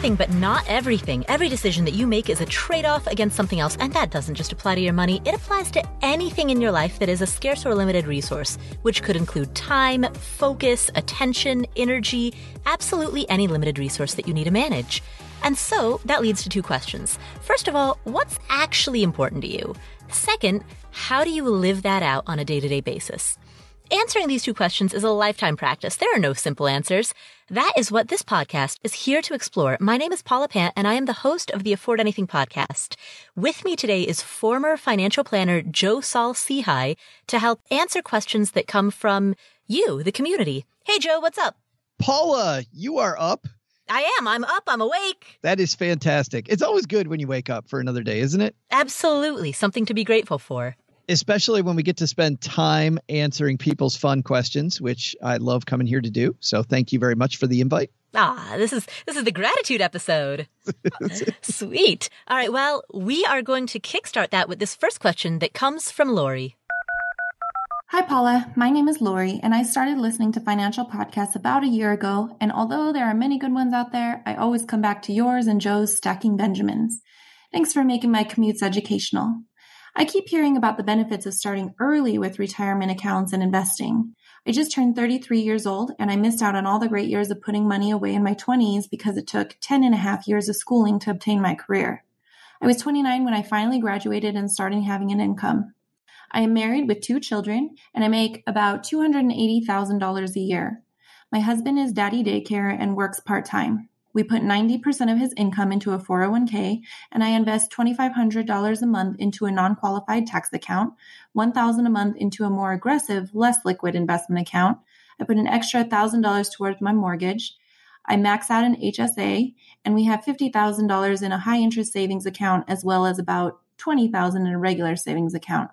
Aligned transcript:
anything, 0.00 0.14
but 0.14 0.32
not 0.34 0.64
everything. 0.66 1.24
Every 1.28 1.48
decision 1.48 1.84
that 1.84 1.94
you 1.94 2.06
make 2.06 2.30
is 2.30 2.40
a 2.40 2.46
trade 2.46 2.86
off 2.86 3.06
against 3.06 3.36
something 3.36 3.60
else, 3.60 3.76
and 3.80 3.92
that 3.92 4.10
doesn't 4.10 4.34
just 4.34 4.52
apply 4.52 4.76
to 4.76 4.80
your 4.80 4.94
money, 4.94 5.20
it 5.26 5.34
applies 5.34 5.70
to 5.72 5.82
anything 6.00 6.48
in 6.48 6.60
your 6.60 6.70
life 6.70 6.98
that 7.00 7.08
is 7.08 7.20
a 7.20 7.26
scarce 7.26 7.66
or 7.66 7.74
limited 7.74 8.06
resource, 8.06 8.56
which 8.82 9.02
could 9.02 9.16
include 9.16 9.54
time, 9.54 10.04
focus, 10.14 10.90
attention, 10.94 11.66
energy, 11.76 12.32
absolutely 12.64 13.28
any 13.28 13.46
limited 13.46 13.78
resource 13.78 14.14
that 14.14 14.26
you 14.26 14.32
need 14.32 14.44
to 14.44 14.50
manage. 14.50 15.02
And 15.42 15.56
so 15.56 16.00
that 16.06 16.22
leads 16.22 16.42
to 16.44 16.48
two 16.48 16.62
questions. 16.62 17.18
First 17.42 17.68
of 17.68 17.76
all, 17.76 17.98
what's 18.04 18.38
actually 18.48 19.02
important 19.02 19.42
to 19.42 19.48
you? 19.48 19.74
Second, 20.12 20.64
how 20.90 21.24
do 21.24 21.30
you 21.30 21.44
live 21.44 21.82
that 21.82 22.02
out 22.02 22.24
on 22.26 22.38
a 22.38 22.44
day 22.44 22.60
to 22.60 22.68
day 22.68 22.80
basis? 22.80 23.38
Answering 23.92 24.28
these 24.28 24.44
two 24.44 24.54
questions 24.54 24.94
is 24.94 25.02
a 25.02 25.10
lifetime 25.10 25.56
practice. 25.56 25.96
There 25.96 26.14
are 26.14 26.20
no 26.20 26.32
simple 26.32 26.68
answers. 26.68 27.12
That 27.48 27.72
is 27.76 27.90
what 27.90 28.06
this 28.06 28.22
podcast 28.22 28.78
is 28.84 28.92
here 28.92 29.20
to 29.22 29.34
explore. 29.34 29.76
My 29.80 29.96
name 29.96 30.12
is 30.12 30.22
Paula 30.22 30.46
Pant, 30.46 30.72
and 30.76 30.86
I 30.86 30.94
am 30.94 31.06
the 31.06 31.12
host 31.12 31.50
of 31.50 31.64
the 31.64 31.72
Afford 31.72 31.98
Anything 31.98 32.28
podcast. 32.28 32.94
With 33.34 33.64
me 33.64 33.74
today 33.74 34.02
is 34.02 34.22
former 34.22 34.76
financial 34.76 35.24
planner 35.24 35.60
Joe 35.60 36.00
Saul 36.00 36.34
Sehy 36.34 36.96
to 37.26 37.38
help 37.40 37.62
answer 37.70 38.00
questions 38.00 38.52
that 38.52 38.68
come 38.68 38.92
from 38.92 39.34
you, 39.66 40.04
the 40.04 40.12
community. 40.12 40.66
Hey, 40.84 41.00
Joe, 41.00 41.18
what's 41.18 41.38
up? 41.38 41.56
Paula, 41.98 42.62
you 42.72 42.98
are 42.98 43.16
up. 43.18 43.46
I 43.90 44.10
am. 44.18 44.28
I'm 44.28 44.44
up. 44.44 44.62
I'm 44.66 44.80
awake. 44.80 45.38
That 45.42 45.60
is 45.60 45.74
fantastic. 45.74 46.48
It's 46.48 46.62
always 46.62 46.86
good 46.86 47.08
when 47.08 47.20
you 47.20 47.26
wake 47.26 47.50
up 47.50 47.68
for 47.68 47.80
another 47.80 48.02
day, 48.02 48.20
isn't 48.20 48.40
it? 48.40 48.54
Absolutely. 48.70 49.52
Something 49.52 49.84
to 49.86 49.94
be 49.94 50.04
grateful 50.04 50.38
for 50.38 50.76
especially 51.10 51.60
when 51.60 51.76
we 51.76 51.82
get 51.82 51.96
to 51.96 52.06
spend 52.06 52.40
time 52.40 52.98
answering 53.08 53.58
people's 53.58 53.96
fun 53.96 54.22
questions, 54.22 54.80
which 54.80 55.16
I 55.22 55.38
love 55.38 55.66
coming 55.66 55.86
here 55.86 56.00
to 56.00 56.10
do. 56.10 56.36
So 56.40 56.62
thank 56.62 56.92
you 56.92 56.98
very 56.98 57.16
much 57.16 57.36
for 57.36 57.46
the 57.46 57.60
invite. 57.60 57.90
Ah, 58.14 58.54
this 58.56 58.72
is 58.72 58.86
this 59.06 59.16
is 59.16 59.24
the 59.24 59.32
gratitude 59.32 59.80
episode. 59.80 60.48
Sweet. 61.42 62.08
All 62.26 62.36
right, 62.36 62.52
well, 62.52 62.82
we 62.92 63.24
are 63.24 63.42
going 63.42 63.66
to 63.68 63.80
kickstart 63.80 64.30
that 64.30 64.48
with 64.48 64.58
this 64.58 64.74
first 64.74 65.00
question 65.00 65.38
that 65.40 65.52
comes 65.54 65.90
from 65.90 66.12
Lori. 66.12 66.56
Hi, 67.92 68.02
Paula. 68.02 68.52
My 68.54 68.70
name 68.70 68.86
is 68.86 69.00
Lori, 69.00 69.40
and 69.42 69.52
I 69.52 69.64
started 69.64 69.98
listening 69.98 70.30
to 70.32 70.40
financial 70.40 70.86
podcasts 70.86 71.34
about 71.34 71.64
a 71.64 71.66
year 71.66 71.90
ago. 71.90 72.36
And 72.40 72.52
although 72.52 72.92
there 72.92 73.04
are 73.04 73.14
many 73.14 73.36
good 73.36 73.52
ones 73.52 73.74
out 73.74 73.90
there, 73.90 74.22
I 74.24 74.36
always 74.36 74.64
come 74.64 74.80
back 74.80 75.02
to 75.02 75.12
yours 75.12 75.48
and 75.48 75.60
Joe's 75.60 75.96
Stacking 75.96 76.36
Benjamins. 76.36 77.02
Thanks 77.52 77.72
for 77.72 77.82
making 77.82 78.12
my 78.12 78.22
commutes 78.22 78.62
educational. 78.62 79.42
I 79.96 80.04
keep 80.04 80.28
hearing 80.28 80.56
about 80.56 80.76
the 80.76 80.84
benefits 80.84 81.26
of 81.26 81.34
starting 81.34 81.74
early 81.80 82.16
with 82.16 82.38
retirement 82.38 82.92
accounts 82.92 83.32
and 83.32 83.42
investing. 83.42 84.14
I 84.46 84.52
just 84.52 84.70
turned 84.70 84.94
33 84.94 85.40
years 85.40 85.66
old 85.66 85.90
and 85.98 86.12
I 86.12 86.16
missed 86.16 86.42
out 86.42 86.54
on 86.54 86.66
all 86.66 86.78
the 86.78 86.88
great 86.88 87.08
years 87.08 87.32
of 87.32 87.42
putting 87.42 87.66
money 87.66 87.90
away 87.90 88.14
in 88.14 88.22
my 88.22 88.34
20s 88.34 88.84
because 88.88 89.16
it 89.16 89.26
took 89.26 89.56
10 89.62 89.82
and 89.82 89.94
a 89.94 89.98
half 89.98 90.28
years 90.28 90.48
of 90.48 90.54
schooling 90.54 91.00
to 91.00 91.10
obtain 91.10 91.42
my 91.42 91.56
career. 91.56 92.04
I 92.62 92.68
was 92.68 92.76
29 92.76 93.24
when 93.24 93.34
I 93.34 93.42
finally 93.42 93.80
graduated 93.80 94.36
and 94.36 94.48
started 94.48 94.84
having 94.84 95.10
an 95.10 95.18
income. 95.18 95.74
I 96.32 96.42
am 96.42 96.54
married 96.54 96.86
with 96.86 97.00
two 97.00 97.18
children 97.18 97.74
and 97.92 98.04
I 98.04 98.08
make 98.08 98.42
about 98.46 98.84
$280,000 98.84 100.36
a 100.36 100.40
year. 100.40 100.82
My 101.32 101.40
husband 101.40 101.78
is 101.78 101.92
daddy 101.92 102.22
daycare 102.22 102.76
and 102.78 102.96
works 102.96 103.18
part 103.20 103.44
time. 103.44 103.88
We 104.12 104.24
put 104.24 104.42
90% 104.42 105.12
of 105.12 105.18
his 105.18 105.34
income 105.36 105.72
into 105.72 105.92
a 105.92 105.98
401k 105.98 106.80
and 107.12 107.22
I 107.22 107.28
invest 107.28 107.72
$2,500 107.72 108.82
a 108.82 108.86
month 108.86 109.16
into 109.18 109.46
a 109.46 109.52
non-qualified 109.52 110.26
tax 110.26 110.52
account, 110.52 110.94
1000 111.32 111.86
a 111.86 111.90
month 111.90 112.16
into 112.16 112.44
a 112.44 112.50
more 112.50 112.72
aggressive, 112.72 113.30
less 113.34 113.58
liquid 113.64 113.94
investment 113.94 114.46
account. 114.46 114.78
I 115.20 115.24
put 115.24 115.36
an 115.36 115.46
extra 115.46 115.84
$1,000 115.84 116.52
towards 116.52 116.80
my 116.80 116.92
mortgage. 116.92 117.56
I 118.06 118.16
max 118.16 118.50
out 118.50 118.64
an 118.64 118.76
HSA 118.76 119.54
and 119.84 119.94
we 119.94 120.04
have 120.04 120.24
$50,000 120.24 121.22
in 121.22 121.32
a 121.32 121.38
high 121.38 121.58
interest 121.58 121.92
savings 121.92 122.26
account 122.26 122.64
as 122.68 122.84
well 122.84 123.06
as 123.06 123.18
about 123.18 123.60
20,000 123.78 124.46
in 124.46 124.52
a 124.52 124.58
regular 124.58 124.96
savings 124.96 125.34
account. 125.34 125.70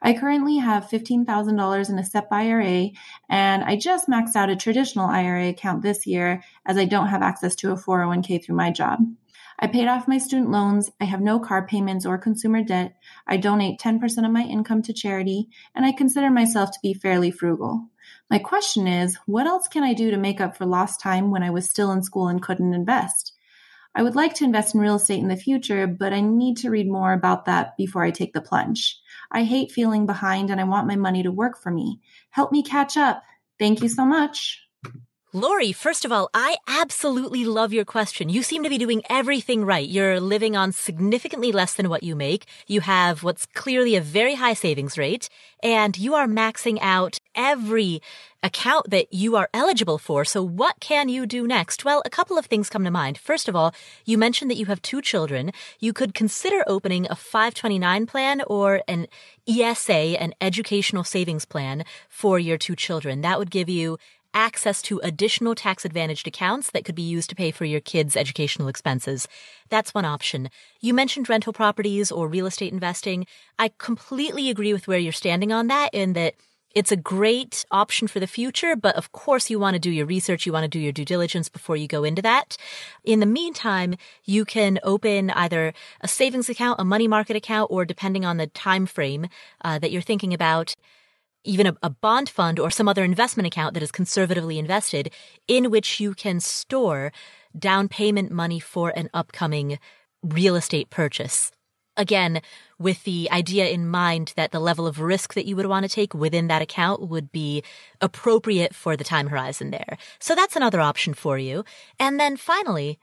I 0.00 0.12
currently 0.12 0.58
have 0.58 0.88
$15,000 0.88 1.90
in 1.90 1.98
a 1.98 2.04
SEP 2.04 2.28
IRA, 2.30 2.90
and 3.28 3.64
I 3.64 3.76
just 3.76 4.08
maxed 4.08 4.36
out 4.36 4.50
a 4.50 4.56
traditional 4.56 5.08
IRA 5.08 5.48
account 5.48 5.82
this 5.82 6.06
year 6.06 6.42
as 6.64 6.76
I 6.76 6.84
don't 6.84 7.08
have 7.08 7.22
access 7.22 7.56
to 7.56 7.72
a 7.72 7.76
401k 7.76 8.44
through 8.44 8.56
my 8.56 8.70
job. 8.70 9.00
I 9.60 9.66
paid 9.66 9.88
off 9.88 10.06
my 10.06 10.18
student 10.18 10.50
loans. 10.50 10.88
I 11.00 11.04
have 11.04 11.20
no 11.20 11.40
car 11.40 11.66
payments 11.66 12.06
or 12.06 12.16
consumer 12.16 12.62
debt. 12.62 12.94
I 13.26 13.38
donate 13.38 13.80
10% 13.80 14.24
of 14.24 14.30
my 14.30 14.42
income 14.42 14.82
to 14.82 14.92
charity, 14.92 15.48
and 15.74 15.84
I 15.84 15.90
consider 15.90 16.30
myself 16.30 16.70
to 16.70 16.78
be 16.80 16.94
fairly 16.94 17.32
frugal. 17.32 17.88
My 18.30 18.38
question 18.38 18.86
is, 18.86 19.16
what 19.26 19.48
else 19.48 19.66
can 19.66 19.82
I 19.82 19.94
do 19.94 20.12
to 20.12 20.16
make 20.16 20.40
up 20.40 20.56
for 20.56 20.64
lost 20.64 21.00
time 21.00 21.32
when 21.32 21.42
I 21.42 21.50
was 21.50 21.68
still 21.68 21.90
in 21.90 22.04
school 22.04 22.28
and 22.28 22.40
couldn't 22.40 22.72
invest? 22.72 23.32
I 23.96 24.02
would 24.02 24.14
like 24.14 24.34
to 24.34 24.44
invest 24.44 24.76
in 24.76 24.80
real 24.80 24.94
estate 24.94 25.18
in 25.18 25.28
the 25.28 25.36
future, 25.36 25.88
but 25.88 26.12
I 26.12 26.20
need 26.20 26.58
to 26.58 26.70
read 26.70 26.88
more 26.88 27.12
about 27.12 27.46
that 27.46 27.76
before 27.76 28.04
I 28.04 28.12
take 28.12 28.32
the 28.34 28.40
plunge. 28.40 29.00
I 29.30 29.44
hate 29.44 29.72
feeling 29.72 30.06
behind 30.06 30.50
and 30.50 30.60
I 30.60 30.64
want 30.64 30.86
my 30.86 30.96
money 30.96 31.22
to 31.22 31.30
work 31.30 31.58
for 31.58 31.70
me. 31.70 32.00
Help 32.30 32.52
me 32.52 32.62
catch 32.62 32.96
up. 32.96 33.22
Thank 33.58 33.82
you 33.82 33.88
so 33.88 34.04
much. 34.04 34.62
Lori, 35.34 35.72
first 35.72 36.06
of 36.06 36.12
all, 36.12 36.30
I 36.32 36.56
absolutely 36.66 37.44
love 37.44 37.70
your 37.70 37.84
question. 37.84 38.30
You 38.30 38.42
seem 38.42 38.62
to 38.62 38.70
be 38.70 38.78
doing 38.78 39.02
everything 39.10 39.62
right. 39.62 39.86
You're 39.86 40.20
living 40.20 40.56
on 40.56 40.72
significantly 40.72 41.52
less 41.52 41.74
than 41.74 41.90
what 41.90 42.02
you 42.02 42.16
make. 42.16 42.46
You 42.66 42.80
have 42.80 43.22
what's 43.22 43.44
clearly 43.44 43.94
a 43.94 44.00
very 44.00 44.36
high 44.36 44.54
savings 44.54 44.96
rate 44.96 45.28
and 45.62 45.98
you 45.98 46.14
are 46.14 46.26
maxing 46.26 46.78
out 46.80 47.18
every 47.34 48.00
account 48.42 48.90
that 48.90 49.12
you 49.12 49.36
are 49.36 49.48
eligible 49.52 49.98
for. 49.98 50.24
So 50.24 50.42
what 50.42 50.78
can 50.80 51.08
you 51.08 51.26
do 51.26 51.46
next? 51.46 51.84
Well, 51.84 52.02
a 52.04 52.10
couple 52.10 52.38
of 52.38 52.46
things 52.46 52.70
come 52.70 52.84
to 52.84 52.90
mind. 52.90 53.18
First 53.18 53.48
of 53.48 53.56
all, 53.56 53.74
you 54.04 54.16
mentioned 54.18 54.50
that 54.50 54.56
you 54.56 54.66
have 54.66 54.82
two 54.82 55.02
children. 55.02 55.52
You 55.80 55.92
could 55.92 56.14
consider 56.14 56.62
opening 56.66 57.06
a 57.10 57.16
529 57.16 58.06
plan 58.06 58.42
or 58.46 58.82
an 58.86 59.06
ESA, 59.48 60.20
an 60.20 60.34
educational 60.40 61.04
savings 61.04 61.44
plan 61.44 61.84
for 62.08 62.38
your 62.38 62.58
two 62.58 62.76
children. 62.76 63.22
That 63.22 63.38
would 63.38 63.50
give 63.50 63.68
you 63.68 63.98
access 64.34 64.82
to 64.82 65.00
additional 65.02 65.54
tax 65.54 65.84
advantaged 65.84 66.26
accounts 66.26 66.70
that 66.70 66.84
could 66.84 66.94
be 66.94 67.02
used 67.02 67.30
to 67.30 67.36
pay 67.36 67.50
for 67.50 67.64
your 67.64 67.80
kids' 67.80 68.16
educational 68.16 68.68
expenses. 68.68 69.26
That's 69.68 69.94
one 69.94 70.04
option. 70.04 70.50
You 70.80 70.94
mentioned 70.94 71.28
rental 71.28 71.52
properties 71.52 72.12
or 72.12 72.28
real 72.28 72.46
estate 72.46 72.72
investing. 72.72 73.26
I 73.58 73.72
completely 73.78 74.50
agree 74.50 74.72
with 74.72 74.86
where 74.86 74.98
you're 74.98 75.12
standing 75.12 75.52
on 75.52 75.66
that 75.68 75.90
in 75.92 76.12
that 76.12 76.34
it's 76.78 76.92
a 76.92 76.96
great 76.96 77.64
option 77.72 78.06
for 78.06 78.20
the 78.20 78.26
future, 78.28 78.76
but 78.76 78.94
of 78.94 79.10
course 79.10 79.50
you 79.50 79.58
want 79.58 79.74
to 79.74 79.80
do 79.80 79.90
your 79.90 80.06
research, 80.06 80.46
you 80.46 80.52
want 80.52 80.62
to 80.62 80.68
do 80.68 80.78
your 80.78 80.92
due 80.92 81.04
diligence 81.04 81.48
before 81.48 81.76
you 81.76 81.88
go 81.88 82.04
into 82.04 82.22
that. 82.22 82.56
In 83.02 83.18
the 83.18 83.26
meantime, 83.26 83.96
you 84.24 84.44
can 84.44 84.78
open 84.84 85.30
either 85.30 85.72
a 86.02 86.06
savings 86.06 86.48
account, 86.48 86.78
a 86.78 86.84
money 86.84 87.08
market 87.08 87.34
account, 87.34 87.72
or 87.72 87.84
depending 87.84 88.24
on 88.24 88.36
the 88.36 88.46
time 88.46 88.86
frame 88.86 89.26
uh, 89.64 89.80
that 89.80 89.90
you're 89.90 90.00
thinking 90.00 90.32
about, 90.32 90.76
even 91.42 91.66
a, 91.66 91.76
a, 91.82 91.90
bond 91.90 92.28
fund 92.28 92.60
or 92.60 92.70
some 92.70 92.86
other 92.86 93.02
investment 93.02 93.48
account 93.48 93.74
that 93.74 93.82
is 93.82 93.90
conservatively 93.90 94.56
invested 94.56 95.10
in 95.48 95.72
which 95.72 95.98
you 95.98 96.14
can 96.14 96.38
store 96.38 97.10
down 97.58 97.88
payment 97.88 98.30
money 98.30 98.60
for 98.60 98.90
an 98.90 99.10
upcoming 99.12 99.80
real 100.22 100.54
estate 100.54 100.90
purchase. 100.90 101.50
Again, 101.98 102.40
with 102.78 103.02
the 103.02 103.28
idea 103.32 103.66
in 103.66 103.88
mind 103.88 104.32
that 104.36 104.52
the 104.52 104.60
level 104.60 104.86
of 104.86 105.00
risk 105.00 105.34
that 105.34 105.46
you 105.46 105.56
would 105.56 105.66
want 105.66 105.82
to 105.82 105.88
take 105.88 106.14
within 106.14 106.46
that 106.46 106.62
account 106.62 107.08
would 107.08 107.32
be 107.32 107.64
appropriate 108.00 108.72
for 108.72 108.96
the 108.96 109.02
time 109.02 109.26
horizon 109.26 109.72
there. 109.72 109.98
So 110.20 110.36
that's 110.36 110.54
another 110.54 110.80
option 110.80 111.12
for 111.12 111.38
you. 111.38 111.64
And 111.98 112.20
then 112.20 112.36
finally, 112.36 113.00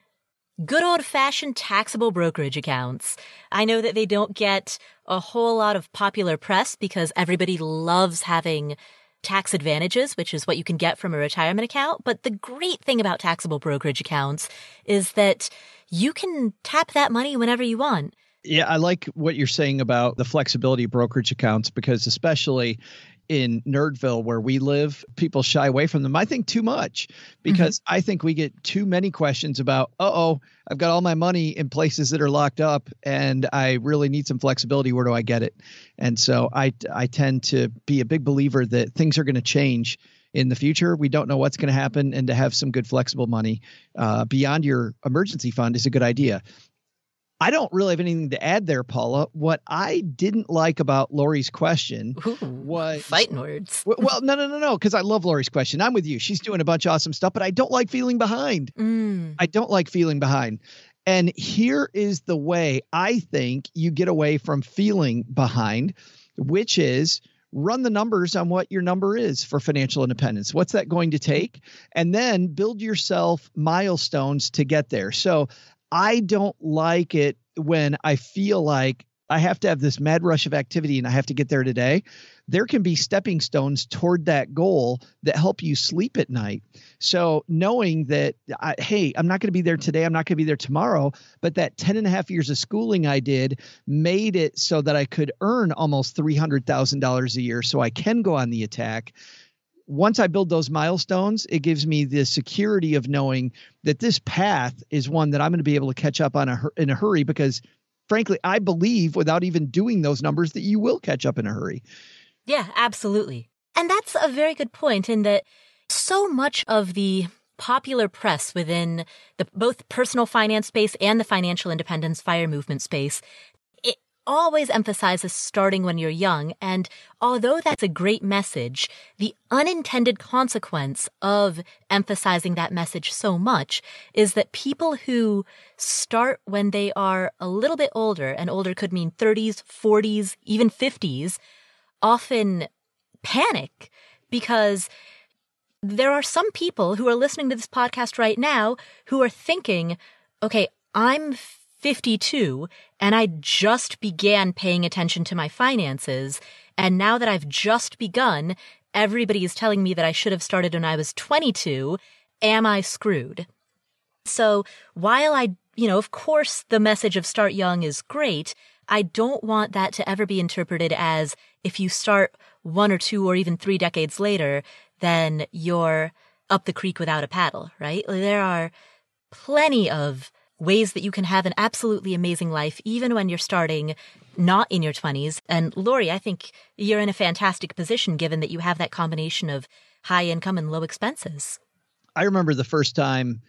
good 0.64 0.82
old 0.82 1.04
fashioned 1.04 1.58
taxable 1.58 2.12
brokerage 2.12 2.56
accounts. 2.56 3.18
I 3.52 3.66
know 3.66 3.82
that 3.82 3.96
they 3.96 4.06
don't 4.06 4.34
get 4.34 4.78
a 5.06 5.20
whole 5.20 5.58
lot 5.58 5.76
of 5.76 5.92
popular 5.92 6.38
press 6.38 6.78
because 6.78 7.12
everybody 7.18 7.58
loves 7.58 8.22
having 8.22 8.78
tax 9.24 9.54
advantages, 9.54 10.16
which 10.16 10.34
is 10.34 10.48
what 10.48 10.58
you 10.58 10.64
can 10.64 10.78
get 10.78 10.98
from 10.98 11.14
a 11.14 11.18
retirement 11.18 11.66
account. 11.66 12.06
But 12.06 12.24
the 12.24 12.30
great 12.30 12.80
thing 12.82 13.02
about 13.02 13.20
taxable 13.20 13.60
brokerage 13.60 14.00
accounts 14.00 14.48
is 14.86 15.14
that 15.14 15.50
you 15.90 16.14
can 16.14 16.54
tap 16.64 16.94
that 16.94 17.12
money 17.12 17.36
whenever 17.36 17.64
you 17.64 17.78
want. 17.78 18.16
Yeah, 18.46 18.68
I 18.68 18.78
like 18.78 19.06
what 19.16 19.36
you're 19.36 19.48
saying 19.48 19.82
about 19.82 20.18
the 20.18 20.26
flexibility 20.26 20.86
of 20.86 20.92
brokerage 20.92 21.32
accounts 21.32 21.70
because, 21.70 22.08
especially 22.08 22.80
in 23.28 23.62
Nerdville 23.64 24.24
where 24.24 24.40
we 24.40 24.60
live, 24.60 25.04
people 25.16 25.42
shy 25.42 25.66
away 25.68 25.88
from 25.88 26.04
them. 26.04 26.16
I 26.16 26.26
think 26.26 26.46
too 26.46 26.62
much 26.62 27.08
because 27.42 27.80
mm-hmm. 27.80 27.96
I 27.96 28.02
think 28.02 28.24
we 28.24 28.36
get 28.36 28.64
too 28.64 28.86
many 28.86 29.10
questions 29.10 29.60
about, 29.60 29.92
uh 30.00 30.12
oh, 30.14 30.42
I've 30.70 30.78
got 30.78 30.92
all 30.92 31.02
my 31.02 31.16
money 31.16 31.50
in 31.50 31.70
places 31.70 32.12
that 32.12 32.22
are 32.22 32.30
locked 32.30 32.62
up 32.62 32.90
and 33.02 33.48
I 33.52 33.80
really 33.82 34.10
need 34.10 34.28
some 34.28 34.38
flexibility. 34.38 34.94
Where 34.94 35.06
do 35.06 35.14
I 35.14 35.24
get 35.24 35.42
it? 35.42 35.56
And 35.98 36.20
so 36.20 36.50
I, 36.54 36.74
I 36.94 37.08
tend 37.08 37.44
to 37.46 37.70
be 37.88 38.00
a 38.00 38.06
big 38.06 38.24
believer 38.24 38.64
that 38.64 38.94
things 38.94 39.18
are 39.18 39.24
going 39.24 39.36
to 39.36 39.42
change 39.42 39.98
in 40.36 40.50
the 40.50 40.56
future. 40.56 40.96
We 40.96 41.10
don't 41.10 41.28
know 41.28 41.38
what's 41.38 41.58
going 41.58 41.68
to 41.68 41.74
happen, 41.74 42.14
and 42.14 42.28
to 42.28 42.34
have 42.34 42.54
some 42.54 42.70
good 42.70 42.86
flexible 42.86 43.26
money 43.26 43.62
uh, 43.98 44.26
beyond 44.26 44.66
your 44.66 44.94
emergency 45.06 45.50
fund 45.50 45.78
is 45.78 45.86
a 45.86 45.90
good 45.90 46.04
idea. 46.04 46.42
I 47.42 47.52
don't 47.52 47.72
really 47.74 47.92
have 47.92 48.00
anything 48.00 48.30
to 48.30 48.42
add 48.42 48.66
there, 48.66 48.84
Paula. 48.84 49.28
What 49.34 49.62
I 49.68 50.02
didn't 50.02 50.50
like 50.50 50.80
about 50.80 51.14
Lori's 51.14 51.50
question 51.50 52.16
Ooh, 52.26 52.38
was 52.42 53.04
fighting 53.04 53.38
words. 53.38 53.84
well, 53.86 54.22
no, 54.22 54.36
no, 54.36 54.48
no, 54.48 54.58
no, 54.58 54.78
because 54.78 54.94
I 54.94 55.02
love 55.02 55.26
Lori's 55.26 55.50
question. 55.50 55.82
I'm 55.82 55.94
with 55.94 56.06
you. 56.06 56.18
She's 56.18 56.40
doing 56.40 56.62
a 56.62 56.66
bunch 56.66 56.86
of 56.86 56.94
awesome 56.94 57.14
stuff, 57.14 57.34
but 57.34 57.44
I 57.44 57.52
don't 57.52 57.72
like 57.72 57.90
feeling 57.90 58.18
behind. 58.18 58.74
Mm. 58.76 59.36
I 59.38 59.48
don't 59.48 59.70
like 59.70 59.90
feeling 59.90 60.20
behind. 60.20 60.60
And 61.06 61.32
here 61.36 61.90
is 61.94 62.22
the 62.22 62.38
way 62.38 62.82
I 62.92 63.20
think 63.20 63.70
you 63.74 63.92
get 63.92 64.08
away 64.08 64.38
from 64.38 64.62
feeling 64.62 65.24
behind, 65.24 65.94
which 66.38 66.80
is 66.80 67.22
run 67.52 67.84
the 67.84 67.90
numbers 67.90 68.36
on 68.36 68.50
what 68.50 68.72
your 68.72 68.82
number 68.82 69.16
is 69.16 69.44
for 69.44 69.60
financial 69.60 70.04
independence. 70.04 70.54
What's 70.54 70.74
that 70.74 70.90
going 70.90 71.12
to 71.12 71.20
take? 71.20 71.62
And 71.94 72.14
then 72.14 72.48
build 72.48 72.82
yourself 72.82 73.50
milestones 73.56 74.50
to 74.52 74.66
get 74.66 74.90
there. 74.90 75.12
So 75.12 75.48
I 75.92 76.20
don't 76.20 76.56
like 76.60 77.16
it 77.16 77.38
when 77.56 77.98
I 78.04 78.16
feel 78.16 78.64
like 78.64 79.06
I 79.30 79.40
have 79.40 79.60
to 79.62 79.70
have 79.70 79.80
this 79.80 80.00
mad 80.00 80.24
rush 80.24 80.46
of 80.46 80.54
activity 80.54 80.98
and 81.00 81.08
I 81.08 81.10
have 81.10 81.26
to 81.28 81.34
get 81.34 81.50
there 81.50 81.64
today. 81.64 82.04
There 82.48 82.68
can 82.68 82.84
be 82.84 82.96
stepping 82.96 83.42
stones 83.42 83.88
toward 83.88 84.26
that 84.26 84.54
goal 84.54 85.00
that 85.24 85.36
help 85.36 85.64
you 85.64 85.76
sleep 85.76 86.18
at 86.18 86.30
night. 86.30 86.62
So 87.00 87.44
knowing 87.48 88.06
that, 88.06 88.36
I, 88.60 88.76
hey, 88.78 89.14
I'm 89.18 89.26
not 89.26 89.40
going 89.40 89.48
to 89.48 89.52
be 89.52 89.64
there 89.64 89.78
today, 89.78 90.06
I'm 90.06 90.14
not 90.14 90.26
going 90.26 90.34
to 90.34 90.38
be 90.38 90.44
there 90.44 90.56
tomorrow, 90.56 91.12
but 91.42 91.56
that 91.56 91.76
10 91.78 91.98
and 91.98 92.06
a 92.06 92.10
half 92.10 92.30
years 92.30 92.52
of 92.52 92.58
schooling 92.60 93.08
I 93.08 93.20
did 93.20 93.62
made 93.88 94.36
it 94.36 94.60
so 94.60 94.82
that 94.82 94.96
I 94.96 95.06
could 95.06 95.32
earn 95.42 95.72
almost 95.72 96.16
$300,000 96.16 97.36
a 97.36 97.42
year 97.42 97.62
so 97.64 97.80
I 97.80 97.90
can 97.90 98.22
go 98.22 98.36
on 98.36 98.52
the 98.52 98.64
attack 98.64 99.14
once 99.88 100.20
I 100.20 100.28
build 100.28 100.50
those 100.50 100.70
milestones, 100.70 101.46
it 101.50 101.60
gives 101.60 101.86
me 101.86 102.06
the 102.06 102.26
security 102.26 102.96
of 102.96 103.08
knowing 103.08 103.52
that 103.84 104.00
this 104.00 104.20
path 104.20 104.84
is 104.90 105.10
one 105.10 105.32
that 105.32 105.42
I'm 105.42 105.52
going 105.52 105.60
to 105.60 105.64
be 105.64 105.76
able 105.76 105.94
to 105.94 106.02
catch 106.02 106.20
up 106.20 106.36
on 106.36 106.50
a, 106.50 106.62
in 106.78 106.90
a 106.90 106.96
hurry 106.96 107.24
because 107.24 107.62
frankly, 108.08 108.40
I 108.44 108.60
believe 108.60 109.16
without 109.16 109.44
even 109.44 109.68
doing 109.68 110.02
those 110.02 110.22
numbers 110.22 110.54
that 110.54 110.62
you 110.62 110.80
will 110.80 111.00
catch 111.00 111.26
up 111.26 111.38
in 111.38 111.48
a 111.48 111.54
hurry. 111.54 111.84
Yeah, 112.46 112.68
absolutely. 112.76 113.50
And 113.76 113.90
that's 113.90 114.16
a 114.22 114.30
very 114.30 114.56
good 114.56 114.72
point 114.72 115.10
in 115.10 115.24
that 115.24 115.44
so 115.90 116.28
much 116.28 116.64
of 116.68 116.94
the 116.94 117.28
popular 117.58 118.08
press 118.08 118.54
within 118.54 119.06
the 119.38 119.48
both 119.54 119.88
personal 119.88 120.26
finance 120.26 120.68
space 120.68 120.96
and 121.00 121.20
the 121.20 121.24
financial 121.24 121.72
independence 121.72 122.22
fire 122.22 122.48
movement 122.48 122.82
space 122.82 123.22
always 124.28 124.70
emphasizes 124.70 125.32
starting 125.32 125.84
when 125.84 125.98
you're 125.98 126.10
young 126.10 126.54
and 126.62 126.90
although 127.22 127.60
that's 127.60 127.84
a 127.84 127.88
great 127.88 128.24
message 128.24 128.90
the 129.18 129.36
unintended 129.52 130.20
consequence 130.20 131.08
of 131.22 131.62
emphasizing 131.90 132.56
that 132.56 132.74
message 132.74 133.12
so 133.12 133.38
much 133.38 133.82
is 134.14 134.34
that 134.34 134.52
people 134.52 134.96
who 134.96 135.46
start 135.78 136.40
when 136.46 136.72
they 136.72 136.92
are 136.94 137.32
a 137.40 137.48
little 137.48 137.78
bit 137.78 137.90
older 137.94 138.32
and 138.32 138.50
older 138.50 138.74
could 138.74 138.94
mean 138.94 139.12
30s 139.12 139.64
40s 139.64 140.36
even 140.44 140.70
50s 140.70 141.38
often 142.02 142.68
panic 143.24 143.90
because 144.30 144.90
there 145.82 146.12
are 146.12 146.24
some 146.24 146.52
people 146.52 146.96
who 146.96 147.08
are 147.08 147.16
listening 147.16 147.50
to 147.50 147.56
this 147.56 147.68
podcast 147.68 148.18
right 148.18 148.38
now 148.40 148.76
who 149.06 149.22
are 149.22 149.30
thinking, 149.30 149.98
okay, 150.42 150.68
I'm 150.96 151.36
52 151.86 152.68
and 153.00 153.14
I 153.14 153.28
just 153.28 154.00
began 154.00 154.54
paying 154.54 154.86
attention 154.86 155.24
to 155.26 155.36
my 155.36 155.48
finances. 155.48 156.42
And 156.80 156.98
now 156.98 157.20
that 157.20 157.30
I've 157.30 157.48
just 157.48 158.00
begun, 158.00 158.56
everybody 158.96 159.46
is 159.46 159.54
telling 159.54 159.84
me 159.84 159.94
that 159.94 160.04
I 160.04 160.12
should 160.12 160.32
have 160.32 160.42
started 160.42 160.74
when 160.74 160.84
I 160.84 160.96
was 160.96 161.14
22. 161.14 162.00
Am 162.42 162.66
I 162.66 162.82
screwed? 162.82 163.46
So 164.26 164.64
while 164.96 165.36
I, 165.36 165.58
you 165.76 165.88
know, 165.88 166.00
of 166.00 166.10
course 166.10 166.66
the 166.70 166.80
message 166.80 167.18
of 167.18 167.24
start 167.28 167.54
young 167.54 167.84
is 167.84 168.02
great, 168.02 168.56
I 168.90 169.04
don't 169.04 169.44
want 169.44 169.74
that 169.74 169.94
to 169.94 170.10
ever 170.10 170.26
be 170.26 170.40
interpreted 170.40 170.92
as 170.92 171.36
if 171.64 171.80
you 171.80 171.90
start 171.90 172.36
one 172.64 172.92
or 172.92 172.98
two 172.98 173.30
or 173.30 173.36
even 173.36 173.58
three 173.58 173.78
decades 173.78 174.20
later, 174.20 174.64
then 175.02 175.46
you're 175.52 176.14
up 176.50 176.66
the 176.66 176.74
creek 176.74 176.98
without 176.98 177.24
a 177.24 177.28
paddle, 177.28 177.70
right? 177.80 178.04
There 178.08 178.42
are 178.42 178.72
plenty 179.30 179.88
of 179.88 180.32
ways 180.60 180.94
that 180.94 181.04
you 181.04 181.12
can 181.12 181.26
have 181.26 181.46
an 181.46 181.54
absolutely 181.58 182.14
amazing 182.14 182.52
life, 182.52 182.80
even 182.86 183.14
when 183.14 183.30
you're 183.30 183.38
starting 183.38 183.96
not 184.38 184.68
in 184.70 184.82
your 184.82 184.94
20s. 184.94 185.42
And 185.48 185.76
Lori, 185.76 186.12
I 186.12 186.20
think 186.20 186.52
you're 186.78 187.00
in 187.00 187.10
a 187.10 187.14
fantastic 187.14 187.76
position 187.76 188.18
given 188.18 188.40
that 188.42 188.52
you 188.52 188.60
have 188.60 188.78
that 188.78 188.92
combination 188.92 189.50
of 189.50 189.68
high 190.04 190.26
income 190.26 190.58
and 190.58 190.72
low 190.72 190.84
expenses. 190.84 191.60
I 192.16 192.24
remember 192.24 192.54
the 192.54 192.64
first 192.64 192.96
time, 192.96 193.42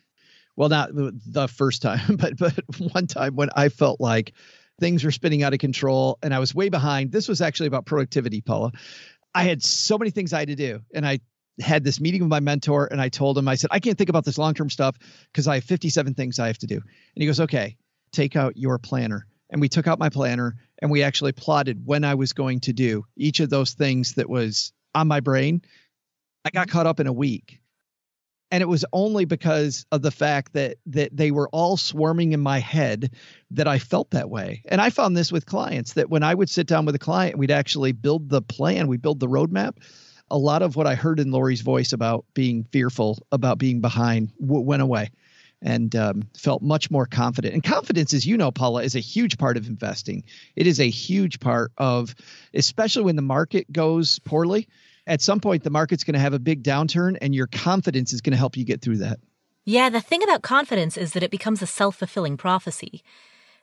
well, 0.56 0.68
not 0.68 0.90
the 0.92 1.48
first 1.48 1.82
time, 1.82 2.16
but 2.16 2.36
but 2.36 2.58
one 2.92 3.06
time 3.06 3.36
when 3.36 3.50
I 3.54 3.68
felt 3.68 4.00
like 4.00 4.32
things 4.80 5.04
were 5.04 5.10
spinning 5.10 5.42
out 5.42 5.52
of 5.52 5.58
control 5.58 6.18
and 6.22 6.34
I 6.34 6.38
was 6.38 6.54
way 6.54 6.68
behind. 6.68 7.12
This 7.12 7.28
was 7.28 7.40
actually 7.40 7.66
about 7.66 7.86
productivity, 7.86 8.40
Paula. 8.40 8.72
I 9.34 9.44
had 9.44 9.62
so 9.62 9.98
many 9.98 10.10
things 10.10 10.32
I 10.32 10.40
had 10.40 10.48
to 10.48 10.56
do, 10.56 10.80
and 10.94 11.06
I 11.06 11.20
had 11.60 11.84
this 11.84 12.00
meeting 12.00 12.22
with 12.22 12.30
my 12.30 12.40
mentor 12.40 12.86
and 12.90 13.00
I 13.00 13.08
told 13.08 13.38
him, 13.38 13.48
I 13.48 13.54
said, 13.54 13.70
I 13.72 13.80
can't 13.80 13.96
think 13.96 14.10
about 14.10 14.24
this 14.24 14.38
long 14.38 14.54
term 14.54 14.70
stuff 14.70 14.96
because 15.32 15.48
I 15.48 15.56
have 15.56 15.64
57 15.64 16.14
things 16.14 16.38
I 16.38 16.48
have 16.48 16.58
to 16.58 16.66
do. 16.66 16.76
And 16.76 16.84
he 17.14 17.26
goes, 17.26 17.40
Okay, 17.40 17.76
take 18.12 18.36
out 18.36 18.56
your 18.56 18.78
planner. 18.78 19.26
And 19.50 19.60
we 19.60 19.68
took 19.68 19.86
out 19.86 19.98
my 19.98 20.08
planner 20.08 20.56
and 20.82 20.90
we 20.90 21.02
actually 21.02 21.32
plotted 21.32 21.86
when 21.86 22.04
I 22.04 22.14
was 22.14 22.32
going 22.32 22.60
to 22.60 22.72
do 22.72 23.04
each 23.16 23.40
of 23.40 23.48
those 23.48 23.72
things 23.72 24.14
that 24.14 24.28
was 24.28 24.72
on 24.94 25.08
my 25.08 25.20
brain. 25.20 25.62
I 26.44 26.50
got 26.50 26.68
caught 26.68 26.86
up 26.86 27.00
in 27.00 27.06
a 27.06 27.12
week. 27.12 27.60
And 28.50 28.62
it 28.62 28.68
was 28.68 28.84
only 28.92 29.24
because 29.24 29.86
of 29.90 30.02
the 30.02 30.12
fact 30.12 30.52
that 30.52 30.76
that 30.86 31.16
they 31.16 31.32
were 31.32 31.48
all 31.48 31.76
swarming 31.76 32.32
in 32.32 32.40
my 32.40 32.60
head 32.60 33.12
that 33.52 33.66
I 33.66 33.78
felt 33.78 34.10
that 34.10 34.30
way. 34.30 34.62
And 34.66 34.80
I 34.80 34.90
found 34.90 35.16
this 35.16 35.32
with 35.32 35.46
clients 35.46 35.94
that 35.94 36.10
when 36.10 36.22
I 36.22 36.34
would 36.34 36.48
sit 36.48 36.66
down 36.66 36.86
with 36.86 36.94
a 36.94 37.00
client, 37.00 37.38
we'd 37.38 37.50
actually 37.50 37.92
build 37.92 38.28
the 38.28 38.42
plan, 38.42 38.86
we 38.86 38.98
build 38.98 39.20
the 39.20 39.26
roadmap 39.26 39.78
a 40.30 40.38
lot 40.38 40.62
of 40.62 40.76
what 40.76 40.86
I 40.86 40.94
heard 40.94 41.20
in 41.20 41.30
Lori's 41.30 41.60
voice 41.60 41.92
about 41.92 42.24
being 42.34 42.64
fearful, 42.64 43.18
about 43.32 43.58
being 43.58 43.80
behind, 43.80 44.32
w- 44.40 44.62
went 44.62 44.82
away 44.82 45.10
and 45.62 45.94
um, 45.96 46.28
felt 46.36 46.62
much 46.62 46.90
more 46.90 47.06
confident. 47.06 47.54
And 47.54 47.62
confidence, 47.62 48.12
as 48.12 48.26
you 48.26 48.36
know, 48.36 48.50
Paula, 48.50 48.82
is 48.82 48.94
a 48.94 49.00
huge 49.00 49.38
part 49.38 49.56
of 49.56 49.66
investing. 49.66 50.24
It 50.54 50.66
is 50.66 50.80
a 50.80 50.88
huge 50.88 51.40
part 51.40 51.72
of, 51.78 52.14
especially 52.52 53.04
when 53.04 53.16
the 53.16 53.22
market 53.22 53.70
goes 53.72 54.18
poorly. 54.20 54.68
At 55.06 55.22
some 55.22 55.40
point, 55.40 55.62
the 55.62 55.70
market's 55.70 56.04
going 56.04 56.14
to 56.14 56.20
have 56.20 56.34
a 56.34 56.38
big 56.38 56.62
downturn, 56.62 57.16
and 57.20 57.34
your 57.34 57.46
confidence 57.46 58.12
is 58.12 58.20
going 58.20 58.32
to 58.32 58.38
help 58.38 58.56
you 58.56 58.64
get 58.64 58.82
through 58.82 58.98
that. 58.98 59.18
Yeah, 59.64 59.88
the 59.88 60.00
thing 60.00 60.22
about 60.22 60.42
confidence 60.42 60.96
is 60.96 61.12
that 61.12 61.22
it 61.22 61.30
becomes 61.30 61.62
a 61.62 61.66
self 61.66 61.96
fulfilling 61.96 62.36
prophecy. 62.36 63.02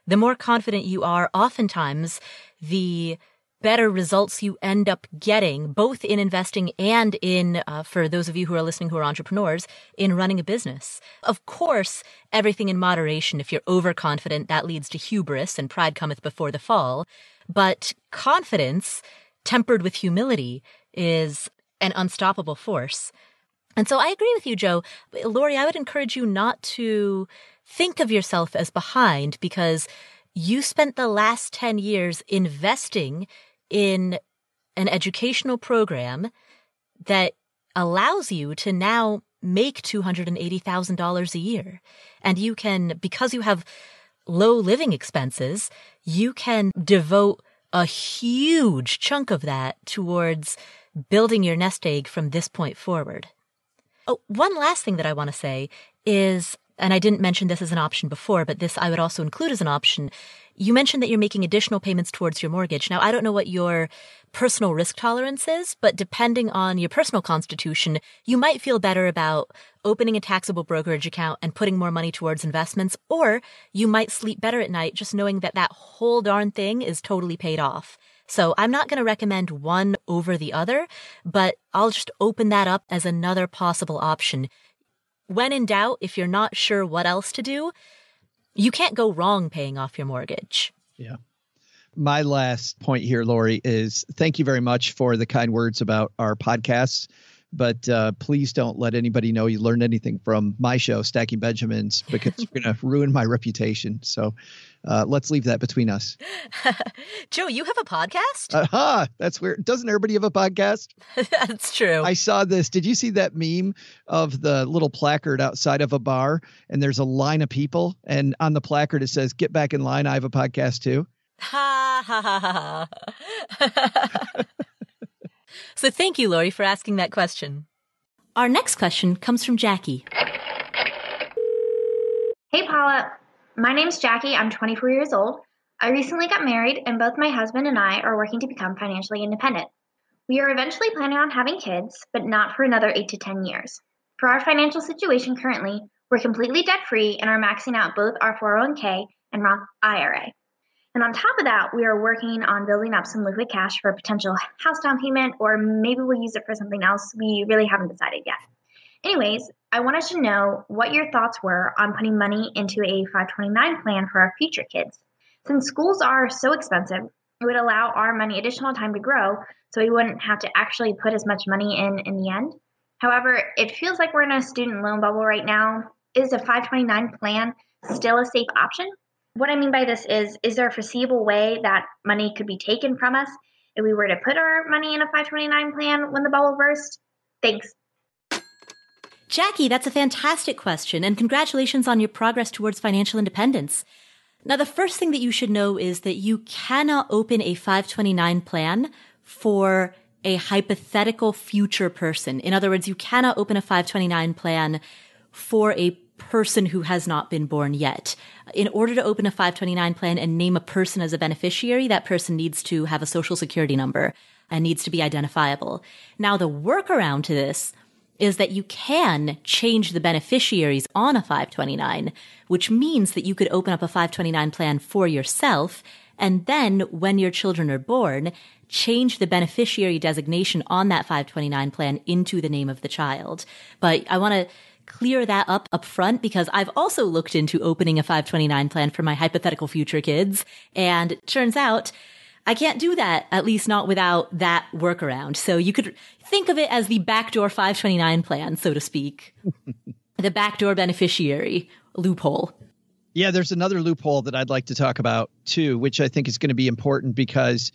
The 0.06 0.18
more 0.18 0.36
confident 0.36 0.86
you 0.86 1.04
are, 1.04 1.30
oftentimes 1.34 2.20
the 2.62 3.18
better 3.64 3.90
results 3.90 4.44
you 4.44 4.58
end 4.62 4.88
up 4.88 5.08
getting, 5.18 5.72
both 5.72 6.06
in 6.06 6.20
investing 6.20 6.72
and 6.78 7.16
in, 7.22 7.64
uh, 7.66 7.82
for 7.82 8.08
those 8.08 8.30
of 8.30 8.36
you 8.38 8.46
who 8.46 8.54
are 8.54 8.62
listening 8.62 8.90
who 8.90 8.98
are 8.98 9.04
entrepreneurs, 9.04 9.68
in 9.98 10.14
running 10.16 10.40
a 10.40 10.44
business. 10.44 11.02
Of 11.24 11.44
course, 11.48 12.04
everything 12.32 12.70
in 12.70 12.78
moderation. 12.78 13.40
If 13.40 13.52
you're 13.52 13.68
overconfident, 13.68 14.50
that 14.50 14.68
leads 14.68 14.90
to 14.90 15.00
hubris 15.00 15.58
and 15.58 15.70
pride 15.70 15.96
cometh 15.96 16.22
before 16.22 16.52
the 16.52 16.60
fall. 16.60 17.08
But 17.52 17.94
confidence, 18.12 19.02
tempered 19.44 19.82
with 19.82 19.96
humility, 19.96 20.62
is 20.94 21.50
an 21.82 21.94
unstoppable 21.96 22.56
force. 22.56 23.12
And 23.76 23.88
so 23.88 23.98
I 23.98 24.10
agree 24.10 24.32
with 24.36 24.46
you, 24.46 24.56
Joe. 24.56 24.84
Lori, 25.26 25.58
I 25.58 25.66
would 25.66 25.76
encourage 25.76 26.16
you 26.16 26.26
not 26.26 26.62
to 26.64 27.28
think 27.66 28.00
of 28.00 28.12
yourself 28.12 28.56
as 28.56 28.70
behind 28.70 29.40
because 29.40 29.88
you 30.36 30.62
spent 30.62 30.96
the 30.96 31.08
last 31.08 31.54
10 31.54 31.78
years 31.78 32.22
investing 32.28 33.28
in 33.74 34.20
an 34.78 34.88
educational 34.88 35.58
program 35.58 36.30
that 37.06 37.34
allows 37.76 38.32
you 38.32 38.56
to 38.56 38.72
now 38.72 39.22
make 39.42 39.82
$280,000 39.82 41.36
a 41.36 41.40
year. 41.40 41.82
And 42.22 42.38
you 42.38 42.56
can, 42.56 43.00
because 43.02 43.34
you 43.34 43.42
have 43.42 43.66
low 44.28 44.54
living 44.54 44.94
expenses, 44.94 45.70
you 46.04 46.32
can 46.34 46.72
devote 46.82 47.42
a 47.74 47.86
huge 47.86 49.00
chunk 49.00 49.32
of 49.32 49.42
that 49.42 49.76
towards 49.86 50.56
building 51.10 51.44
your 51.44 51.56
nest 51.56 51.86
egg 51.86 52.08
from 52.08 52.30
this 52.30 52.48
point 52.48 52.78
forward. 52.78 53.28
Oh, 54.08 54.20
one 54.28 54.56
last 54.56 54.84
thing 54.84 54.98
that 54.98 55.08
I 55.08 55.14
want 55.14 55.30
to 55.30 55.38
say 55.38 55.70
is, 56.06 56.58
and 56.78 56.94
I 56.94 57.00
didn't 57.00 57.22
mention 57.22 57.48
this 57.48 57.62
as 57.62 57.72
an 57.72 57.78
option 57.78 58.10
before, 58.10 58.46
but 58.46 58.60
this 58.60 58.78
I 58.78 58.90
would 58.90 59.00
also 59.00 59.22
include 59.22 59.52
as 59.52 59.62
an 59.62 59.68
option, 59.68 60.10
you 60.56 60.74
mentioned 60.74 61.02
that 61.02 61.10
you're 61.10 61.20
making 61.20 61.44
additional 61.44 61.80
payments 61.80 62.12
towards 62.12 62.42
your 62.42 62.52
mortgage. 62.52 62.90
Now, 62.90 63.00
I 63.00 63.12
don't 63.12 63.24
know 63.24 63.32
what 63.32 63.48
your 63.48 63.90
personal 64.32 64.74
risk 64.74 64.96
tolerance 64.96 65.48
is, 65.48 65.76
but 65.82 65.96
depending 65.96 66.50
on 66.50 66.78
your 66.78 66.90
personal 66.90 67.22
constitution, 67.22 68.00
you 68.26 68.38
might 68.38 68.62
feel 68.62 68.80
better 68.80 69.08
about 69.08 69.52
opening 69.86 70.16
a 70.16 70.20
taxable 70.20 70.64
brokerage 70.64 71.06
account 71.06 71.40
and 71.42 71.56
putting 71.56 71.78
more 71.78 71.92
money 71.92 72.12
towards 72.12 72.44
investments, 72.44 72.98
or 73.10 73.42
you 73.72 73.88
might 73.88 74.12
sleep 74.12 74.42
better 74.42 74.60
at 74.60 74.72
night 74.72 74.96
just 74.96 75.14
knowing 75.14 75.40
that 75.42 75.56
that 75.56 75.72
whole 75.72 76.22
darn 76.22 76.52
thing 76.52 76.82
is 76.82 77.02
totally 77.02 77.38
paid 77.38 77.60
off. 77.60 77.98
So 78.28 78.54
I'm 78.58 78.72
not 78.72 78.88
going 78.88 78.98
to 78.98 79.04
recommend 79.04 79.52
one 79.52 79.96
over 80.08 80.38
the 80.38 80.54
other, 80.54 80.88
but 81.26 81.56
I'll 81.74 81.92
just 81.92 82.10
open 82.20 82.50
that 82.50 82.68
up 82.68 82.84
as 82.90 83.06
another 83.06 83.48
possible 83.48 83.98
option. 84.00 84.50
When 85.28 85.52
in 85.54 85.66
doubt, 85.66 85.98
if 86.02 86.18
you're 86.18 86.28
not 86.28 86.56
sure 86.56 86.86
what 86.86 87.06
else 87.06 87.32
to 87.34 87.42
do, 87.42 87.72
You 88.56 88.70
can't 88.72 88.94
go 88.94 89.12
wrong 89.12 89.50
paying 89.50 89.78
off 89.78 89.98
your 89.98 90.06
mortgage. 90.06 90.74
Yeah. 90.96 91.16
My 91.96 92.22
last 92.22 92.80
point 92.80 93.04
here, 93.04 93.24
Lori, 93.24 93.62
is 93.64 94.06
thank 94.14 94.38
you 94.40 94.46
very 94.46 94.60
much 94.62 94.92
for 94.92 95.18
the 95.18 95.26
kind 95.26 95.52
words 95.52 95.82
about 95.82 96.12
our 96.20 96.36
podcasts. 96.36 97.08
But 97.52 97.88
uh, 97.88 98.14
please 98.14 98.52
don't 98.52 98.80
let 98.80 98.96
anybody 98.96 99.32
know 99.32 99.46
you 99.46 99.60
learned 99.60 99.84
anything 99.84 100.20
from 100.24 100.56
my 100.58 100.78
show, 100.78 101.04
Stacking 101.04 101.40
Benjamins, 101.40 102.04
because 102.10 102.34
you're 102.38 102.62
going 102.62 102.76
to 102.76 102.86
ruin 102.86 103.12
my 103.12 103.26
reputation. 103.26 104.00
So 104.02 104.34
uh, 104.88 105.06
let's 105.08 105.32
leave 105.32 105.46
that 105.46 105.60
between 105.60 105.90
us. 105.90 106.18
Joe, 107.32 107.48
you 107.48 107.64
have 107.64 107.78
a 107.80 107.84
podcast? 107.84 108.54
Aha, 108.54 109.08
that's 109.18 109.40
weird. 109.40 109.64
Doesn't 109.64 109.88
everybody 109.88 110.14
have 110.14 110.24
a 110.24 110.32
podcast? 110.32 110.90
that's 111.32 111.76
true. 111.76 112.02
I 112.04 112.14
saw 112.14 112.44
this. 112.46 112.70
Did 112.70 112.86
you 112.86 112.96
see 112.96 113.12
that 113.12 113.36
meme 113.36 113.76
of 114.08 114.42
the 114.42 114.66
little 114.66 114.90
placard 114.90 115.42
outside 115.42 115.82
of 115.82 115.94
a 115.94 116.00
bar 116.00 116.42
and 116.70 116.82
there's 116.82 117.00
a 117.00 117.04
line 117.04 117.42
of 117.42 117.50
people 117.50 117.96
and 118.04 118.36
on 118.40 118.54
the 118.54 118.62
placard 118.62 119.04
it 119.04 119.08
says, 119.08 119.34
"Get 119.34 119.54
back 119.54 119.74
in 119.74 119.82
line. 119.82 120.08
I 120.08 120.14
have 120.14 120.24
a 120.24 120.30
podcast 120.30 120.82
too." 120.82 121.08
Ha 121.40 122.04
ha 122.06 122.22
ha 122.22 122.88
ha. 123.60 124.44
so 125.76 125.90
thank 125.90 126.18
you, 126.18 126.30
Lori, 126.30 126.50
for 126.50 126.64
asking 126.64 126.98
that 126.98 127.12
question. 127.12 127.66
Our 128.36 128.50
next 128.50 128.76
question 128.76 129.16
comes 129.16 129.46
from 129.46 129.58
Jacqui. 129.58 130.04
Hey, 132.50 132.68
Paula. 132.68 133.12
My 133.56 133.72
name's 133.72 134.00
Jacqui. 134.00 134.36
I'm 134.36 134.50
24 134.50 134.90
years 134.90 135.14
old. 135.14 135.40
I 135.80 135.90
recently 135.90 136.28
got 136.28 136.44
married, 136.44 136.82
and 136.88 136.98
both 136.98 137.20
my 137.20 137.30
husband 137.30 137.68
and 137.68 137.78
I 137.78 138.00
are 138.00 138.18
working 138.18 138.40
to 138.40 138.48
become 138.48 138.76
financially 138.76 139.22
independent. 139.22 139.68
We 140.28 140.40
are 140.40 140.50
eventually 140.50 140.90
planning 140.96 141.20
on 141.20 141.30
having 141.30 141.60
kids, 141.60 142.04
but 142.14 142.26
not 142.26 142.56
for 142.56 142.64
another 142.64 142.92
8 142.96 143.08
to 143.10 143.18
10 143.18 143.46
years. 143.46 143.80
For 144.18 144.28
our 144.28 144.40
financial 144.40 144.82
situation 144.82 145.36
currently, 145.36 145.82
we're 146.10 146.18
completely 146.18 146.64
debt 146.64 146.88
free 146.90 147.20
and 147.22 147.30
are 147.30 147.40
maxing 147.40 147.76
out 147.76 147.96
both 147.96 148.16
our 148.22 148.36
401k 148.40 149.06
and 149.34 149.44
Roth 149.44 149.68
IRA. 149.84 150.32
And 150.96 151.04
on 151.04 151.14
top 151.14 151.38
of 151.38 151.46
that, 151.46 151.76
we 151.76 151.86
are 151.86 152.02
working 152.02 152.42
on 152.44 152.66
building 152.66 152.96
up 152.96 153.06
some 153.06 153.24
liquid 153.24 153.50
cash 153.50 153.80
for 153.82 153.92
a 153.92 153.96
potential 153.96 154.36
house 154.58 154.80
down 154.80 155.00
payment, 155.00 155.36
or 155.40 155.60
maybe 155.60 156.02
we'll 156.02 156.24
use 156.24 156.36
it 156.36 156.44
for 156.48 156.56
something 156.56 156.84
else. 156.84 157.14
We 157.16 157.46
really 157.48 157.68
haven't 157.68 157.90
decided 157.90 158.24
yet. 158.26 158.38
Anyways, 159.04 159.52
I 159.74 159.80
wanted 159.80 160.04
to 160.10 160.22
know 160.22 160.66
what 160.68 160.94
your 160.94 161.10
thoughts 161.10 161.40
were 161.42 161.74
on 161.80 161.94
putting 161.94 162.16
money 162.16 162.52
into 162.54 162.82
a 162.82 163.06
529 163.12 163.82
plan 163.82 164.08
for 164.12 164.22
our 164.22 164.32
future 164.38 164.66
kids. 164.72 165.00
Since 165.48 165.66
schools 165.66 166.00
are 166.00 166.30
so 166.30 166.54
expensive, 166.54 167.06
it 167.42 167.46
would 167.46 167.56
allow 167.56 167.92
our 167.96 168.14
money 168.14 168.38
additional 168.38 168.76
time 168.76 168.94
to 168.94 169.00
grow 169.00 169.38
so 169.74 169.82
we 169.82 169.90
wouldn't 169.90 170.22
have 170.22 170.38
to 170.40 170.50
actually 170.56 170.94
put 171.02 171.16
as 171.16 171.26
much 171.26 171.46
money 171.48 171.76
in 171.80 171.98
in 172.06 172.18
the 172.18 172.30
end. 172.30 172.54
However, 173.00 173.42
it 173.58 173.76
feels 173.76 173.98
like 173.98 174.14
we're 174.14 174.22
in 174.22 174.32
a 174.32 174.44
student 174.44 174.84
loan 174.84 175.02
bubble 175.02 175.26
right 175.26 175.44
now. 175.44 175.86
Is 176.14 176.34
a 176.34 176.38
529 176.38 177.18
plan 177.18 177.54
still 177.96 178.20
a 178.20 178.26
safe 178.28 178.48
option? 178.56 178.88
What 179.34 179.50
I 179.50 179.56
mean 179.56 179.72
by 179.72 179.86
this 179.86 180.06
is, 180.06 180.38
is 180.44 180.56
there 180.56 180.68
a 180.68 180.72
foreseeable 180.72 181.26
way 181.26 181.58
that 181.64 181.88
money 182.06 182.32
could 182.38 182.46
be 182.46 182.60
taken 182.60 182.96
from 182.96 183.16
us 183.16 183.30
if 183.76 183.84
we 183.84 183.96
were 183.96 184.08
to 184.08 184.22
put 184.24 184.38
our 184.38 184.70
money 184.70 184.94
in 184.94 185.02
a 185.02 185.08
529 185.08 185.74
plan 185.74 186.12
when 186.12 186.22
the 186.22 186.30
bubble 186.30 186.56
burst? 186.60 187.00
Thanks. 187.42 187.74
Jacqui, 189.34 189.68
that's 189.68 189.88
a 189.88 189.92
fantastic 189.92 190.58
question, 190.58 191.04
and 191.04 191.18
congratulations 191.18 191.88
on 191.88 192.00
your 192.00 192.08
progress 192.08 192.52
towards 192.52 192.80
financial 192.80 193.18
independence. 193.18 193.84
Now, 194.46 194.58
the 194.58 194.64
first 194.64 195.00
thing 195.00 195.10
that 195.10 195.22
you 195.22 195.32
should 195.32 195.50
know 195.50 195.76
is 195.76 196.02
that 196.02 196.18
you 196.18 196.38
cannot 196.46 197.08
open 197.10 197.42
a 197.42 197.56
529 197.56 198.42
plan 198.42 198.92
for 199.24 199.96
a 200.24 200.36
hypothetical 200.36 201.34
future 201.34 201.90
person. 201.90 202.42
In 202.42 202.54
other 202.54 202.70
words, 202.70 202.88
you 202.88 202.94
cannot 202.94 203.36
open 203.36 203.58
a 203.58 203.62
529 203.62 204.36
plan 204.36 204.80
for 205.32 205.74
a 205.80 205.98
person 206.20 206.68
who 206.68 206.84
has 206.84 207.08
not 207.08 207.32
been 207.32 207.48
born 207.48 207.74
yet. 207.74 208.16
In 208.54 208.68
order 208.68 208.94
to 208.94 209.04
open 209.04 209.26
a 209.26 209.32
529 209.32 209.96
plan 209.96 210.20
and 210.20 210.38
name 210.38 210.56
a 210.56 210.60
person 210.60 211.02
as 211.02 211.12
a 211.12 211.18
beneficiary, 211.18 211.88
that 211.88 212.06
person 212.06 212.36
needs 212.36 212.62
to 212.62 212.86
have 212.86 213.02
a 213.02 213.08
social 213.08 213.36
security 213.36 213.76
number 213.76 214.14
and 214.52 214.62
needs 214.62 214.84
to 214.84 214.92
be 214.92 215.02
identifiable. 215.02 215.84
Now, 216.20 216.38
the 216.38 216.48
workaround 216.48 217.24
to 217.24 217.34
this 217.34 217.74
is 218.20 218.38
that 218.38 218.52
you 218.52 218.64
can 218.64 219.38
change 219.44 219.92
the 219.92 220.00
beneficiaries 220.00 220.88
on 220.96 221.16
a 221.16 221.22
529, 221.22 222.12
which 222.48 222.70
means 222.70 223.14
that 223.14 223.26
you 223.26 223.36
could 223.36 223.50
open 223.52 223.74
up 223.74 223.82
a 223.82 223.88
529 223.88 224.52
plan 224.52 224.80
for 224.80 225.08
yourself. 225.08 225.84
And 226.18 226.46
then 226.46 226.82
when 226.92 227.18
your 227.18 227.32
children 227.32 227.72
are 227.72 227.80
born, 227.80 228.32
change 228.70 229.20
the 229.20 229.28
beneficiary 229.28 230.00
designation 230.00 230.64
on 230.68 230.90
that 230.90 231.06
529 231.06 231.72
plan 231.72 232.00
into 232.06 232.42
the 232.42 232.50
name 232.50 232.70
of 232.70 232.82
the 232.82 232.88
child. 232.88 233.46
But 233.80 234.06
I 234.10 234.18
want 234.18 234.34
to 234.34 234.54
clear 234.86 235.26
that 235.26 235.48
up 235.48 235.70
up 235.72 235.86
front 235.86 236.22
because 236.22 236.50
I've 236.54 236.70
also 236.76 237.06
looked 237.06 237.36
into 237.36 237.60
opening 237.62 238.00
a 238.00 238.04
529 238.04 238.70
plan 238.70 238.90
for 238.90 239.04
my 239.04 239.14
hypothetical 239.14 239.68
future 239.68 240.02
kids. 240.02 240.46
And 240.76 241.18
turns 241.26 241.56
out 241.56 241.92
I 242.46 242.56
can't 242.56 242.80
do 242.80 242.96
that, 242.96 243.28
at 243.32 243.46
least 243.46 243.68
not 243.68 243.88
without 243.88 244.38
that 244.38 244.66
workaround. 244.74 245.38
So 245.38 245.58
you 245.58 245.72
could 245.72 245.96
think 246.26 246.50
of 246.50 246.58
it 246.58 246.70
as 246.72 246.88
the 246.88 247.00
backdoor 247.00 247.50
529 247.50 248.24
plan, 248.24 248.58
so 248.58 248.74
to 248.74 248.82
speak. 248.82 249.34
the 250.18 250.32
backdoor 250.32 250.76
beneficiary 250.76 251.70
loophole. 251.96 252.54
Yeah, 253.14 253.32
there's 253.32 253.52
another 253.52 253.82
loophole 253.82 254.24
that 254.24 254.36
I'd 254.36 254.50
like 254.50 254.66
to 254.66 254.76
talk 254.76 255.00
about 255.00 255.30
too, 255.46 255.78
which 255.78 256.02
I 256.02 256.08
think 256.08 256.28
is 256.28 256.38
going 256.38 256.50
to 256.50 256.56
be 256.56 256.68
important 256.68 257.16
because 257.16 257.72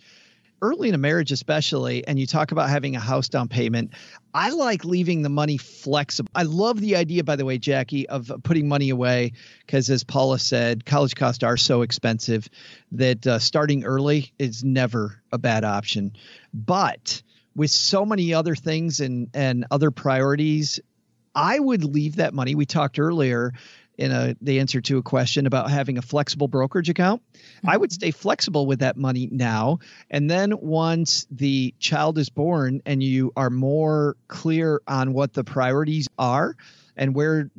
early 0.61 0.89
in 0.89 0.95
a 0.95 0.97
marriage 0.97 1.31
especially 1.31 2.05
and 2.07 2.19
you 2.19 2.25
talk 2.25 2.51
about 2.51 2.69
having 2.69 2.95
a 2.95 2.99
house 2.99 3.29
down 3.29 3.47
payment 3.47 3.93
i 4.33 4.49
like 4.49 4.83
leaving 4.85 5.21
the 5.21 5.29
money 5.29 5.57
flexible 5.57 6.29
i 6.35 6.43
love 6.43 6.79
the 6.81 6.95
idea 6.95 7.23
by 7.23 7.35
the 7.35 7.45
way 7.45 7.57
jacqui 7.57 8.05
of 8.05 8.31
putting 8.43 8.67
money 8.67 8.89
away 8.89 9.31
because 9.65 9.89
as 9.89 10.03
paula 10.03 10.39
said 10.39 10.85
college 10.85 11.15
costs 11.15 11.43
are 11.43 11.57
so 11.57 11.81
expensive 11.81 12.47
that 12.91 13.25
uh, 13.25 13.39
starting 13.39 13.83
early 13.83 14.31
is 14.39 14.63
never 14.63 15.21
a 15.31 15.37
bad 15.37 15.63
option 15.63 16.11
but 16.53 17.21
with 17.55 17.71
so 17.71 18.05
many 18.05 18.33
other 18.33 18.55
things 18.55 18.99
and 18.99 19.29
and 19.33 19.65
other 19.71 19.91
priorities 19.91 20.79
I 21.35 21.59
would 21.59 21.83
leave 21.83 22.15
that 22.17 22.33
money. 22.33 22.55
We 22.55 22.65
talked 22.65 22.99
earlier 22.99 23.53
in 23.99 24.11
a 24.11 24.33
the 24.41 24.59
answer 24.59 24.79
to 24.79 24.97
a 24.97 25.03
question 25.03 25.45
about 25.45 25.69
having 25.69 25.97
a 25.97 26.01
flexible 26.01 26.47
brokerage 26.47 26.89
account. 26.89 27.21
Mm-hmm. 27.33 27.69
I 27.69 27.77
would 27.77 27.91
stay 27.91 28.11
flexible 28.11 28.65
with 28.65 28.79
that 28.79 28.97
money 28.97 29.27
now 29.31 29.79
and 30.09 30.31
then 30.31 30.53
once 30.59 31.27
the 31.29 31.73
child 31.79 32.17
is 32.17 32.29
born 32.29 32.81
and 32.85 33.03
you 33.03 33.33
are 33.35 33.49
more 33.49 34.15
clear 34.27 34.81
on 34.87 35.13
what 35.13 35.33
the 35.33 35.43
priorities 35.43 36.07
are 36.17 36.55
and 36.95 37.13
where 37.13 37.51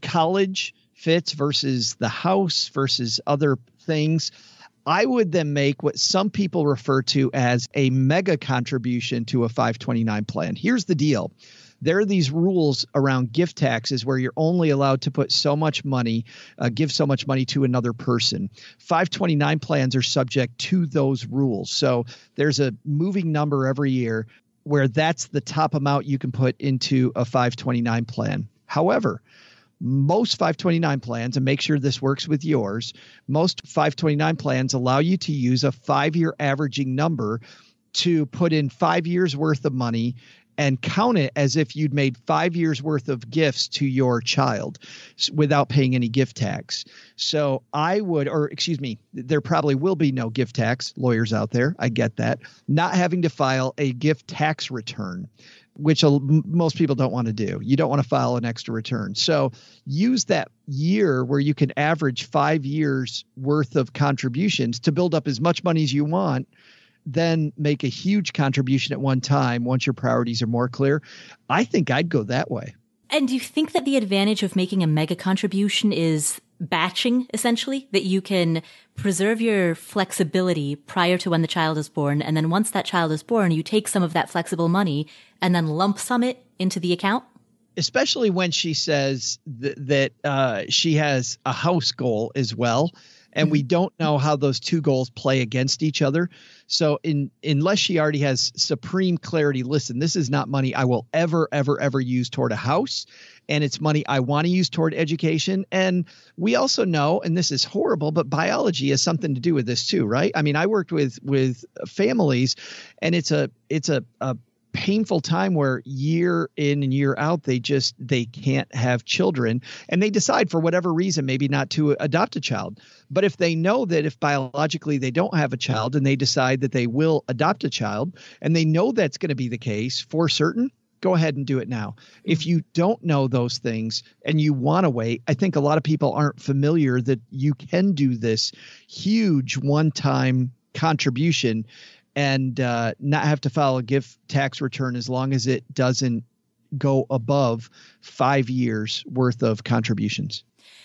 college 0.00 0.74
fits 0.94 1.32
versus 1.32 1.96
the 1.96 2.08
house 2.08 2.68
versus 2.68 3.20
other 3.26 3.58
things 3.80 4.30
I 4.86 5.04
would 5.04 5.32
then 5.32 5.52
make 5.52 5.82
what 5.82 5.98
some 5.98 6.30
people 6.30 6.66
refer 6.66 7.02
to 7.02 7.30
as 7.34 7.68
a 7.74 7.90
mega 7.90 8.38
contribution 8.38 9.26
to 9.26 9.44
a 9.44 9.48
529 9.50 10.24
plan. 10.24 10.56
Here's 10.56 10.86
the 10.86 10.94
deal 10.94 11.30
there 11.80 11.98
are 11.98 12.04
these 12.04 12.30
rules 12.30 12.86
around 12.94 13.32
gift 13.32 13.56
taxes 13.56 14.04
where 14.04 14.18
you're 14.18 14.32
only 14.36 14.70
allowed 14.70 15.02
to 15.02 15.10
put 15.10 15.32
so 15.32 15.56
much 15.56 15.84
money, 15.84 16.24
uh, 16.58 16.70
give 16.72 16.92
so 16.92 17.06
much 17.06 17.26
money 17.26 17.44
to 17.46 17.64
another 17.64 17.92
person. 17.92 18.50
529 18.78 19.58
plans 19.58 19.96
are 19.96 20.02
subject 20.02 20.58
to 20.58 20.86
those 20.86 21.26
rules. 21.26 21.70
So 21.70 22.04
there's 22.34 22.60
a 22.60 22.74
moving 22.84 23.32
number 23.32 23.66
every 23.66 23.90
year 23.90 24.26
where 24.64 24.88
that's 24.88 25.28
the 25.28 25.40
top 25.40 25.74
amount 25.74 26.06
you 26.06 26.18
can 26.18 26.32
put 26.32 26.60
into 26.60 27.12
a 27.16 27.24
529 27.24 28.04
plan. 28.04 28.48
However, 28.66 29.22
most 29.80 30.38
529 30.38 31.00
plans, 31.00 31.36
and 31.36 31.44
make 31.44 31.60
sure 31.60 31.78
this 31.78 32.02
works 32.02 32.26
with 32.26 32.44
yours, 32.44 32.92
most 33.28 33.66
529 33.66 34.36
plans 34.36 34.74
allow 34.74 34.98
you 34.98 35.16
to 35.18 35.32
use 35.32 35.64
a 35.64 35.72
five 35.72 36.16
year 36.16 36.34
averaging 36.38 36.94
number 36.94 37.40
to 37.94 38.26
put 38.26 38.52
in 38.52 38.68
five 38.68 39.06
years 39.06 39.36
worth 39.36 39.64
of 39.64 39.72
money 39.72 40.16
and 40.58 40.82
count 40.82 41.16
it 41.16 41.32
as 41.36 41.56
if 41.56 41.76
you'd 41.76 41.94
made 41.94 42.18
five 42.26 42.56
years 42.56 42.82
worth 42.82 43.08
of 43.08 43.30
gifts 43.30 43.68
to 43.68 43.86
your 43.86 44.20
child 44.20 44.78
without 45.32 45.68
paying 45.68 45.94
any 45.94 46.08
gift 46.08 46.36
tax. 46.36 46.84
So 47.16 47.62
I 47.72 48.00
would, 48.00 48.28
or 48.28 48.48
excuse 48.48 48.80
me, 48.80 48.98
there 49.14 49.40
probably 49.40 49.76
will 49.76 49.96
be 49.96 50.10
no 50.10 50.28
gift 50.28 50.56
tax. 50.56 50.92
Lawyers 50.96 51.32
out 51.32 51.52
there, 51.52 51.76
I 51.78 51.88
get 51.88 52.16
that. 52.16 52.40
Not 52.66 52.94
having 52.94 53.22
to 53.22 53.30
file 53.30 53.72
a 53.78 53.92
gift 53.92 54.28
tax 54.28 54.70
return 54.70 55.28
which 55.78 56.02
most 56.02 56.76
people 56.76 56.96
don't 56.96 57.12
want 57.12 57.28
to 57.28 57.32
do. 57.32 57.60
You 57.62 57.76
don't 57.76 57.88
want 57.88 58.02
to 58.02 58.08
file 58.08 58.36
an 58.36 58.44
extra 58.44 58.74
return. 58.74 59.14
So 59.14 59.52
use 59.86 60.24
that 60.24 60.50
year 60.66 61.24
where 61.24 61.38
you 61.38 61.54
can 61.54 61.72
average 61.76 62.28
five 62.28 62.66
years 62.66 63.24
worth 63.36 63.76
of 63.76 63.92
contributions 63.92 64.80
to 64.80 64.90
build 64.90 65.14
up 65.14 65.28
as 65.28 65.40
much 65.40 65.62
money 65.62 65.84
as 65.84 65.92
you 65.92 66.04
want 66.04 66.48
then 67.12 67.52
make 67.56 67.84
a 67.84 67.88
huge 67.88 68.32
contribution 68.32 68.92
at 68.92 69.00
one 69.00 69.20
time 69.20 69.64
once 69.64 69.86
your 69.86 69.94
priorities 69.94 70.42
are 70.42 70.46
more 70.46 70.68
clear. 70.68 71.02
I 71.48 71.64
think 71.64 71.90
I'd 71.90 72.08
go 72.08 72.22
that 72.24 72.50
way. 72.50 72.74
And 73.10 73.26
do 73.26 73.34
you 73.34 73.40
think 73.40 73.72
that 73.72 73.84
the 73.84 73.96
advantage 73.96 74.42
of 74.42 74.54
making 74.54 74.82
a 74.82 74.86
mega 74.86 75.16
contribution 75.16 75.92
is 75.92 76.40
batching 76.60 77.26
essentially 77.32 77.88
that 77.92 78.02
you 78.02 78.20
can 78.20 78.62
preserve 78.96 79.40
your 79.40 79.74
flexibility 79.74 80.74
prior 80.74 81.16
to 81.16 81.30
when 81.30 81.40
the 81.40 81.48
child 81.48 81.78
is 81.78 81.88
born 81.88 82.20
and 82.20 82.36
then 82.36 82.50
once 82.50 82.70
that 82.72 82.84
child 82.84 83.12
is 83.12 83.22
born 83.22 83.52
you 83.52 83.62
take 83.62 83.86
some 83.86 84.02
of 84.02 84.12
that 84.12 84.28
flexible 84.28 84.68
money 84.68 85.06
and 85.40 85.54
then 85.54 85.68
lump 85.68 86.00
sum 86.00 86.24
it 86.24 86.44
into 86.58 86.80
the 86.80 86.92
account 86.92 87.22
especially 87.76 88.28
when 88.28 88.50
she 88.50 88.74
says 88.74 89.38
th- 89.60 89.76
that 89.78 90.12
uh, 90.24 90.64
she 90.68 90.94
has 90.94 91.38
a 91.46 91.52
house 91.52 91.92
goal 91.92 92.32
as 92.34 92.56
well 92.56 92.90
and 93.38 93.46
mm-hmm. 93.46 93.52
we 93.52 93.62
don't 93.62 93.92
know 94.00 94.18
how 94.18 94.34
those 94.34 94.58
two 94.58 94.80
goals 94.80 95.10
play 95.10 95.40
against 95.40 95.82
each 95.82 96.02
other. 96.02 96.28
So 96.66 96.98
in 97.02 97.30
unless 97.42 97.78
she 97.78 97.98
already 97.98 98.18
has 98.18 98.52
supreme 98.56 99.16
clarity, 99.16 99.62
listen, 99.62 100.00
this 100.00 100.16
is 100.16 100.28
not 100.28 100.48
money 100.48 100.74
I 100.74 100.84
will 100.84 101.06
ever 101.12 101.48
ever 101.52 101.80
ever 101.80 102.00
use 102.00 102.28
toward 102.28 102.52
a 102.52 102.56
house 102.56 103.06
and 103.48 103.62
it's 103.62 103.80
money 103.80 104.04
I 104.06 104.20
want 104.20 104.46
to 104.46 104.50
use 104.50 104.68
toward 104.68 104.92
education 104.92 105.64
and 105.70 106.04
we 106.36 106.56
also 106.56 106.84
know 106.84 107.20
and 107.20 107.38
this 107.38 107.52
is 107.52 107.64
horrible 107.64 108.10
but 108.10 108.28
biology 108.28 108.90
has 108.90 109.02
something 109.02 109.36
to 109.36 109.40
do 109.40 109.54
with 109.54 109.66
this 109.66 109.86
too, 109.86 110.04
right? 110.04 110.32
I 110.34 110.42
mean, 110.42 110.56
I 110.56 110.66
worked 110.66 110.90
with 110.90 111.18
with 111.22 111.64
families 111.86 112.56
and 113.00 113.14
it's 113.14 113.30
a 113.30 113.50
it's 113.70 113.88
a, 113.88 114.04
a 114.20 114.36
painful 114.78 115.20
time 115.20 115.54
where 115.54 115.82
year 115.84 116.48
in 116.56 116.84
and 116.84 116.94
year 116.94 117.12
out 117.18 117.42
they 117.42 117.58
just 117.58 117.96
they 117.98 118.24
can't 118.24 118.72
have 118.72 119.04
children 119.04 119.60
and 119.88 120.00
they 120.00 120.08
decide 120.08 120.48
for 120.48 120.60
whatever 120.60 120.94
reason 120.94 121.26
maybe 121.26 121.48
not 121.48 121.68
to 121.68 121.96
adopt 121.98 122.36
a 122.36 122.40
child 122.40 122.78
but 123.10 123.24
if 123.24 123.36
they 123.36 123.56
know 123.56 123.84
that 123.84 124.06
if 124.06 124.20
biologically 124.20 124.96
they 124.96 125.10
don't 125.10 125.36
have 125.36 125.52
a 125.52 125.56
child 125.56 125.96
and 125.96 126.06
they 126.06 126.14
decide 126.14 126.60
that 126.60 126.70
they 126.70 126.86
will 126.86 127.24
adopt 127.26 127.64
a 127.64 127.68
child 127.68 128.16
and 128.40 128.54
they 128.54 128.64
know 128.64 128.92
that's 128.92 129.18
going 129.18 129.30
to 129.30 129.34
be 129.34 129.48
the 129.48 129.58
case 129.58 130.00
for 130.00 130.28
certain 130.28 130.70
go 131.00 131.14
ahead 131.14 131.36
and 131.36 131.46
do 131.46 131.60
it 131.60 131.68
now. 131.68 131.94
If 132.24 132.44
you 132.44 132.62
don't 132.74 133.04
know 133.04 133.28
those 133.28 133.58
things 133.58 134.02
and 134.24 134.40
you 134.40 134.52
want 134.52 134.82
to 134.82 134.90
wait, 134.90 135.22
I 135.28 135.34
think 135.34 135.54
a 135.54 135.60
lot 135.60 135.78
of 135.78 135.84
people 135.84 136.12
aren't 136.12 136.42
familiar 136.42 137.00
that 137.00 137.20
you 137.30 137.54
can 137.54 137.92
do 137.92 138.16
this 138.16 138.50
huge 138.88 139.56
one 139.56 139.92
time 139.92 140.50
contribution 140.74 141.66
and 142.18 142.58
uh, 142.58 142.94
not 142.98 143.22
have 143.22 143.40
to 143.40 143.48
file 143.48 143.76
a 143.76 143.82
gift 143.82 144.18
tax 144.26 144.60
return 144.60 144.96
as 144.96 145.08
long 145.08 145.32
as 145.32 145.46
it 145.46 145.62
doesn't 145.72 146.24
go 146.76 147.06
above 147.10 147.70
five 148.00 148.50
years 148.50 149.04
worth 149.06 149.40
of 149.40 149.62
contributions. 149.62 150.42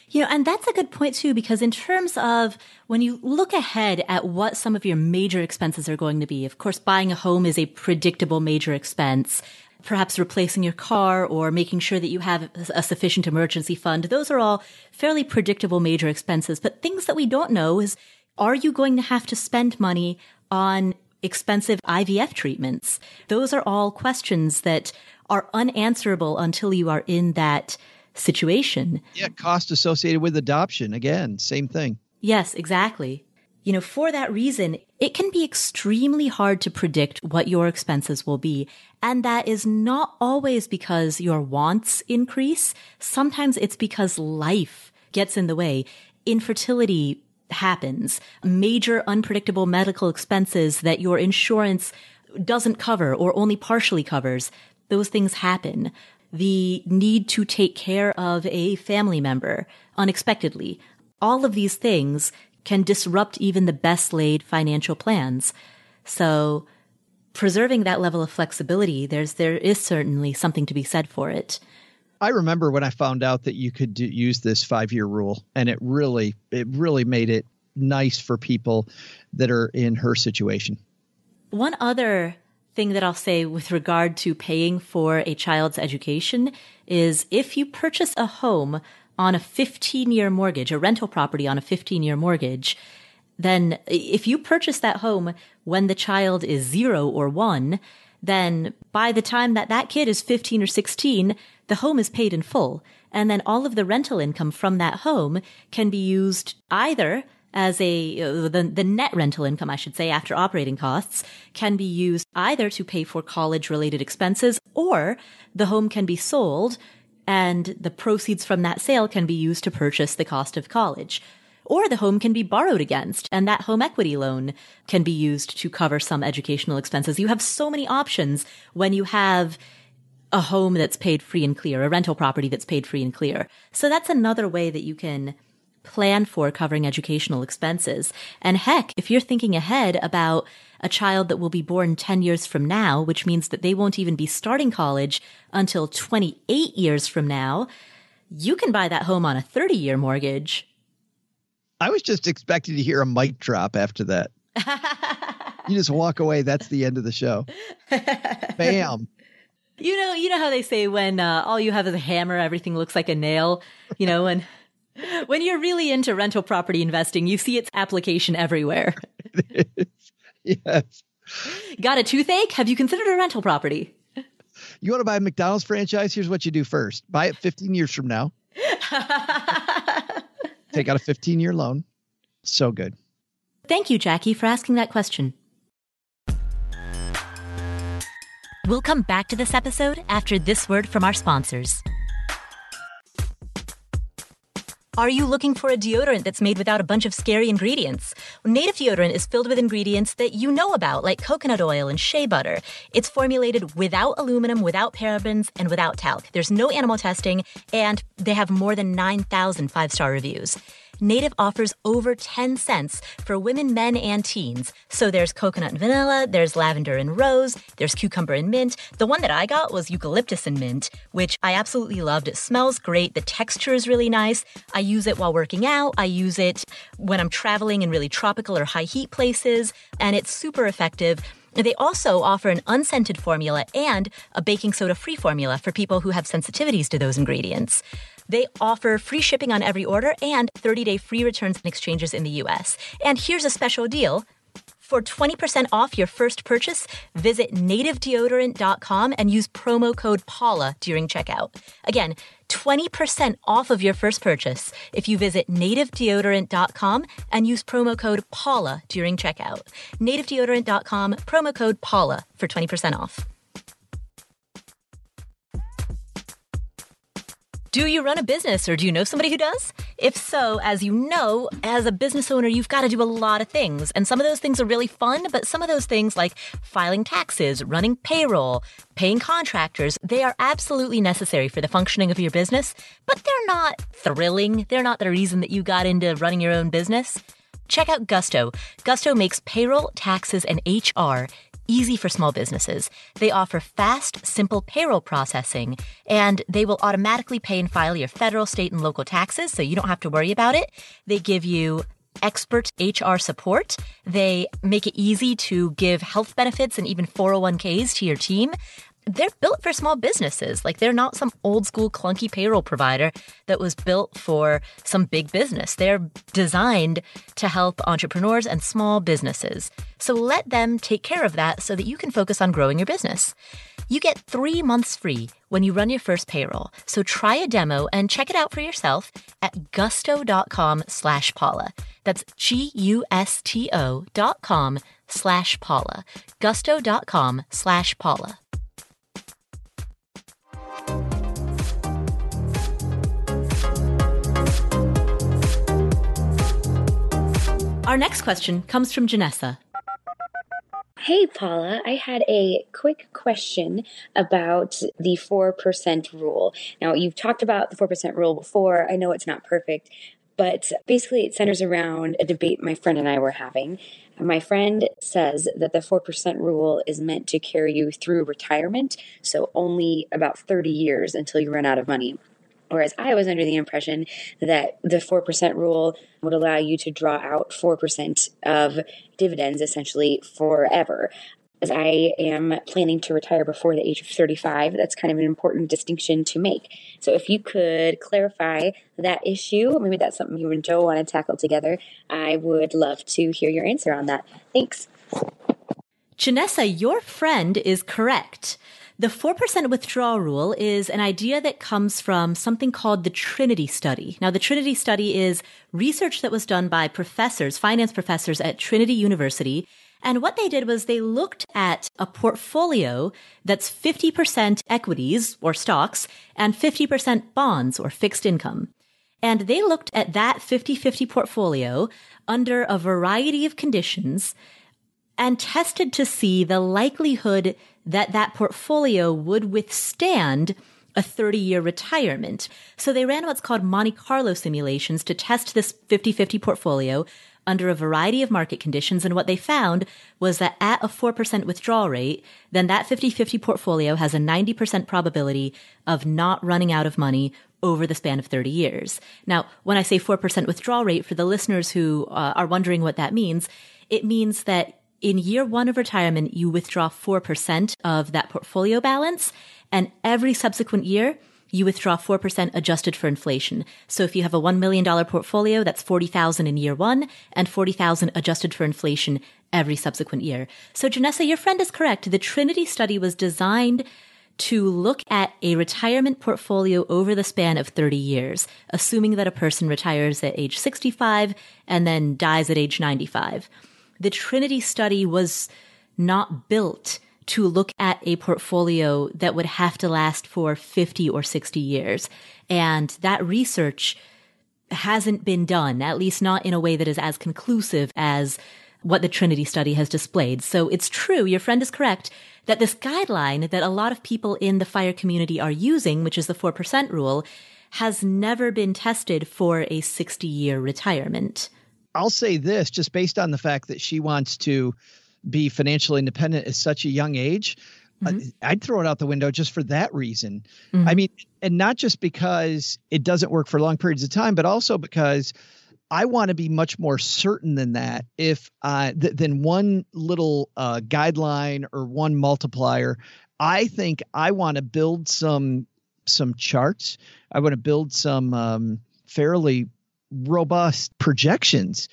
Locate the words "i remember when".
72.23-72.85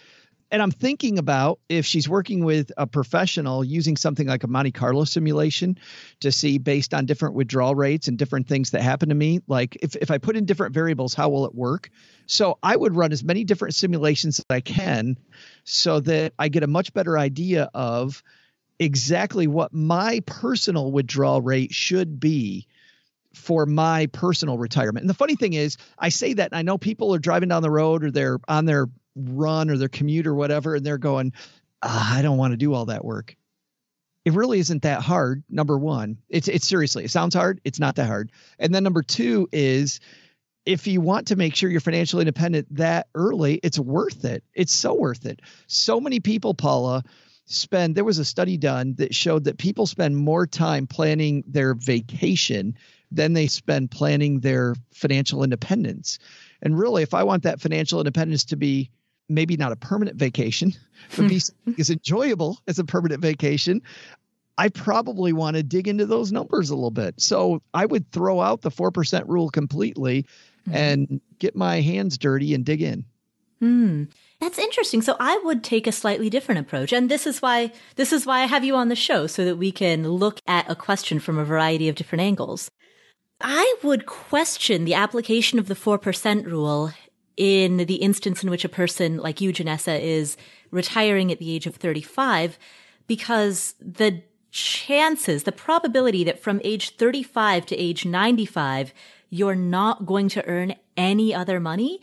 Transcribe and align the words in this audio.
and 0.51 0.61
I'm 0.61 0.73
thinking 0.73 1.19
about 1.19 1.61
if 1.69 1.87
she's 1.87 2.09
working 2.09 2.45
with 2.45 2.73
a 2.77 2.87
professional 2.87 3.63
using 3.63 3.97
something 3.97 4.27
like 4.27 4.43
a 4.43 4.49
Monte 4.49 4.73
Carlo 4.73 5.05
simulation 5.05 5.79
to 6.21 6.33
see 6.33 6.59
based 6.59 6.93
on 6.93 7.07
different 7.07 7.37
withdrawal 7.37 7.75
rates 7.75 8.09
and 8.09 8.19
different 8.19 8.49
things 8.49 8.71
that 8.71 8.83
happen 8.83 9.11
to 9.11 9.15
me. 9.15 9.41
Like 9.47 9.77
if, 9.81 9.95
if 9.97 10.11
I 10.11 10.19
put 10.19 10.37
in 10.37 10.47
different 10.47 10.75
variables, 10.75 11.15
how 11.15 11.29
will 11.29 11.47
it 11.47 11.55
work? 11.55 11.91
So 12.27 12.59
I 12.63 12.75
would 12.75 12.97
run 12.97 13.13
as 13.13 13.23
many 13.23 13.45
different 13.45 13.75
simulations 13.75 14.41
as 14.41 14.47
I 14.51 14.61
can 14.61 15.17
so 15.65 16.01
that 16.01 16.33
I 16.39 16.49
get 16.49 16.65
a 16.65 16.69
much 16.69 16.93
better 16.93 17.17
idea 17.17 17.71
of 17.73 18.23
exactly 18.81 19.47
what 19.47 19.73
my 19.73 20.21
personal 20.27 20.91
withdrawal 20.91 21.43
rate 21.43 21.73
should 21.73 22.19
be 22.19 22.67
for 23.35 23.67
my 23.67 24.07
personal 24.07 24.59
retirement. 24.59 25.03
And 25.03 25.11
the 25.11 25.15
funny 25.15 25.37
thing 25.37 25.53
is, 25.53 25.77
I 25.99 26.09
say 26.09 26.33
that 26.35 26.53
and 26.53 26.59
I 26.59 26.63
know 26.63 26.79
people 26.79 27.15
are 27.15 27.19
driving 27.19 27.49
down 27.49 27.63
the 27.63 27.71
road 27.71 28.05
or 28.05 28.11
they're 28.11 28.39
on 28.49 28.65
their 28.65 28.89
run 29.15 29.71
or 29.71 29.77
their 29.77 29.89
commute 29.89 30.27
or 30.27 30.35
whatever, 30.35 30.77
and 30.77 30.85
they're 30.85 30.99
going, 30.99 31.33
oh, 31.83 32.09
I 32.13 32.23
don't 32.23 32.39
want 32.39 32.53
to 32.53 32.57
do 32.57 32.75
all 32.75 32.87
that 32.87 33.05
work. 33.05 33.37
It 34.25 34.35
really 34.35 34.59
isn't 34.59 34.83
that 34.83 35.01
hard. 35.01 35.43
Number 35.49 35.79
one, 35.79 36.19
it's 36.29 36.47
it's 36.47 36.67
seriously, 36.67 37.05
it 37.05 37.11
sounds 37.11 37.35
hard. 37.35 37.61
It's 37.65 37.81
not 37.81 37.97
that 37.97 38.07
hard. 38.07 38.33
And 38.59 38.75
then 38.75 38.85
number 38.85 39.03
two 39.03 39.49
is 39.51 40.01
if 40.67 40.87
you 40.87 41.01
want 41.01 41.29
to 41.29 41.37
make 41.37 41.57
sure 41.57 41.71
you're 41.71 41.81
financially 41.81 42.23
independent 42.23 42.77
that 42.77 43.09
early, 43.15 43.59
it's 43.63 43.79
worth 43.79 44.25
it. 44.25 44.45
It's 44.53 44.73
so 44.73 44.95
worth 44.95 45.25
it. 45.25 45.41
So 45.69 46.01
many 46.01 46.21
people, 46.21 46.53
Paula, 46.53 47.03
spend 47.47 47.95
there 47.95 48.05
was 48.05 48.19
a 48.19 48.25
study 48.25 48.57
done 48.57 48.95
that 48.99 49.15
showed 49.15 49.45
that 49.45 49.59
people 49.59 49.87
spend 49.87 50.17
more 50.17 50.47
time 50.47 50.87
planning 50.87 51.43
their 51.47 51.75
vacation 51.75 52.77
than 53.11 53.33
they 53.33 53.47
spend 53.47 53.91
planning 53.91 54.41
their 54.41 54.75
financial 54.93 55.43
independence. 55.43 56.19
And 56.63 56.79
really, 56.79 57.03
if 57.03 57.15
I 57.15 57.25
want 57.25 57.43
that 57.43 57.61
financial 57.61 58.01
independence 58.01 58.45
to 58.47 58.57
be 58.57 58.91
maybe 59.29 59.57
not 59.57 59.73
a 59.73 59.77
permanent 59.77 60.17
vacation, 60.17 60.73
but 61.17 61.29
be 61.29 61.41
as 61.79 61.91
enjoyable 61.91 62.59
as 62.67 62.79
a 62.79 62.85
permanent 62.85 63.21
vacation, 63.21 63.83
I 64.59 64.69
probably 64.69 65.33
want 65.33 65.57
to 65.57 65.63
dig 65.63 65.89
into 65.89 66.05
those 66.05 66.33
numbers 66.33 66.71
a 66.71 66.75
little 66.75 66.91
bit. 66.91 67.21
So 67.21 67.63
I 67.73 67.87
would 67.87 68.11
throw 68.13 68.41
out 68.41 68.61
the 68.61 68.71
4% 68.71 69.27
rule 69.27 69.49
completely 69.49 70.25
mm-hmm. 70.69 70.75
and 70.75 71.21
get 71.39 71.57
my 71.57 71.81
hands 71.81 72.19
dirty 72.19 72.55
and 72.55 72.65
dig 72.65 72.83
in. 72.83 73.05
Hmm. 73.61 74.05
That's 74.41 74.59
interesting. 74.59 75.03
So 75.03 75.17
I 75.21 75.39
would 75.45 75.63
take 75.63 75.87
a 75.87 75.93
slightly 75.93 76.31
different 76.31 76.61
approach. 76.61 76.93
And 76.93 77.11
this 77.11 77.27
is 77.27 77.43
why 77.43 77.73
this 77.97 78.13
is 78.13 78.25
why 78.25 78.41
I 78.41 78.47
have 78.47 78.65
you 78.65 78.75
on 78.75 78.89
the 78.89 78.97
show 78.97 79.27
so 79.27 79.45
that 79.45 79.57
we 79.57 79.71
can 79.71 80.09
look 80.09 80.41
at 80.47 80.71
a 80.71 80.75
question 80.75 81.21
from 81.21 81.39
a 81.39 81.45
variety 81.45 81.89
of 81.89 81.95
different 81.95 82.23
angles. 82.23 82.71
I 83.41 83.75
would 83.83 84.07
question 84.07 84.85
the 84.85 84.95
application 84.95 85.59
of 85.59 85.67
the 85.67 85.75
4% 85.75 86.47
rule 86.47 86.93
in 87.37 87.79
the 87.79 87.97
instance 87.97 88.43
in 88.43 88.51
which 88.51 88.65
a 88.65 88.69
person 88.69 89.17
like 89.17 89.41
you, 89.41 89.53
Jenessa, 89.53 89.99
is 89.99 90.37
retiring 90.71 91.33
at 91.33 91.39
the 91.39 91.55
age 91.55 91.67
of 91.67 91.77
35, 91.77 92.59
because 93.07 93.75
the 93.81 94.23
chances, 94.51 95.45
the 95.45 95.53
probability 95.53 96.25
that 96.25 96.43
from 96.43 96.61
age 96.65 96.97
35 96.97 97.67
to 97.67 97.77
age 97.77 98.05
95, 98.05 98.93
you're 99.31 99.55
not 99.55 100.05
going 100.05 100.29
to 100.29 100.47
earn 100.47 100.75
any 100.97 101.35
other 101.35 101.61
money, 101.61 102.01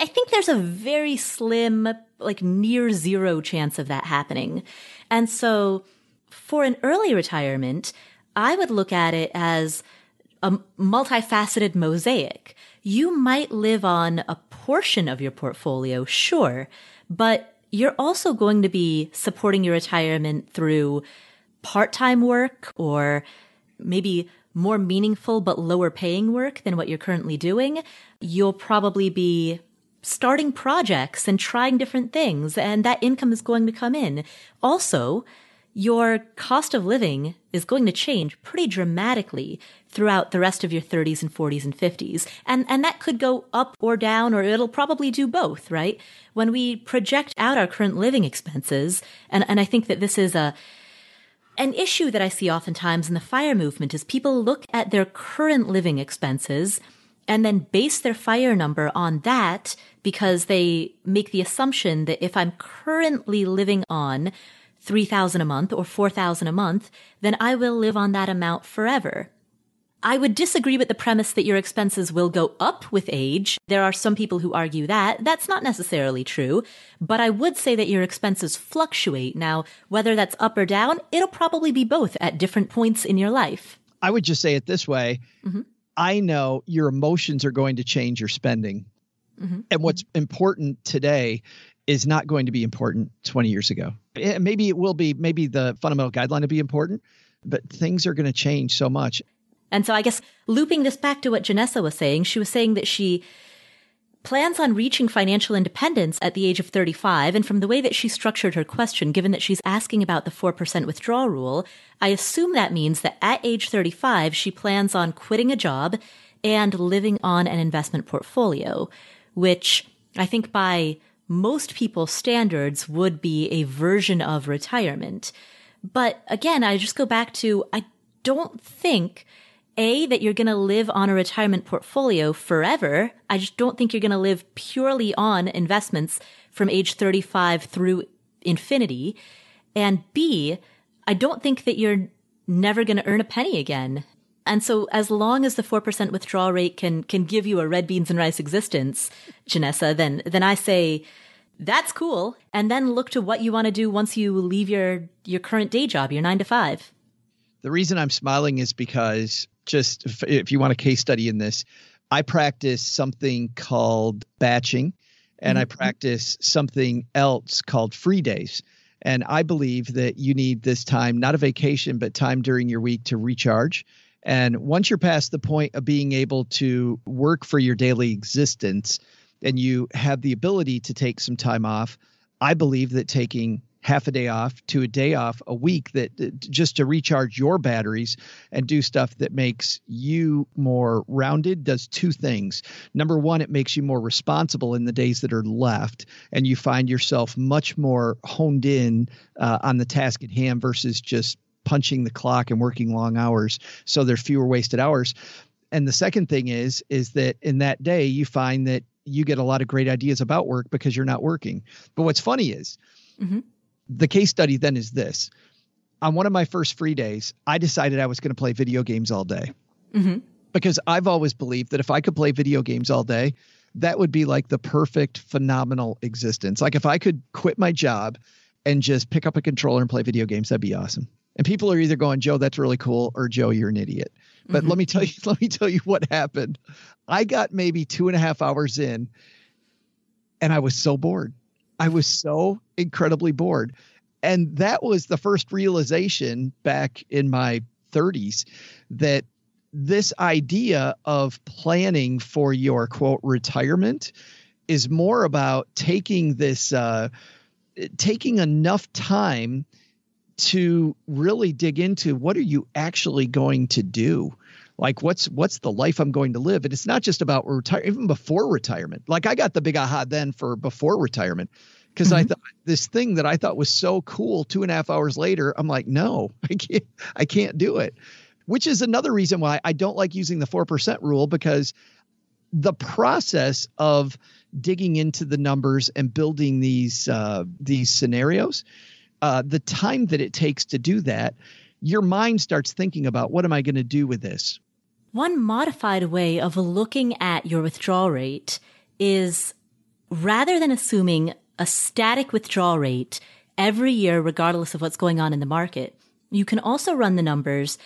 I 0.00 0.06
think 0.06 0.30
there's 0.30 0.48
a 0.48 0.56
very 0.56 1.16
slim, 1.16 1.88
like 2.18 2.42
near 2.42 2.92
zero 2.92 3.40
chance 3.40 3.78
of 3.78 3.88
that 3.88 4.04
happening. 4.04 4.62
And 5.10 5.28
so 5.28 5.84
for 6.30 6.64
an 6.64 6.76
early 6.82 7.14
retirement, 7.14 7.92
I 8.34 8.56
would 8.56 8.70
look 8.70 8.92
at 8.92 9.14
it 9.14 9.30
as 9.34 9.82
a 10.42 10.52
multifaceted 10.78 11.74
mosaic. 11.74 12.54
You 12.82 13.16
might 13.16 13.50
live 13.50 13.84
on 13.84 14.24
a 14.28 14.36
portion 14.50 15.08
of 15.08 15.20
your 15.20 15.30
portfolio, 15.30 16.04
sure, 16.04 16.68
but 17.10 17.56
you're 17.70 17.94
also 17.98 18.32
going 18.32 18.62
to 18.62 18.68
be 18.68 19.10
supporting 19.12 19.64
your 19.64 19.74
retirement 19.74 20.50
through 20.50 21.02
part-time 21.62 22.20
work 22.20 22.72
or 22.76 23.24
maybe 23.78 24.28
more 24.54 24.78
meaningful 24.78 25.40
but 25.40 25.58
lower 25.58 25.90
paying 25.90 26.32
work 26.32 26.62
than 26.62 26.76
what 26.76 26.88
you're 26.88 26.96
currently 26.96 27.36
doing. 27.36 27.82
You'll 28.20 28.52
probably 28.52 29.10
be 29.10 29.60
starting 30.00 30.52
projects 30.52 31.26
and 31.26 31.38
trying 31.38 31.76
different 31.76 32.12
things 32.12 32.56
and 32.56 32.84
that 32.84 33.02
income 33.02 33.32
is 33.32 33.42
going 33.42 33.66
to 33.66 33.72
come 33.72 33.94
in. 33.94 34.24
Also, 34.62 35.24
your 35.78 36.20
cost 36.36 36.72
of 36.72 36.86
living 36.86 37.34
is 37.52 37.66
going 37.66 37.84
to 37.84 37.92
change 37.92 38.40
pretty 38.40 38.66
dramatically 38.66 39.60
throughout 39.90 40.30
the 40.30 40.40
rest 40.40 40.64
of 40.64 40.72
your 40.72 40.80
30s 40.80 41.20
and 41.20 41.32
40s 41.32 41.64
and 41.66 41.76
50s. 41.76 42.26
And, 42.46 42.64
and 42.66 42.82
that 42.82 42.98
could 42.98 43.18
go 43.18 43.44
up 43.52 43.76
or 43.78 43.98
down, 43.98 44.32
or 44.32 44.42
it'll 44.42 44.68
probably 44.68 45.10
do 45.10 45.28
both, 45.28 45.70
right? 45.70 46.00
When 46.32 46.50
we 46.50 46.76
project 46.76 47.34
out 47.36 47.58
our 47.58 47.66
current 47.66 47.98
living 47.98 48.24
expenses, 48.24 49.02
and, 49.28 49.44
and 49.48 49.60
I 49.60 49.66
think 49.66 49.86
that 49.88 50.00
this 50.00 50.16
is 50.16 50.34
a, 50.34 50.54
an 51.58 51.74
issue 51.74 52.10
that 52.10 52.22
I 52.22 52.30
see 52.30 52.50
oftentimes 52.50 53.08
in 53.08 53.14
the 53.14 53.20
fire 53.20 53.54
movement 53.54 53.92
is 53.92 54.02
people 54.02 54.42
look 54.42 54.64
at 54.72 54.92
their 54.92 55.04
current 55.04 55.68
living 55.68 55.98
expenses 55.98 56.80
and 57.28 57.44
then 57.44 57.66
base 57.70 58.00
their 58.00 58.14
fire 58.14 58.56
number 58.56 58.90
on 58.94 59.18
that 59.20 59.76
because 60.02 60.46
they 60.46 60.94
make 61.04 61.32
the 61.32 61.42
assumption 61.42 62.06
that 62.06 62.24
if 62.24 62.34
I'm 62.34 62.52
currently 62.52 63.44
living 63.44 63.84
on 63.90 64.32
3000 64.86 65.40
a 65.40 65.44
month 65.44 65.72
or 65.72 65.84
4000 65.84 66.46
a 66.46 66.52
month, 66.52 66.90
then 67.20 67.36
I 67.40 67.56
will 67.56 67.76
live 67.76 67.96
on 67.96 68.12
that 68.12 68.28
amount 68.28 68.64
forever. 68.64 69.30
I 70.02 70.18
would 70.18 70.36
disagree 70.36 70.78
with 70.78 70.86
the 70.86 70.94
premise 70.94 71.32
that 71.32 71.44
your 71.44 71.56
expenses 71.56 72.12
will 72.12 72.28
go 72.28 72.52
up 72.60 72.92
with 72.92 73.10
age. 73.12 73.58
There 73.66 73.82
are 73.82 73.92
some 73.92 74.14
people 74.14 74.38
who 74.38 74.52
argue 74.52 74.86
that. 74.86 75.24
That's 75.24 75.48
not 75.48 75.64
necessarily 75.64 76.22
true, 76.22 76.62
but 77.00 77.20
I 77.20 77.30
would 77.30 77.56
say 77.56 77.74
that 77.74 77.88
your 77.88 78.02
expenses 78.02 78.56
fluctuate. 78.56 79.34
Now, 79.34 79.64
whether 79.88 80.14
that's 80.14 80.36
up 80.38 80.56
or 80.56 80.64
down, 80.64 81.00
it'll 81.10 81.26
probably 81.26 81.72
be 81.72 81.84
both 81.84 82.16
at 82.20 82.38
different 82.38 82.70
points 82.70 83.04
in 83.04 83.18
your 83.18 83.30
life. 83.30 83.80
I 84.00 84.12
would 84.12 84.22
just 84.22 84.40
say 84.40 84.54
it 84.54 84.66
this 84.66 84.86
way. 84.86 85.18
Mm-hmm. 85.44 85.62
I 85.96 86.20
know 86.20 86.62
your 86.66 86.86
emotions 86.86 87.44
are 87.44 87.50
going 87.50 87.76
to 87.76 87.84
change 87.84 88.20
your 88.20 88.28
spending. 88.28 88.86
Mm-hmm. 89.40 89.60
And 89.72 89.82
what's 89.82 90.04
mm-hmm. 90.04 90.18
important 90.18 90.84
today 90.84 91.42
is 91.86 92.06
not 92.06 92.26
going 92.26 92.46
to 92.46 92.52
be 92.52 92.62
important 92.62 93.10
20 93.24 93.48
years 93.48 93.70
ago. 93.70 93.92
Eh, 94.16 94.38
maybe 94.38 94.68
it 94.68 94.76
will 94.76 94.94
be, 94.94 95.14
maybe 95.14 95.46
the 95.46 95.76
fundamental 95.80 96.10
guideline 96.10 96.40
will 96.40 96.48
be 96.48 96.58
important, 96.58 97.02
but 97.44 97.68
things 97.68 98.06
are 98.06 98.14
going 98.14 98.26
to 98.26 98.32
change 98.32 98.76
so 98.76 98.88
much. 98.88 99.22
And 99.70 99.84
so 99.84 99.94
I 99.94 100.02
guess 100.02 100.20
looping 100.46 100.82
this 100.82 100.96
back 100.96 101.22
to 101.22 101.30
what 101.30 101.42
Jenessa 101.42 101.82
was 101.82 101.94
saying, 101.94 102.24
she 102.24 102.38
was 102.38 102.48
saying 102.48 102.74
that 102.74 102.86
she 102.86 103.24
plans 104.22 104.58
on 104.58 104.74
reaching 104.74 105.06
financial 105.06 105.54
independence 105.54 106.18
at 106.20 106.34
the 106.34 106.46
age 106.46 106.58
of 106.58 106.66
35. 106.66 107.36
And 107.36 107.46
from 107.46 107.60
the 107.60 107.68
way 107.68 107.80
that 107.80 107.94
she 107.94 108.08
structured 108.08 108.56
her 108.56 108.64
question, 108.64 109.12
given 109.12 109.30
that 109.30 109.42
she's 109.42 109.62
asking 109.64 110.02
about 110.02 110.24
the 110.24 110.32
4% 110.32 110.84
withdrawal 110.84 111.28
rule, 111.28 111.64
I 112.00 112.08
assume 112.08 112.52
that 112.52 112.72
means 112.72 113.02
that 113.02 113.18
at 113.22 113.40
age 113.44 113.70
35, 113.70 114.34
she 114.34 114.50
plans 114.50 114.96
on 114.96 115.12
quitting 115.12 115.52
a 115.52 115.56
job 115.56 115.96
and 116.42 116.74
living 116.74 117.18
on 117.22 117.46
an 117.46 117.60
investment 117.60 118.06
portfolio, 118.06 118.88
which 119.34 119.86
I 120.16 120.26
think 120.26 120.50
by 120.50 120.98
most 121.28 121.74
people's 121.74 122.12
standards 122.12 122.88
would 122.88 123.20
be 123.20 123.48
a 123.48 123.64
version 123.64 124.22
of 124.22 124.48
retirement. 124.48 125.32
But 125.82 126.22
again, 126.28 126.62
I 126.62 126.76
just 126.76 126.96
go 126.96 127.06
back 127.06 127.32
to, 127.34 127.64
I 127.72 127.84
don't 128.22 128.60
think 128.60 129.26
a, 129.76 130.06
that 130.06 130.22
you're 130.22 130.32
going 130.32 130.46
to 130.46 130.56
live 130.56 130.90
on 130.90 131.10
a 131.10 131.14
retirement 131.14 131.64
portfolio 131.64 132.32
forever. 132.32 133.12
I 133.28 133.38
just 133.38 133.56
don't 133.56 133.76
think 133.76 133.92
you're 133.92 134.00
going 134.00 134.10
to 134.10 134.18
live 134.18 134.54
purely 134.54 135.14
on 135.16 135.48
investments 135.48 136.18
from 136.50 136.70
age 136.70 136.94
35 136.94 137.64
through 137.64 138.04
infinity. 138.42 139.16
And 139.74 140.02
B, 140.14 140.58
I 141.06 141.14
don't 141.14 141.42
think 141.42 141.64
that 141.64 141.78
you're 141.78 142.08
never 142.46 142.84
going 142.84 142.96
to 142.96 143.06
earn 143.06 143.20
a 143.20 143.24
penny 143.24 143.58
again. 143.58 144.04
And 144.46 144.62
so 144.62 144.88
as 144.92 145.10
long 145.10 145.44
as 145.44 145.56
the 145.56 145.62
4% 145.62 146.12
withdrawal 146.12 146.52
rate 146.52 146.76
can, 146.76 147.02
can 147.02 147.24
give 147.24 147.46
you 147.46 147.60
a 147.60 147.68
red 147.68 147.86
beans 147.86 148.10
and 148.10 148.18
rice 148.18 148.38
existence, 148.38 149.10
Jenessa, 149.48 149.96
then, 149.96 150.22
then 150.24 150.42
I 150.42 150.54
say, 150.54 151.04
that's 151.58 151.92
cool. 151.92 152.36
And 152.52 152.70
then 152.70 152.92
look 152.92 153.10
to 153.10 153.20
what 153.20 153.40
you 153.40 153.52
want 153.52 153.66
to 153.66 153.72
do 153.72 153.90
once 153.90 154.16
you 154.16 154.32
leave 154.32 154.68
your, 154.68 155.08
your 155.24 155.40
current 155.40 155.70
day 155.70 155.86
job, 155.86 156.12
your 156.12 156.22
nine 156.22 156.38
to 156.38 156.44
five. 156.44 156.92
The 157.62 157.70
reason 157.70 157.98
I'm 157.98 158.10
smiling 158.10 158.58
is 158.58 158.72
because 158.72 159.48
just 159.64 160.06
if, 160.06 160.22
if 160.22 160.52
you 160.52 160.60
want 160.60 160.72
a 160.72 160.76
case 160.76 161.00
study 161.00 161.28
in 161.28 161.38
this, 161.38 161.64
I 162.10 162.22
practice 162.22 162.82
something 162.82 163.50
called 163.56 164.24
batching 164.38 164.92
and 165.38 165.56
mm-hmm. 165.56 165.62
I 165.62 165.64
practice 165.64 166.36
something 166.40 167.06
else 167.14 167.62
called 167.62 167.94
free 167.94 168.22
days. 168.22 168.62
And 169.02 169.24
I 169.24 169.42
believe 169.42 169.94
that 169.94 170.18
you 170.18 170.34
need 170.34 170.62
this 170.62 170.84
time, 170.84 171.18
not 171.18 171.34
a 171.34 171.38
vacation, 171.38 171.98
but 171.98 172.14
time 172.14 172.42
during 172.42 172.68
your 172.68 172.80
week 172.80 173.04
to 173.04 173.16
recharge. 173.16 173.84
And 174.26 174.56
once 174.56 174.90
you're 174.90 174.98
past 174.98 175.30
the 175.30 175.38
point 175.38 175.76
of 175.76 175.84
being 175.84 176.12
able 176.12 176.46
to 176.46 177.00
work 177.06 177.44
for 177.44 177.60
your 177.60 177.76
daily 177.76 178.10
existence, 178.10 178.98
and 179.40 179.56
you 179.56 179.86
have 179.94 180.20
the 180.20 180.32
ability 180.32 180.80
to 180.80 180.94
take 180.94 181.20
some 181.20 181.36
time 181.36 181.64
off, 181.64 181.96
I 182.40 182.54
believe 182.54 182.90
that 182.90 183.06
taking 183.06 183.62
half 183.82 184.08
a 184.08 184.10
day 184.10 184.26
off 184.26 184.60
to 184.66 184.82
a 184.82 184.88
day 184.88 185.14
off 185.14 185.40
a 185.46 185.54
week 185.54 185.92
that 185.92 186.40
just 186.40 186.78
to 186.78 186.84
recharge 186.84 187.38
your 187.38 187.56
batteries 187.56 188.16
and 188.50 188.66
do 188.66 188.82
stuff 188.82 189.16
that 189.18 189.32
makes 189.32 189.80
you 189.86 190.48
more 190.56 191.04
rounded 191.06 191.62
does 191.62 191.86
two 191.86 192.10
things. 192.10 192.64
Number 192.94 193.16
one, 193.16 193.42
it 193.42 193.48
makes 193.48 193.76
you 193.76 193.84
more 193.84 194.00
responsible 194.00 194.74
in 194.74 194.86
the 194.86 194.92
days 194.92 195.20
that 195.20 195.32
are 195.32 195.44
left, 195.44 196.06
and 196.32 196.44
you 196.44 196.56
find 196.56 196.90
yourself 196.90 197.36
much 197.36 197.78
more 197.78 198.18
honed 198.24 198.66
in 198.66 199.08
uh, 199.38 199.60
on 199.62 199.76
the 199.76 199.84
task 199.84 200.24
at 200.24 200.32
hand 200.32 200.60
versus 200.60 201.00
just 201.00 201.38
punching 201.66 202.04
the 202.04 202.10
clock 202.10 202.50
and 202.50 202.58
working 202.58 202.94
long 202.94 203.18
hours. 203.18 203.58
So 203.84 204.04
there's 204.04 204.22
fewer 204.22 204.46
wasted 204.46 204.80
hours. 204.80 205.14
And 205.70 205.86
the 205.86 205.92
second 205.92 206.30
thing 206.30 206.48
is, 206.48 206.82
is 206.88 207.12
that 207.12 207.36
in 207.42 207.58
that 207.58 207.82
day 207.82 208.06
you 208.06 208.24
find 208.24 208.66
that 208.68 208.84
you 209.04 209.24
get 209.24 209.36
a 209.36 209.42
lot 209.42 209.60
of 209.60 209.68
great 209.68 209.88
ideas 209.88 210.22
about 210.22 210.46
work 210.46 210.70
because 210.70 210.96
you're 210.96 211.04
not 211.04 211.22
working. 211.22 211.62
But 211.94 212.04
what's 212.04 212.20
funny 212.20 212.50
is, 212.50 212.78
mm-hmm 213.20 213.40
the 213.88 214.08
case 214.08 214.30
study 214.30 214.56
then 214.56 214.76
is 214.76 214.90
this 214.90 215.30
on 216.02 216.14
one 216.14 216.26
of 216.26 216.32
my 216.32 216.44
first 216.44 216.76
free 216.76 216.94
days, 216.94 217.32
I 217.46 217.58
decided 217.58 218.00
I 218.00 218.06
was 218.06 218.20
going 218.20 218.30
to 218.30 218.34
play 218.34 218.52
video 218.52 218.82
games 218.82 219.10
all 219.10 219.24
day. 219.24 219.52
Mm-hmm. 219.94 220.18
Because 220.52 220.78
I've 220.86 221.06
always 221.06 221.32
believed 221.32 221.70
that 221.70 221.80
if 221.80 221.90
I 221.90 222.00
could 222.00 222.14
play 222.14 222.32
video 222.32 222.62
games 222.62 222.90
all 222.90 223.02
day, 223.02 223.34
that 223.74 223.98
would 223.98 224.12
be 224.12 224.24
like 224.24 224.48
the 224.48 224.58
perfect, 224.58 225.18
phenomenal 225.18 225.98
existence. 226.02 226.60
Like 226.60 226.74
if 226.74 226.86
I 226.86 226.98
could 226.98 227.22
quit 227.32 227.58
my 227.58 227.72
job 227.72 228.18
and 228.64 228.82
just 228.82 229.10
pick 229.10 229.26
up 229.26 229.36
a 229.36 229.42
controller 229.42 229.80
and 229.80 229.88
play 229.88 230.02
video 230.02 230.26
games, 230.26 230.48
that'd 230.48 230.60
be 230.60 230.74
awesome. 230.74 231.08
And 231.36 231.44
people 231.44 231.70
are 231.70 231.78
either 231.78 231.96
going, 231.96 232.20
Joe, 232.20 232.38
that's 232.38 232.58
really 232.58 232.78
cool, 232.78 233.12
or 233.14 233.28
Joe, 233.28 233.50
you're 233.50 233.68
an 233.68 233.76
idiot. 233.76 234.12
But 234.48 234.60
mm-hmm. 234.60 234.68
let 234.68 234.78
me 234.78 234.86
tell 234.86 235.04
you, 235.04 235.12
let 235.26 235.40
me 235.40 235.48
tell 235.48 235.68
you 235.68 235.80
what 235.84 236.10
happened. 236.10 236.58
I 237.06 237.24
got 237.24 237.52
maybe 237.52 237.84
two 237.84 238.08
and 238.08 238.16
a 238.16 238.20
half 238.20 238.42
hours 238.42 238.78
in, 238.78 239.08
and 240.40 240.52
I 240.52 240.58
was 240.58 240.74
so 240.74 240.96
bored. 240.96 241.32
I 241.78 241.88
was 241.88 242.06
so 242.06 242.60
incredibly 242.76 243.32
bored. 243.32 243.74
And 244.22 244.56
that 244.56 244.82
was 244.82 245.06
the 245.06 245.18
first 245.18 245.52
realization 245.52 246.52
back 246.62 247.04
in 247.10 247.30
my 247.30 247.62
30s 247.92 248.44
that 248.90 249.24
this 249.72 250.12
idea 250.18 250.96
of 251.04 251.44
planning 251.44 252.18
for 252.18 252.52
your 252.52 252.86
quote 252.86 253.20
retirement 253.22 254.12
is 254.68 254.88
more 254.88 255.24
about 255.24 255.68
taking 255.74 256.34
this 256.34 256.72
uh, 256.72 257.08
taking 257.98 258.38
enough 258.38 258.90
time 258.92 259.66
to 260.36 260.94
really 261.06 261.52
dig 261.52 261.78
into 261.78 262.14
what 262.14 262.36
are 262.36 262.42
you 262.42 262.66
actually 262.74 263.26
going 263.26 263.68
to 263.68 263.82
do 263.82 264.34
like 264.78 265.02
what's 265.02 265.28
what's 265.28 265.60
the 265.60 265.72
life 265.72 265.98
i'm 265.98 266.12
going 266.12 266.34
to 266.34 266.38
live 266.38 266.64
and 266.64 266.72
it's 266.72 266.86
not 266.86 267.02
just 267.02 267.22
about 267.22 267.46
retire 267.46 267.82
even 267.84 268.06
before 268.06 268.48
retirement 268.48 269.02
like 269.08 269.26
i 269.26 269.34
got 269.34 269.54
the 269.54 269.62
big 269.62 269.76
aha 269.76 270.04
then 270.06 270.32
for 270.32 270.54
before 270.56 270.98
retirement 271.00 271.50
because 271.96 272.08
mm-hmm. 272.08 272.16
I 272.16 272.24
thought 272.24 272.40
this 272.66 272.86
thing 272.86 273.14
that 273.14 273.24
I 273.24 273.38
thought 273.38 273.56
was 273.56 273.70
so 273.70 274.02
cool. 274.02 274.44
Two 274.44 274.62
and 274.62 274.70
a 274.70 274.74
half 274.74 274.90
hours 274.90 275.16
later, 275.16 275.54
I'm 275.56 275.66
like, 275.66 275.86
no, 275.86 276.30
I 276.44 276.54
can't, 276.54 276.84
I 277.16 277.24
can't 277.24 277.56
do 277.56 277.78
it. 277.78 277.94
Which 278.44 278.66
is 278.66 278.82
another 278.82 279.12
reason 279.12 279.40
why 279.40 279.60
I 279.64 279.72
don't 279.72 279.96
like 279.96 280.14
using 280.14 280.38
the 280.38 280.46
four 280.46 280.66
percent 280.66 281.02
rule 281.02 281.26
because 281.26 281.72
the 282.52 282.74
process 282.74 283.66
of 283.76 284.16
digging 284.58 284.96
into 284.96 285.24
the 285.24 285.36
numbers 285.36 285.88
and 285.88 286.12
building 286.12 286.60
these 286.60 287.08
uh, 287.08 287.44
these 287.58 287.90
scenarios, 287.90 288.64
uh, 289.26 289.42
the 289.44 289.58
time 289.58 290.06
that 290.06 290.20
it 290.20 290.32
takes 290.32 290.64
to 290.64 290.78
do 290.78 291.00
that, 291.00 291.34
your 291.82 292.00
mind 292.00 292.40
starts 292.40 292.72
thinking 292.72 293.06
about 293.06 293.32
what 293.32 293.44
am 293.44 293.52
I 293.52 293.60
going 293.60 293.74
to 293.74 293.82
do 293.82 294.06
with 294.06 294.22
this. 294.22 294.60
One 295.10 295.42
modified 295.42 296.04
way 296.04 296.38
of 296.38 296.56
looking 296.56 297.20
at 297.20 297.44
your 297.44 297.60
withdrawal 297.60 298.12
rate 298.12 298.60
is 299.00 299.52
rather 300.10 300.60
than 300.60 300.70
assuming 300.70 301.34
a 301.58 301.66
static 301.66 302.32
withdrawal 302.32 302.78
rate 302.78 303.18
every 303.58 303.90
year, 303.90 304.20
regardless 304.20 304.76
of 304.76 304.80
what's 304.80 304.96
going 304.96 305.18
on 305.18 305.32
in 305.32 305.40
the 305.40 305.46
market. 305.46 305.98
You 306.30 306.44
can 306.44 306.60
also 306.60 306.94
run 306.94 307.16
the 307.16 307.22
numbers 307.22 307.78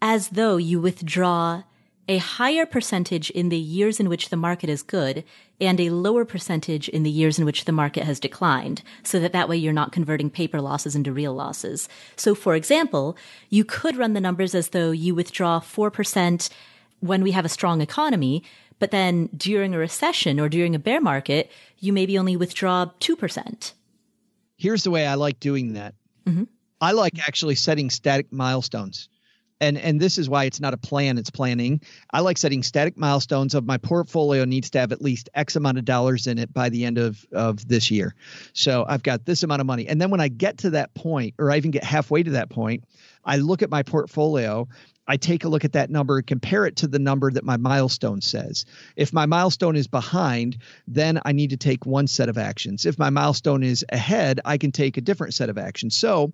as 0.00 0.28
though 0.28 0.58
you 0.58 0.80
withdraw 0.80 1.64
a 2.08 2.18
higher 2.18 2.66
percentage 2.66 3.30
in 3.30 3.48
the 3.48 3.58
years 3.58 4.00
in 4.00 4.08
which 4.08 4.28
the 4.28 4.36
market 4.36 4.68
is 4.68 4.82
good 4.82 5.24
and 5.60 5.80
a 5.80 5.90
lower 5.90 6.24
percentage 6.24 6.88
in 6.88 7.04
the 7.04 7.10
years 7.10 7.38
in 7.38 7.44
which 7.44 7.64
the 7.64 7.72
market 7.72 8.02
has 8.02 8.18
declined 8.18 8.82
so 9.04 9.20
that 9.20 9.32
that 9.32 9.48
way 9.48 9.56
you're 9.56 9.72
not 9.72 9.92
converting 9.92 10.28
paper 10.28 10.60
losses 10.60 10.96
into 10.96 11.12
real 11.12 11.32
losses. 11.32 11.88
So 12.16 12.34
for 12.34 12.56
example, 12.56 13.16
you 13.50 13.64
could 13.64 13.96
run 13.96 14.14
the 14.14 14.20
numbers 14.20 14.54
as 14.54 14.70
though 14.70 14.90
you 14.90 15.14
withdraw 15.14 15.60
4% 15.60 16.50
when 17.00 17.22
we 17.22 17.30
have 17.32 17.44
a 17.44 17.48
strong 17.48 17.80
economy, 17.80 18.42
but 18.78 18.90
then 18.90 19.28
during 19.36 19.74
a 19.74 19.78
recession 19.78 20.40
or 20.40 20.48
during 20.48 20.74
a 20.74 20.80
bear 20.80 21.00
market, 21.00 21.50
you 21.78 21.92
maybe 21.92 22.18
only 22.18 22.36
withdraw 22.36 22.86
2%. 22.98 23.72
Here's 24.56 24.82
the 24.82 24.90
way 24.90 25.06
I 25.06 25.14
like 25.14 25.38
doing 25.38 25.74
that. 25.74 25.94
Mm-hmm. 26.26 26.44
I 26.80 26.92
like 26.92 27.26
actually 27.26 27.54
setting 27.54 27.90
static 27.90 28.32
milestones. 28.32 29.08
And, 29.62 29.78
and 29.78 30.00
this 30.00 30.18
is 30.18 30.28
why 30.28 30.44
it's 30.44 30.58
not 30.58 30.74
a 30.74 30.76
plan, 30.76 31.18
it's 31.18 31.30
planning. 31.30 31.80
I 32.10 32.18
like 32.18 32.36
setting 32.36 32.64
static 32.64 32.96
milestones 32.96 33.54
of 33.54 33.64
my 33.64 33.78
portfolio 33.78 34.44
needs 34.44 34.70
to 34.70 34.80
have 34.80 34.90
at 34.90 35.00
least 35.00 35.30
X 35.34 35.54
amount 35.54 35.78
of 35.78 35.84
dollars 35.84 36.26
in 36.26 36.38
it 36.38 36.52
by 36.52 36.68
the 36.68 36.84
end 36.84 36.98
of, 36.98 37.24
of 37.32 37.66
this 37.68 37.88
year. 37.88 38.16
So 38.54 38.84
I've 38.88 39.04
got 39.04 39.24
this 39.24 39.44
amount 39.44 39.60
of 39.60 39.66
money. 39.68 39.86
And 39.86 40.00
then 40.00 40.10
when 40.10 40.20
I 40.20 40.26
get 40.26 40.58
to 40.58 40.70
that 40.70 40.92
point, 40.94 41.34
or 41.38 41.52
I 41.52 41.58
even 41.58 41.70
get 41.70 41.84
halfway 41.84 42.24
to 42.24 42.32
that 42.32 42.50
point, 42.50 42.82
I 43.24 43.36
look 43.36 43.62
at 43.62 43.70
my 43.70 43.84
portfolio 43.84 44.66
I 45.06 45.16
take 45.16 45.44
a 45.44 45.48
look 45.48 45.64
at 45.64 45.72
that 45.72 45.90
number 45.90 46.22
compare 46.22 46.64
it 46.64 46.76
to 46.76 46.88
the 46.88 46.98
number 46.98 47.30
that 47.30 47.44
my 47.44 47.56
milestone 47.56 48.20
says. 48.20 48.64
If 48.96 49.12
my 49.12 49.26
milestone 49.26 49.74
is 49.74 49.88
behind, 49.88 50.58
then 50.86 51.20
I 51.24 51.32
need 51.32 51.50
to 51.50 51.56
take 51.56 51.84
one 51.84 52.06
set 52.06 52.28
of 52.28 52.38
actions. 52.38 52.86
If 52.86 52.98
my 52.98 53.10
milestone 53.10 53.64
is 53.64 53.84
ahead, 53.88 54.40
I 54.44 54.58
can 54.58 54.70
take 54.70 54.96
a 54.96 55.00
different 55.00 55.34
set 55.34 55.50
of 55.50 55.58
actions. 55.58 55.96
So, 55.96 56.32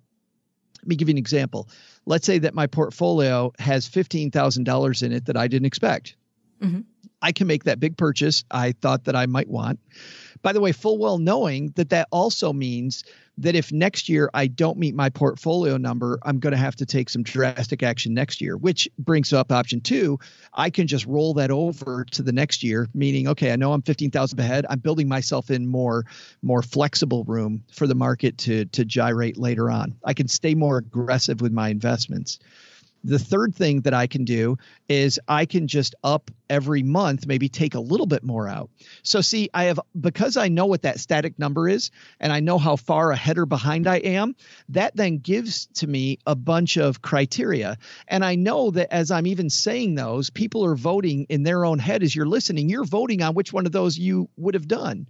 let 0.81 0.87
me 0.87 0.95
give 0.95 1.09
you 1.09 1.13
an 1.13 1.17
example. 1.17 1.69
Let's 2.05 2.25
say 2.25 2.39
that 2.39 2.53
my 2.53 2.67
portfolio 2.67 3.51
has 3.59 3.87
$15,000 3.87 5.03
in 5.03 5.11
it 5.11 5.25
that 5.25 5.37
I 5.37 5.47
didn't 5.47 5.65
expect. 5.65 6.15
Mm-hmm. 6.61 6.81
I 7.21 7.31
can 7.31 7.47
make 7.47 7.65
that 7.65 7.79
big 7.79 7.97
purchase 7.97 8.43
I 8.51 8.71
thought 8.71 9.05
that 9.05 9.15
I 9.15 9.25
might 9.25 9.49
want. 9.49 9.79
By 10.41 10.53
the 10.53 10.61
way, 10.61 10.71
full 10.71 10.97
well 10.97 11.17
knowing 11.17 11.73
that 11.75 11.89
that 11.89 12.07
also 12.11 12.53
means 12.53 13.03
that 13.39 13.55
if 13.55 13.71
next 13.71 14.09
year 14.09 14.29
I 14.33 14.47
don't 14.47 14.77
meet 14.77 14.95
my 14.95 15.09
portfolio 15.09 15.77
number, 15.77 16.19
I'm 16.23 16.39
going 16.39 16.51
to 16.51 16.57
have 16.57 16.75
to 16.77 16.85
take 16.85 17.09
some 17.09 17.23
drastic 17.23 17.83
action 17.83 18.13
next 18.13 18.41
year, 18.41 18.57
which 18.57 18.89
brings 18.97 19.33
up 19.33 19.51
option 19.51 19.81
two. 19.81 20.19
I 20.53 20.69
can 20.69 20.87
just 20.87 21.05
roll 21.05 21.33
that 21.35 21.49
over 21.49 22.05
to 22.11 22.23
the 22.23 22.31
next 22.31 22.63
year, 22.63 22.87
meaning, 22.93 23.27
okay, 23.29 23.51
I 23.51 23.55
know 23.55 23.71
I'm 23.73 23.81
15,000 23.81 24.39
ahead. 24.39 24.65
I'm 24.69 24.79
building 24.79 25.07
myself 25.07 25.49
in 25.49 25.67
more, 25.67 26.05
more 26.41 26.61
flexible 26.61 27.23
room 27.23 27.63
for 27.71 27.87
the 27.87 27.95
market 27.95 28.37
to, 28.39 28.65
to 28.65 28.85
gyrate 28.85 29.37
later 29.37 29.71
on. 29.71 29.95
I 30.03 30.13
can 30.13 30.27
stay 30.27 30.53
more 30.53 30.77
aggressive 30.77 31.41
with 31.41 31.51
my 31.51 31.69
investments. 31.69 32.39
The 33.03 33.19
third 33.19 33.55
thing 33.55 33.81
that 33.81 33.93
I 33.93 34.07
can 34.07 34.25
do 34.25 34.57
is 34.87 35.19
I 35.27 35.45
can 35.45 35.67
just 35.67 35.95
up 36.03 36.31
every 36.49 36.83
month, 36.83 37.27
maybe 37.27 37.47
take 37.47 37.75
a 37.75 37.79
little 37.79 38.05
bit 38.05 38.23
more 38.23 38.47
out. 38.47 38.69
So, 39.03 39.21
see, 39.21 39.49
I 39.53 39.65
have 39.65 39.79
because 39.99 40.35
I 40.35 40.47
know 40.47 40.65
what 40.65 40.81
that 40.81 40.99
static 40.99 41.37
number 41.39 41.69
is 41.69 41.91
and 42.19 42.33
I 42.33 42.39
know 42.39 42.57
how 42.57 42.75
far 42.75 43.11
ahead 43.11 43.37
or 43.37 43.45
behind 43.45 43.87
I 43.87 43.97
am, 43.97 44.35
that 44.69 44.95
then 44.95 45.19
gives 45.19 45.67
to 45.75 45.87
me 45.87 46.19
a 46.25 46.35
bunch 46.35 46.77
of 46.77 47.01
criteria. 47.01 47.77
And 48.07 48.25
I 48.25 48.35
know 48.35 48.71
that 48.71 48.93
as 48.93 49.11
I'm 49.11 49.27
even 49.27 49.49
saying 49.49 49.95
those, 49.95 50.29
people 50.29 50.65
are 50.65 50.75
voting 50.75 51.25
in 51.29 51.43
their 51.43 51.65
own 51.65 51.79
head 51.79 52.03
as 52.03 52.15
you're 52.15 52.25
listening, 52.25 52.69
you're 52.69 52.85
voting 52.85 53.21
on 53.21 53.33
which 53.33 53.53
one 53.53 53.65
of 53.65 53.71
those 53.71 53.97
you 53.97 54.29
would 54.37 54.55
have 54.55 54.67
done. 54.67 55.07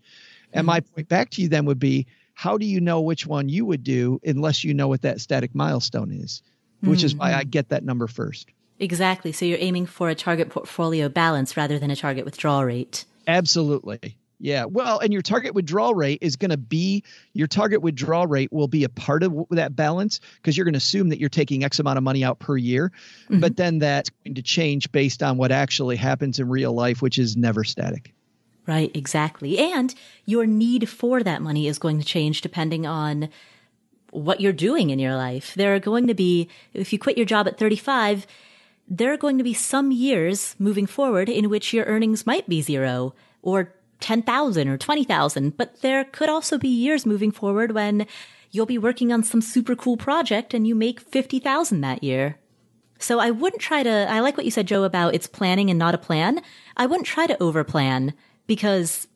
And 0.54 0.66
my 0.66 0.80
mm-hmm. 0.80 0.96
point 0.96 1.10
back 1.10 1.30
to 1.32 1.42
you 1.42 1.50
then 1.50 1.66
would 1.66 1.80
be 1.80 2.08
how 2.34 2.58
do 2.58 2.66
you 2.66 2.80
know 2.80 3.02
which 3.02 3.28
one 3.28 3.50
you 3.50 3.66
would 3.66 3.84
do 3.84 4.20
unless 4.26 4.64
you 4.64 4.74
know 4.74 4.88
what 4.88 5.02
that 5.02 5.20
static 5.20 5.54
milestone 5.54 6.12
is? 6.12 6.42
Which 6.82 7.00
mm-hmm. 7.00 7.06
is 7.06 7.16
why 7.16 7.34
I 7.34 7.42
mm-hmm. 7.42 7.50
get 7.50 7.70
that 7.70 7.84
number 7.84 8.08
first. 8.08 8.50
Exactly. 8.80 9.32
So 9.32 9.46
you're 9.46 9.58
aiming 9.60 9.86
for 9.86 10.10
a 10.10 10.16
target 10.16 10.50
portfolio 10.50 11.10
balance 11.10 11.58
rather 11.58 11.78
than 11.80 11.92
a 11.92 11.96
target 11.96 12.26
withdrawal 12.26 12.64
rate. 12.64 13.06
Absolutely. 13.28 14.18
Yeah. 14.40 14.66
Well, 14.66 15.00
and 15.00 15.12
your 15.12 15.22
target 15.22 15.54
withdrawal 15.54 15.94
rate 15.94 16.20
is 16.22 16.38
going 16.38 16.52
to 16.52 16.58
be 16.58 17.04
your 17.34 17.48
target 17.48 17.82
withdrawal 17.82 18.26
rate 18.26 18.54
will 18.54 18.70
be 18.70 18.86
a 18.86 18.90
part 18.90 19.22
of 19.22 19.34
that 19.50 19.76
balance 19.76 20.22
because 20.38 20.56
you're 20.56 20.64
going 20.64 20.74
to 20.74 20.78
assume 20.78 21.10
that 21.10 21.20
you're 21.20 21.28
taking 21.28 21.66
X 21.66 21.78
amount 21.80 21.98
of 21.98 22.04
money 22.04 22.24
out 22.24 22.40
per 22.40 22.56
year. 22.56 22.94
Mm-hmm. 23.26 23.42
But 23.42 23.58
then 23.58 23.80
that's 23.80 24.10
going 24.24 24.36
to 24.36 24.42
change 24.42 24.90
based 24.94 25.22
on 25.22 25.36
what 25.36 25.52
actually 25.52 25.98
happens 25.98 26.40
in 26.40 26.48
real 26.48 26.72
life, 26.72 27.02
which 27.02 27.20
is 27.20 27.36
never 27.36 27.66
static. 27.66 28.14
Right. 28.66 28.92
Exactly. 28.96 29.58
And 29.58 29.94
your 30.26 30.46
need 30.46 30.88
for 30.88 31.22
that 31.22 31.42
money 31.42 31.68
is 31.68 31.78
going 31.78 32.00
to 32.00 32.06
change 32.06 32.40
depending 32.40 32.86
on 32.86 33.30
what 34.12 34.42
you're 34.42 34.54
doing 34.54 34.90
in 34.90 35.00
your 35.00 35.16
life. 35.16 35.54
There 35.56 35.76
are 35.76 35.80
going 35.80 36.08
to 36.08 36.14
be, 36.14 36.50
if 36.74 36.92
you 36.92 37.00
quit 37.00 37.18
your 37.18 37.26
job 37.26 37.48
at 37.48 37.58
35, 37.58 38.26
there 38.88 39.14
are 39.14 39.18
going 39.18 39.38
to 39.38 39.44
be 39.44 39.54
some 39.54 39.92
years 39.92 40.56
moving 40.58 40.86
forward 40.86 41.30
in 41.30 41.50
which 41.50 41.74
your 41.74 41.86
earnings 41.86 42.26
might 42.26 42.50
be 42.50 42.62
zero 42.62 43.14
or 43.42 43.74
10,000 44.00 44.68
or 44.68 44.78
20,000, 44.78 45.58
but 45.58 45.82
there 45.82 46.04
could 46.06 46.30
also 46.30 46.58
be 46.58 46.70
years 46.70 47.06
moving 47.06 47.32
forward 47.32 47.72
when 47.72 48.08
you'll 48.52 48.66
be 48.66 48.78
working 48.78 49.14
on 49.14 49.24
some 49.24 49.42
super 49.42 49.76
cool 49.76 49.98
project 49.98 50.54
and 50.54 50.66
you 50.66 50.74
make 50.74 51.00
50,000 51.00 51.82
that 51.82 52.04
year. 52.04 52.38
So 52.98 53.20
I 53.20 53.32
wouldn't 53.32 53.62
try 53.62 53.84
to, 53.84 54.08
I 54.10 54.20
like 54.20 54.36
what 54.36 54.46
you 54.46 54.52
said, 54.52 54.68
Joe, 54.68 54.84
about 54.84 55.16
it's 55.16 55.28
planning 55.28 55.70
and 55.70 55.80
not 55.80 55.96
a 55.96 56.00
plan. 56.00 56.42
I 56.76 56.86
wouldn't 56.86 57.08
try 57.08 57.28
to 57.28 57.36
overplan 57.36 58.14
because 58.48 59.08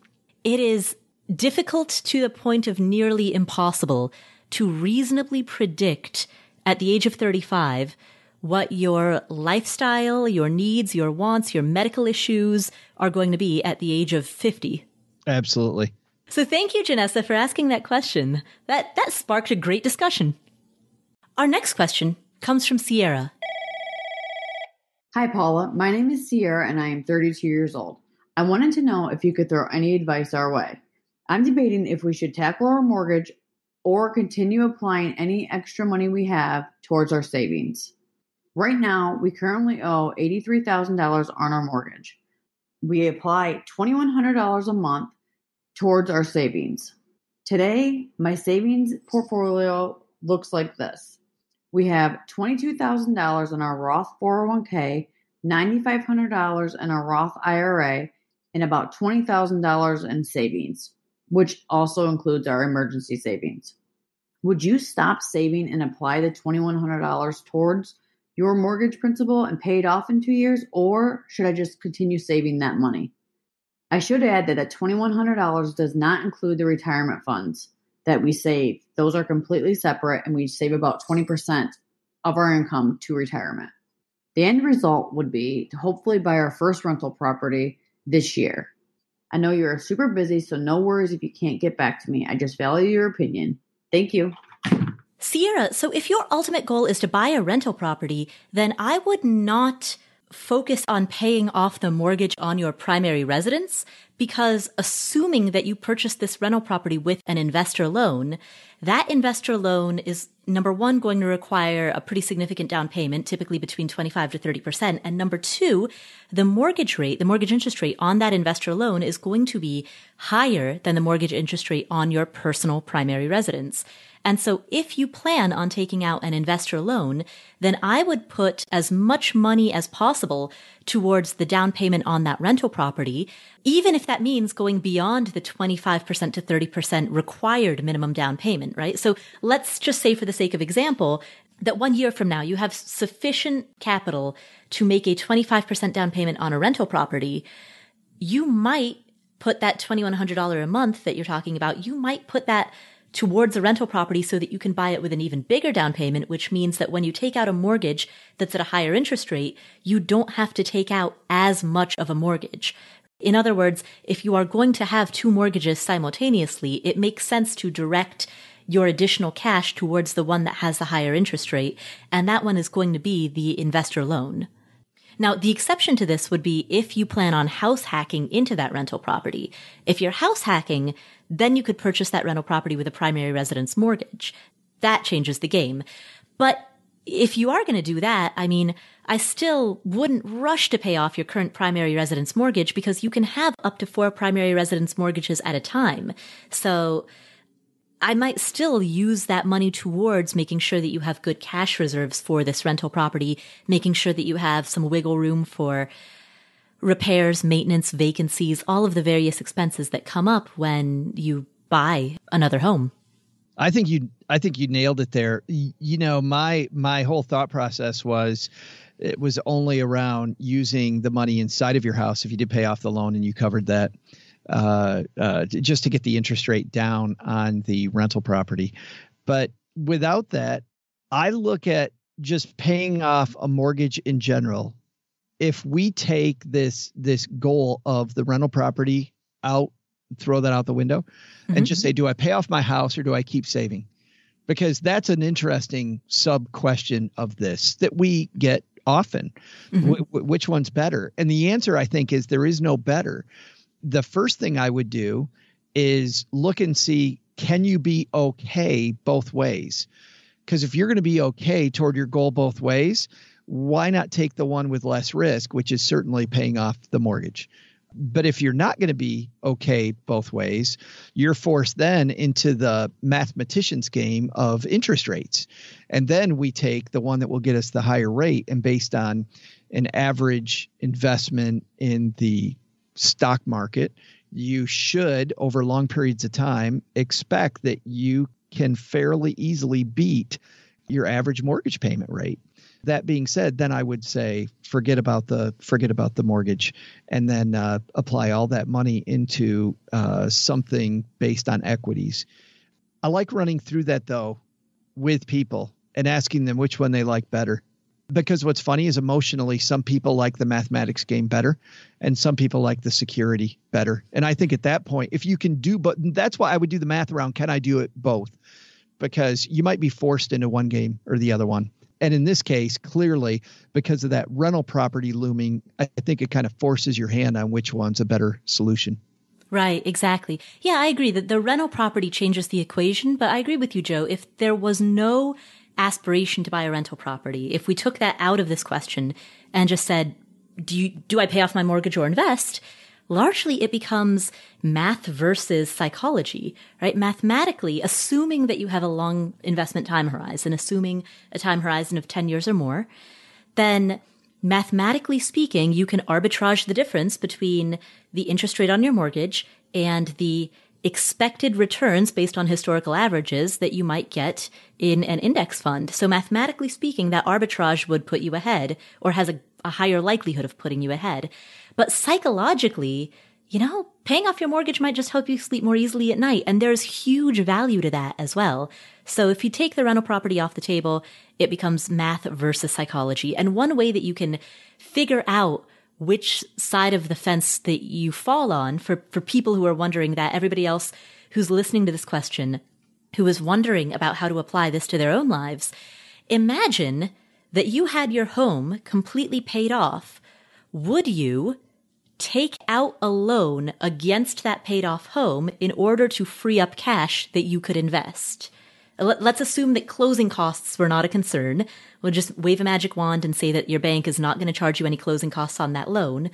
it 0.43 0.59
is 0.59 0.95
difficult 1.33 1.89
to 2.05 2.21
the 2.21 2.29
point 2.29 2.67
of 2.67 2.79
nearly 2.79 3.33
impossible 3.33 4.13
to 4.53 4.69
reasonably 4.69 5.43
predict 5.43 6.27
at 6.65 6.79
the 6.79 6.91
age 6.93 7.05
of 7.05 7.15
35 7.15 7.95
what 8.41 8.71
your 8.73 9.21
lifestyle, 9.29 10.27
your 10.27 10.49
needs, 10.49 10.93
your 10.93 11.09
wants, 11.09 11.53
your 11.53 11.63
medical 11.63 12.05
issues 12.05 12.71
are 12.97 13.09
going 13.09 13.31
to 13.31 13.37
be 13.37 13.63
at 13.63 13.79
the 13.79 13.93
age 13.93 14.11
of 14.11 14.27
50. 14.27 14.85
Absolutely. 15.25 15.93
So 16.27 16.43
thank 16.43 16.73
you, 16.73 16.83
Jenessa, 16.83 17.23
for 17.23 17.33
asking 17.33 17.69
that 17.69 17.85
question. 17.85 18.43
That, 18.67 18.95
that 18.97 19.13
sparked 19.13 19.51
a 19.51 19.55
great 19.55 19.81
discussion. 19.81 20.35
Our 21.37 21.47
next 21.47 21.73
question 21.73 22.17
comes 22.41 22.65
from 22.65 22.77
Sierra. 22.77 23.31
Hi, 25.15 25.27
Paula. 25.27 25.71
My 25.73 25.89
name 25.91 26.11
is 26.11 26.27
Sierra 26.27 26.67
and 26.67 26.81
I 26.81 26.87
am 26.87 27.03
32 27.03 27.47
years 27.47 27.75
old. 27.75 27.97
I 28.35 28.43
wanted 28.43 28.73
to 28.73 28.81
know 28.81 29.09
if 29.09 29.23
you 29.23 29.33
could 29.33 29.47
throw 29.47 29.67
any 29.71 29.95
advice 29.95 30.33
our 30.33 30.51
way. 30.51 30.81
I'm 31.29 31.43
debating 31.43 31.87
if 31.87 32.03
we 32.03 32.13
should 32.13 32.33
tackle 32.33 32.67
our 32.67 32.81
mortgage 32.81 33.31
or 33.83 34.13
continue 34.13 34.65
applying 34.65 35.13
any 35.17 35.49
extra 35.51 35.85
money 35.85 36.09
we 36.09 36.25
have 36.25 36.65
towards 36.81 37.11
our 37.11 37.23
savings. 37.23 37.93
Right 38.55 38.77
now, 38.77 39.17
we 39.21 39.31
currently 39.31 39.81
owe 39.81 40.13
$83,000 40.17 41.29
on 41.37 41.53
our 41.53 41.63
mortgage. 41.63 42.17
We 42.81 43.07
apply 43.07 43.63
$2,100 43.77 44.67
a 44.67 44.73
month 44.73 45.09
towards 45.75 46.09
our 46.09 46.23
savings. 46.23 46.95
Today, 47.45 48.09
my 48.17 48.35
savings 48.35 48.93
portfolio 49.09 50.01
looks 50.21 50.53
like 50.53 50.77
this. 50.77 51.17
We 51.71 51.87
have 51.87 52.19
$22,000 52.29 53.53
in 53.53 53.61
our 53.61 53.77
Roth 53.77 54.13
401k, 54.21 55.07
$9,500 55.45 56.81
in 56.81 56.91
our 56.91 57.05
Roth 57.05 57.33
IRA, 57.43 58.09
and 58.53 58.63
about 58.63 58.95
$20,000 58.95 60.09
in 60.09 60.23
savings, 60.23 60.91
which 61.29 61.63
also 61.69 62.09
includes 62.09 62.47
our 62.47 62.63
emergency 62.63 63.15
savings. 63.15 63.75
Would 64.43 64.63
you 64.63 64.77
stop 64.77 65.21
saving 65.21 65.71
and 65.71 65.81
apply 65.81 66.21
the 66.21 66.29
$2,100 66.29 67.45
towards 67.45 67.95
your 68.35 68.55
mortgage 68.55 68.99
principal 68.99 69.45
and 69.45 69.59
pay 69.59 69.79
it 69.79 69.85
off 69.85 70.09
in 70.09 70.21
two 70.21 70.31
years, 70.31 70.65
or 70.71 71.23
should 71.29 71.45
I 71.45 71.53
just 71.53 71.81
continue 71.81 72.19
saving 72.19 72.59
that 72.59 72.77
money? 72.77 73.11
I 73.91 73.99
should 73.99 74.23
add 74.23 74.47
that 74.47 74.55
the 74.55 74.65
$2,100 74.65 75.75
does 75.75 75.95
not 75.95 76.25
include 76.25 76.57
the 76.57 76.65
retirement 76.65 77.23
funds 77.23 77.69
that 78.05 78.21
we 78.21 78.31
save. 78.31 78.81
Those 78.95 79.15
are 79.15 79.23
completely 79.23 79.75
separate, 79.75 80.23
and 80.25 80.35
we 80.35 80.47
save 80.47 80.73
about 80.73 81.03
20% 81.03 81.69
of 82.23 82.37
our 82.37 82.53
income 82.53 82.97
to 83.03 83.15
retirement. 83.15 83.69
The 84.35 84.43
end 84.43 84.63
result 84.63 85.13
would 85.13 85.31
be 85.31 85.67
to 85.69 85.77
hopefully 85.77 86.19
buy 86.19 86.35
our 86.35 86.51
first 86.51 86.83
rental 86.83 87.11
property 87.11 87.77
this 88.07 88.35
year. 88.35 88.69
I 89.33 89.37
know 89.37 89.49
you're 89.49 89.79
super 89.79 90.07
busy, 90.09 90.39
so 90.39 90.55
no 90.55 90.79
worries 90.79 91.11
if 91.11 91.23
you 91.23 91.31
can't 91.31 91.59
get 91.59 91.75
back 91.75 92.03
to 92.05 92.11
me. 92.11 92.25
I 92.29 92.35
just 92.35 92.55
value 92.55 92.87
your 92.87 93.07
opinion. 93.07 93.59
Thank 93.91 94.13
you. 94.13 94.33
Sierra, 95.17 95.73
so 95.73 95.89
if 95.89 96.09
your 96.09 96.27
ultimate 96.29 96.67
goal 96.67 96.85
is 96.85 96.99
to 96.99 97.07
buy 97.07 97.29
a 97.29 97.41
rental 97.41 97.73
property, 97.73 98.29
then 98.51 98.75
I 98.77 98.99
would 98.99 99.23
not 99.23 99.97
focus 100.31 100.85
on 100.87 101.07
paying 101.07 101.49
off 101.49 101.79
the 101.79 101.89
mortgage 101.89 102.35
on 102.37 102.57
your 102.59 102.71
primary 102.71 103.23
residence 103.23 103.85
because 104.17 104.69
assuming 104.77 105.51
that 105.51 105.65
you 105.65 105.75
purchased 105.75 106.19
this 106.19 106.39
rental 106.41 106.61
property 106.61 106.97
with 106.97 107.21
an 107.25 107.37
investor 107.37 107.87
loan, 107.87 108.37
that 108.81 109.09
investor 109.09 109.57
loan 109.57 109.99
is 109.99 110.27
number 110.45 110.73
one, 110.73 110.99
going 110.99 111.19
to 111.19 111.25
require 111.25 111.89
a 111.89 112.01
pretty 112.01 112.21
significant 112.21 112.69
down 112.69 112.87
payment, 112.87 113.25
typically 113.25 113.57
between 113.57 113.87
25 113.87 114.31
to 114.31 114.39
30%. 114.39 114.99
And 115.03 115.17
number 115.17 115.37
two, 115.37 115.89
the 116.31 116.45
mortgage 116.45 116.97
rate, 116.97 117.19
the 117.19 117.25
mortgage 117.25 117.51
interest 117.51 117.81
rate 117.81 117.95
on 117.99 118.19
that 118.19 118.33
investor 118.33 118.73
loan 118.73 119.03
is 119.03 119.17
going 119.17 119.45
to 119.47 119.59
be 119.59 119.87
higher 120.17 120.79
than 120.79 120.95
the 120.95 121.01
mortgage 121.01 121.33
interest 121.33 121.69
rate 121.69 121.87
on 121.89 122.11
your 122.11 122.25
personal 122.25 122.81
primary 122.81 123.27
residence. 123.27 123.85
And 124.25 124.39
so 124.39 124.63
if 124.69 124.97
you 124.97 125.07
plan 125.07 125.51
on 125.51 125.69
taking 125.69 126.03
out 126.03 126.23
an 126.23 126.33
investor 126.33 126.79
loan, 126.79 127.25
then 127.59 127.77
I 127.83 128.03
would 128.03 128.29
put 128.29 128.65
as 128.71 128.91
much 128.91 129.35
money 129.35 129.73
as 129.73 129.87
possible 129.87 130.51
towards 130.85 131.33
the 131.33 131.45
down 131.45 131.71
payment 131.71 132.03
on 132.05 132.23
that 132.23 132.39
rental 132.39 132.69
property, 132.69 133.27
even 133.63 133.95
if 133.95 134.05
that 134.05 134.21
means 134.21 134.53
going 134.53 134.79
beyond 134.79 135.27
the 135.27 135.41
25% 135.41 136.33
to 136.33 136.41
30% 136.41 137.07
required 137.11 137.83
minimum 137.83 138.13
down 138.13 138.37
payment, 138.37 138.77
right? 138.77 138.97
So 138.97 139.15
let's 139.41 139.77
just 139.77 140.01
say 140.01 140.15
for 140.15 140.25
the 140.25 140.33
sake 140.33 140.53
of 140.53 140.61
example, 140.61 141.21
that 141.61 141.77
one 141.77 141.93
year 141.93 142.11
from 142.11 142.27
now 142.27 142.41
you 142.41 142.55
have 142.55 142.73
sufficient 142.73 143.67
capital 143.79 144.35
to 144.71 144.85
make 144.85 145.07
a 145.07 145.15
25% 145.15 145.93
down 145.93 146.11
payment 146.11 146.39
on 146.39 146.53
a 146.53 146.59
rental 146.59 146.85
property. 146.85 147.45
You 148.19 148.45
might 148.45 148.97
put 149.39 149.59
that 149.59 149.79
$2,100 149.79 150.63
a 150.63 150.67
month 150.67 151.03
that 151.03 151.15
you're 151.15 151.25
talking 151.25 151.57
about, 151.57 151.85
you 151.85 151.95
might 151.95 152.27
put 152.27 152.45
that 152.45 152.71
towards 153.13 153.55
a 153.55 153.61
rental 153.61 153.87
property 153.87 154.21
so 154.21 154.39
that 154.39 154.51
you 154.51 154.59
can 154.59 154.73
buy 154.73 154.89
it 154.89 155.01
with 155.01 155.13
an 155.13 155.21
even 155.21 155.41
bigger 155.41 155.71
down 155.71 155.93
payment, 155.93 156.27
which 156.27 156.51
means 156.51 156.79
that 156.79 156.91
when 156.91 157.03
you 157.03 157.11
take 157.11 157.35
out 157.35 157.47
a 157.47 157.53
mortgage 157.53 158.09
that's 158.37 158.55
at 158.55 158.61
a 158.61 158.65
higher 158.65 158.93
interest 158.93 159.31
rate, 159.31 159.57
you 159.83 159.99
don't 159.99 160.31
have 160.31 160.53
to 160.55 160.63
take 160.63 160.91
out 160.91 161.15
as 161.29 161.63
much 161.63 161.95
of 161.97 162.09
a 162.09 162.15
mortgage. 162.15 162.75
In 163.19 163.35
other 163.35 163.53
words, 163.53 163.83
if 164.03 164.25
you 164.25 164.35
are 164.35 164.43
going 164.43 164.73
to 164.73 164.85
have 164.85 165.11
two 165.11 165.31
mortgages 165.31 165.79
simultaneously, 165.79 166.75
it 166.85 166.97
makes 166.97 167.25
sense 167.25 167.55
to 167.55 167.71
direct 167.71 168.27
your 168.67 168.87
additional 168.87 169.31
cash 169.31 169.75
towards 169.75 170.13
the 170.13 170.23
one 170.23 170.43
that 170.45 170.55
has 170.55 170.77
the 170.77 170.85
higher 170.85 171.13
interest 171.13 171.53
rate, 171.53 171.77
and 172.11 172.27
that 172.27 172.43
one 172.43 172.57
is 172.57 172.67
going 172.67 172.93
to 172.93 172.99
be 172.99 173.27
the 173.27 173.57
investor 173.59 174.03
loan. 174.03 174.47
Now, 175.19 175.35
the 175.35 175.51
exception 175.51 175.95
to 175.97 176.05
this 176.05 176.31
would 176.31 176.41
be 176.41 176.65
if 176.69 176.97
you 176.97 177.05
plan 177.05 177.33
on 177.33 177.47
house 177.47 177.85
hacking 177.85 178.31
into 178.31 178.55
that 178.55 178.73
rental 178.73 178.99
property. 178.99 179.51
If 179.85 180.01
you're 180.01 180.11
house 180.11 180.43
hacking, 180.43 180.95
then 181.29 181.55
you 181.55 181.63
could 181.63 181.77
purchase 181.77 182.09
that 182.11 182.25
rental 182.25 182.43
property 182.43 182.75
with 182.75 182.87
a 182.87 182.91
primary 182.91 183.31
residence 183.31 183.75
mortgage. 183.77 184.33
That 184.81 185.03
changes 185.03 185.39
the 185.39 185.47
game. 185.47 185.83
But 186.37 186.67
if 187.05 187.37
you 187.37 187.49
are 187.49 187.63
going 187.65 187.75
to 187.75 187.81
do 187.81 187.99
that, 187.99 188.33
I 188.37 188.47
mean, 188.47 188.75
I 189.05 189.17
still 189.17 189.81
wouldn't 189.83 190.23
rush 190.25 190.69
to 190.69 190.77
pay 190.77 190.95
off 190.95 191.17
your 191.17 191.25
current 191.25 191.53
primary 191.53 191.95
residence 191.95 192.35
mortgage 192.35 192.73
because 192.73 193.03
you 193.03 193.09
can 193.09 193.23
have 193.23 193.55
up 193.63 193.77
to 193.79 193.85
four 193.85 194.09
primary 194.11 194.53
residence 194.53 194.97
mortgages 194.97 195.41
at 195.43 195.55
a 195.55 195.59
time. 195.59 196.13
So 196.49 197.05
I 198.01 198.13
might 198.13 198.39
still 198.39 198.81
use 198.81 199.25
that 199.25 199.45
money 199.45 199.71
towards 199.71 200.35
making 200.35 200.59
sure 200.59 200.81
that 200.81 200.87
you 200.87 201.01
have 201.01 201.21
good 201.21 201.39
cash 201.39 201.79
reserves 201.79 202.21
for 202.21 202.43
this 202.43 202.65
rental 202.65 202.89
property, 202.89 203.37
making 203.67 203.93
sure 203.93 204.13
that 204.13 204.25
you 204.25 204.37
have 204.37 204.67
some 204.67 204.89
wiggle 204.89 205.17
room 205.17 205.45
for 205.45 205.89
repairs, 206.83 207.43
maintenance, 207.43 207.91
vacancies, 207.91 208.63
all 208.67 208.85
of 208.85 208.93
the 208.93 209.01
various 209.01 209.41
expenses 209.41 209.89
that 209.89 210.05
come 210.05 210.27
up 210.27 210.49
when 210.49 211.13
you 211.15 211.45
buy 211.69 212.17
another 212.31 212.59
home. 212.59 212.91
I 213.57 213.69
think 213.69 213.87
you 213.87 214.09
I 214.29 214.39
think 214.39 214.57
you 214.57 214.67
nailed 214.67 214.99
it 214.99 215.11
there. 215.11 215.43
You 215.47 215.97
know, 215.97 216.21
my 216.21 216.67
my 216.71 217.03
whole 217.03 217.23
thought 217.23 217.49
process 217.49 218.03
was 218.03 218.49
it 218.97 219.19
was 219.19 219.39
only 219.45 219.79
around 219.79 220.35
using 220.39 221.01
the 221.01 221.11
money 221.11 221.39
inside 221.39 221.75
of 221.75 221.85
your 221.85 221.93
house 221.93 222.25
if 222.25 222.31
you 222.31 222.37
did 222.37 222.49
pay 222.49 222.65
off 222.65 222.81
the 222.81 222.91
loan 222.91 223.15
and 223.15 223.25
you 223.25 223.33
covered 223.33 223.67
that 223.67 223.91
uh, 224.49 225.03
uh, 225.19 225.45
just 225.45 225.83
to 225.83 225.89
get 225.89 226.03
the 226.03 226.17
interest 226.17 226.47
rate 226.47 226.71
down 226.71 227.15
on 227.19 227.61
the 227.61 227.87
rental 227.89 228.21
property. 228.21 228.73
But 229.25 229.51
without 229.75 230.29
that, 230.31 230.63
I 231.11 231.29
look 231.29 231.67
at 231.67 231.91
just 232.21 232.57
paying 232.57 233.01
off 233.01 233.35
a 233.39 233.47
mortgage 233.47 233.97
in 233.99 234.19
general 234.19 234.75
if 235.43 235.65
we 235.65 235.91
take 235.91 236.41
this 236.45 236.93
this 236.95 237.25
goal 237.25 237.81
of 237.85 238.15
the 238.15 238.23
rental 238.23 238.47
property 238.47 239.13
out, 239.43 239.73
throw 240.17 240.39
that 240.39 240.53
out 240.53 240.65
the 240.65 240.73
window, 240.73 241.01
mm-hmm. 241.01 241.57
and 241.57 241.65
just 241.65 241.81
say, 241.81 241.91
do 241.91 242.07
I 242.07 242.13
pay 242.13 242.31
off 242.31 242.49
my 242.49 242.61
house 242.61 242.97
or 242.97 243.03
do 243.03 243.13
I 243.13 243.23
keep 243.23 243.45
saving? 243.45 243.85
Because 244.47 244.79
that's 244.79 245.09
an 245.09 245.21
interesting 245.21 245.99
sub 246.07 246.49
question 246.53 247.11
of 247.17 247.35
this 247.35 247.75
that 247.75 247.97
we 247.97 248.29
get 248.37 248.63
often. 248.87 249.33
Mm-hmm. 249.73 249.81
W- 249.81 250.05
w- 250.05 250.25
which 250.25 250.47
one's 250.47 250.69
better? 250.69 251.11
And 251.17 251.29
the 251.29 251.51
answer, 251.51 251.75
I 251.75 251.85
think, 251.85 252.13
is 252.13 252.27
there 252.27 252.45
is 252.45 252.61
no 252.61 252.77
better. 252.77 253.25
The 253.83 254.03
first 254.03 254.39
thing 254.39 254.57
I 254.57 254.69
would 254.69 254.89
do 254.89 255.27
is 255.75 256.25
look 256.31 256.61
and 256.61 256.77
see 256.77 257.19
can 257.35 257.65
you 257.65 257.79
be 257.79 258.07
okay 258.13 258.93
both 258.93 259.33
ways? 259.33 259.89
Because 260.45 260.63
if 260.63 260.73
you're 260.73 260.87
going 260.87 260.95
to 260.95 261.01
be 261.01 261.19
okay 261.19 261.69
toward 261.69 261.97
your 261.97 262.05
goal 262.05 262.31
both 262.31 262.61
ways, 262.61 263.09
why 263.45 263.89
not 263.89 264.11
take 264.11 264.35
the 264.35 264.45
one 264.45 264.69
with 264.69 264.83
less 264.83 265.13
risk, 265.13 265.53
which 265.53 265.71
is 265.71 265.81
certainly 265.81 266.27
paying 266.27 266.57
off 266.57 266.77
the 266.91 266.99
mortgage? 266.99 267.49
But 267.95 268.25
if 268.25 268.41
you're 268.41 268.53
not 268.53 268.79
going 268.79 268.87
to 268.87 268.95
be 268.95 269.29
okay 269.43 269.91
both 269.91 270.33
ways, 270.33 270.77
you're 271.13 271.35
forced 271.35 271.77
then 271.77 272.09
into 272.09 272.55
the 272.55 272.91
mathematician's 273.01 273.89
game 273.89 274.31
of 274.33 274.65
interest 274.65 275.07
rates. 275.07 275.47
And 275.89 276.07
then 276.07 276.37
we 276.37 276.51
take 276.51 276.91
the 276.91 277.01
one 277.01 277.19
that 277.19 277.29
will 277.29 277.39
get 277.39 277.55
us 277.55 277.69
the 277.69 277.81
higher 277.81 278.11
rate 278.11 278.45
and 278.47 278.63
based 278.63 278.95
on 278.95 279.27
an 279.71 279.87
average 279.93 280.69
investment 280.79 281.65
in 281.77 282.15
the 282.17 282.55
stock 282.95 283.41
market, 283.45 283.93
you 284.31 284.65
should, 284.65 285.33
over 285.37 285.63
long 285.63 285.87
periods 285.87 286.23
of 286.23 286.31
time, 286.31 286.81
expect 286.95 287.61
that 287.63 287.81
you 287.85 288.27
can 288.51 288.75
fairly 288.75 289.33
easily 289.37 289.83
beat 289.83 290.39
your 290.87 291.05
average 291.05 291.43
mortgage 291.43 291.79
payment 291.79 292.09
rate. 292.11 292.39
That 292.85 293.05
being 293.05 293.27
said, 293.27 293.57
then 293.57 293.71
I 293.71 293.81
would 293.81 294.03
say 294.03 294.49
forget 294.63 294.97
about 294.97 295.27
the 295.27 295.53
forget 295.61 295.89
about 295.89 296.15
the 296.15 296.23
mortgage, 296.23 296.73
and 297.07 297.29
then 297.29 297.55
uh, 297.55 297.79
apply 297.95 298.31
all 298.31 298.47
that 298.47 298.67
money 298.67 298.97
into 299.07 299.77
uh, 299.93 300.29
something 300.29 301.05
based 301.19 301.47
on 301.47 301.63
equities. 301.63 302.25
I 303.01 303.07
like 303.07 303.31
running 303.31 303.59
through 303.59 303.85
that 303.85 304.05
though 304.05 304.39
with 304.95 305.27
people 305.27 305.73
and 305.95 306.07
asking 306.07 306.45
them 306.45 306.57
which 306.57 306.79
one 306.79 306.91
they 306.91 307.03
like 307.03 307.29
better. 307.29 307.61
Because 308.11 308.43
what's 308.43 308.59
funny 308.59 308.87
is 308.87 308.97
emotionally, 308.97 309.57
some 309.57 309.81
people 309.81 310.15
like 310.15 310.37
the 310.37 310.45
mathematics 310.45 311.05
game 311.05 311.27
better, 311.27 311.57
and 312.01 312.17
some 312.17 312.35
people 312.35 312.61
like 312.61 312.81
the 312.81 312.91
security 312.91 313.59
better. 313.71 314.03
And 314.11 314.25
I 314.25 314.33
think 314.33 314.51
at 314.53 314.63
that 314.63 314.85
point, 314.85 315.09
if 315.13 315.25
you 315.25 315.37
can 315.37 315.55
do, 315.55 315.79
but 315.79 315.95
that's 316.13 316.37
why 316.37 316.51
I 316.51 316.57
would 316.57 316.69
do 316.69 316.79
the 316.79 316.85
math 316.85 317.11
around 317.11 317.33
can 317.35 317.49
I 317.49 317.59
do 317.59 317.79
it 317.79 317.91
both? 317.95 318.29
Because 318.99 319.47
you 319.47 319.63
might 319.63 319.79
be 319.79 319.89
forced 319.89 320.33
into 320.33 320.49
one 320.49 320.67
game 320.67 320.99
or 321.05 321.17
the 321.17 321.31
other 321.31 321.47
one. 321.47 321.71
And 322.03 322.13
in 322.13 322.25
this 322.25 322.41
case, 322.41 322.77
clearly, 322.77 323.41
because 323.71 324.03
of 324.03 324.09
that 324.09 324.25
rental 324.29 324.61
property 324.61 325.13
looming, 325.13 325.61
I 325.79 325.87
think 326.05 326.21
it 326.21 326.31
kind 326.31 326.45
of 326.45 326.51
forces 326.59 326.97
your 326.97 327.07
hand 327.07 327.37
on 327.37 327.49
which 327.49 327.73
one's 327.73 328.01
a 328.01 328.05
better 328.05 328.41
solution. 328.43 328.99
Right, 329.49 329.81
exactly. 329.85 330.41
Yeah, 330.61 330.73
I 330.73 330.87
agree 330.87 331.11
that 331.11 331.29
the 331.29 331.39
rental 331.39 331.69
property 331.69 332.09
changes 332.09 332.49
the 332.49 332.59
equation, 332.59 333.15
but 333.15 333.29
I 333.29 333.37
agree 333.37 333.55
with 333.55 333.73
you, 333.73 333.81
Joe. 333.81 334.03
If 334.03 334.35
there 334.35 334.53
was 334.53 334.81
no 334.81 335.37
aspiration 335.77 336.43
to 336.43 336.51
buy 336.51 336.63
a 336.63 336.71
rental 336.71 336.97
property, 336.97 337.53
if 337.53 337.67
we 337.67 337.73
took 337.73 337.99
that 337.99 338.17
out 338.19 338.41
of 338.41 338.49
this 338.49 338.65
question 338.65 339.13
and 339.53 339.69
just 339.69 339.85
said, 339.85 340.13
do 340.61 340.77
you, 340.77 340.89
do 340.89 341.21
I 341.21 341.25
pay 341.25 341.39
off 341.39 341.55
my 341.55 341.63
mortgage 341.63 341.95
or 341.95 342.05
invest? 342.05 342.59
Largely 343.09 343.61
it 343.61 343.71
becomes 343.71 344.31
math 344.61 345.05
versus 345.05 345.69
psychology, 345.69 346.55
right? 346.81 346.95
Mathematically, 346.95 347.81
assuming 347.81 348.47
that 348.47 348.59
you 348.59 348.67
have 348.67 348.83
a 348.83 348.87
long 348.87 349.33
investment 349.43 349.85
time 349.87 350.07
horizon, 350.07 350.53
assuming 350.53 351.03
a 351.31 351.39
time 351.39 351.61
horizon 351.61 351.97
of 351.97 352.07
10 352.07 352.29
years 352.29 352.47
or 352.47 352.53
more, 352.53 352.87
then 353.55 353.99
mathematically 354.41 355.19
speaking, 355.19 355.73
you 355.73 355.85
can 355.85 356.01
arbitrage 356.01 356.65
the 356.65 356.73
difference 356.73 357.17
between 357.17 357.77
the 358.13 358.23
interest 358.23 358.59
rate 358.59 358.69
on 358.69 358.83
your 358.83 358.93
mortgage 358.93 359.45
and 359.73 360.07
the 360.17 360.51
expected 360.83 361.55
returns 361.55 362.11
based 362.11 362.37
on 362.37 362.47
historical 362.47 362.93
averages 362.93 363.57
that 363.57 363.73
you 363.73 363.83
might 363.83 364.09
get 364.09 364.49
in 364.77 365.03
an 365.03 365.19
index 365.19 365.61
fund. 365.61 365.89
So 365.89 366.07
mathematically 366.07 366.67
speaking, 366.67 367.09
that 367.09 367.25
arbitrage 367.25 367.87
would 367.87 368.05
put 368.05 368.19
you 368.19 368.35
ahead 368.35 368.75
or 368.99 369.11
has 369.13 369.29
a, 369.29 369.39
a 369.63 369.69
higher 369.69 370.01
likelihood 370.01 370.43
of 370.43 370.57
putting 370.57 370.81
you 370.81 370.91
ahead. 370.91 371.29
But 371.75 371.91
psychologically, 371.91 373.11
you 373.49 373.59
know, 373.59 373.87
paying 374.03 374.25
off 374.27 374.41
your 374.41 374.49
mortgage 374.49 374.79
might 374.79 374.95
just 374.95 375.11
help 375.11 375.29
you 375.29 375.37
sleep 375.37 375.63
more 375.63 375.75
easily 375.75 376.11
at 376.11 376.19
night. 376.19 376.43
And 376.47 376.61
there's 376.61 376.81
huge 376.81 377.39
value 377.39 377.81
to 377.81 377.91
that 377.91 378.15
as 378.17 378.35
well. 378.35 378.71
So 379.05 379.29
if 379.29 379.43
you 379.43 379.49
take 379.49 379.75
the 379.75 379.83
rental 379.83 380.01
property 380.01 380.39
off 380.39 380.55
the 380.55 380.61
table, 380.61 381.03
it 381.37 381.49
becomes 381.49 381.89
math 381.89 382.23
versus 382.23 382.71
psychology. 382.71 383.35
And 383.35 383.55
one 383.55 383.75
way 383.75 383.91
that 383.91 384.03
you 384.03 384.13
can 384.13 384.39
figure 384.77 385.23
out 385.27 385.65
which 385.99 386.43
side 386.57 386.93
of 386.93 387.07
the 387.07 387.15
fence 387.15 387.59
that 387.59 387.83
you 387.83 388.11
fall 388.11 388.51
on 388.51 388.77
for, 388.77 389.03
for 389.11 389.21
people 389.21 389.55
who 389.55 389.65
are 389.65 389.73
wondering 389.73 390.15
that 390.15 390.33
everybody 390.33 390.65
else 390.65 390.91
who's 391.31 391.51
listening 391.51 391.85
to 391.85 391.91
this 391.91 392.05
question, 392.05 392.59
who 393.15 393.27
is 393.27 393.41
wondering 393.41 393.93
about 393.93 394.15
how 394.15 394.27
to 394.27 394.39
apply 394.39 394.69
this 394.69 394.87
to 394.87 394.97
their 394.97 395.11
own 395.11 395.29
lives, 395.29 395.71
imagine 396.29 397.11
that 397.51 397.67
you 397.67 397.85
had 397.85 398.11
your 398.11 398.25
home 398.25 398.79
completely 398.83 399.39
paid 399.39 399.71
off. 399.71 400.19
Would 400.73 401.07
you 401.07 401.59
take 402.17 402.57
out 402.67 402.97
a 402.99 403.07
loan 403.07 403.73
against 403.79 404.41
that 404.41 404.63
paid 404.63 404.83
off 404.83 405.05
home 405.05 405.51
in 405.59 405.71
order 405.73 406.07
to 406.07 406.25
free 406.25 406.59
up 406.59 406.75
cash 406.75 407.31
that 407.33 407.43
you 407.43 407.61
could 407.61 407.77
invest? 407.77 408.49
Let's 408.97 409.39
assume 409.39 409.75
that 409.75 409.85
closing 409.85 410.29
costs 410.29 410.79
were 410.79 410.89
not 410.89 411.05
a 411.05 411.09
concern. 411.09 411.67
We'll 412.01 412.11
just 412.11 412.39
wave 412.39 412.59
a 412.59 412.63
magic 412.63 412.97
wand 412.97 413.23
and 413.23 413.35
say 413.35 413.51
that 413.51 413.69
your 413.69 413.79
bank 413.79 414.07
is 414.07 414.19
not 414.19 414.39
going 414.39 414.47
to 414.47 414.53
charge 414.53 414.79
you 414.79 414.87
any 414.87 414.97
closing 414.97 415.29
costs 415.29 415.59
on 415.59 415.73
that 415.73 415.91
loan. 415.91 416.31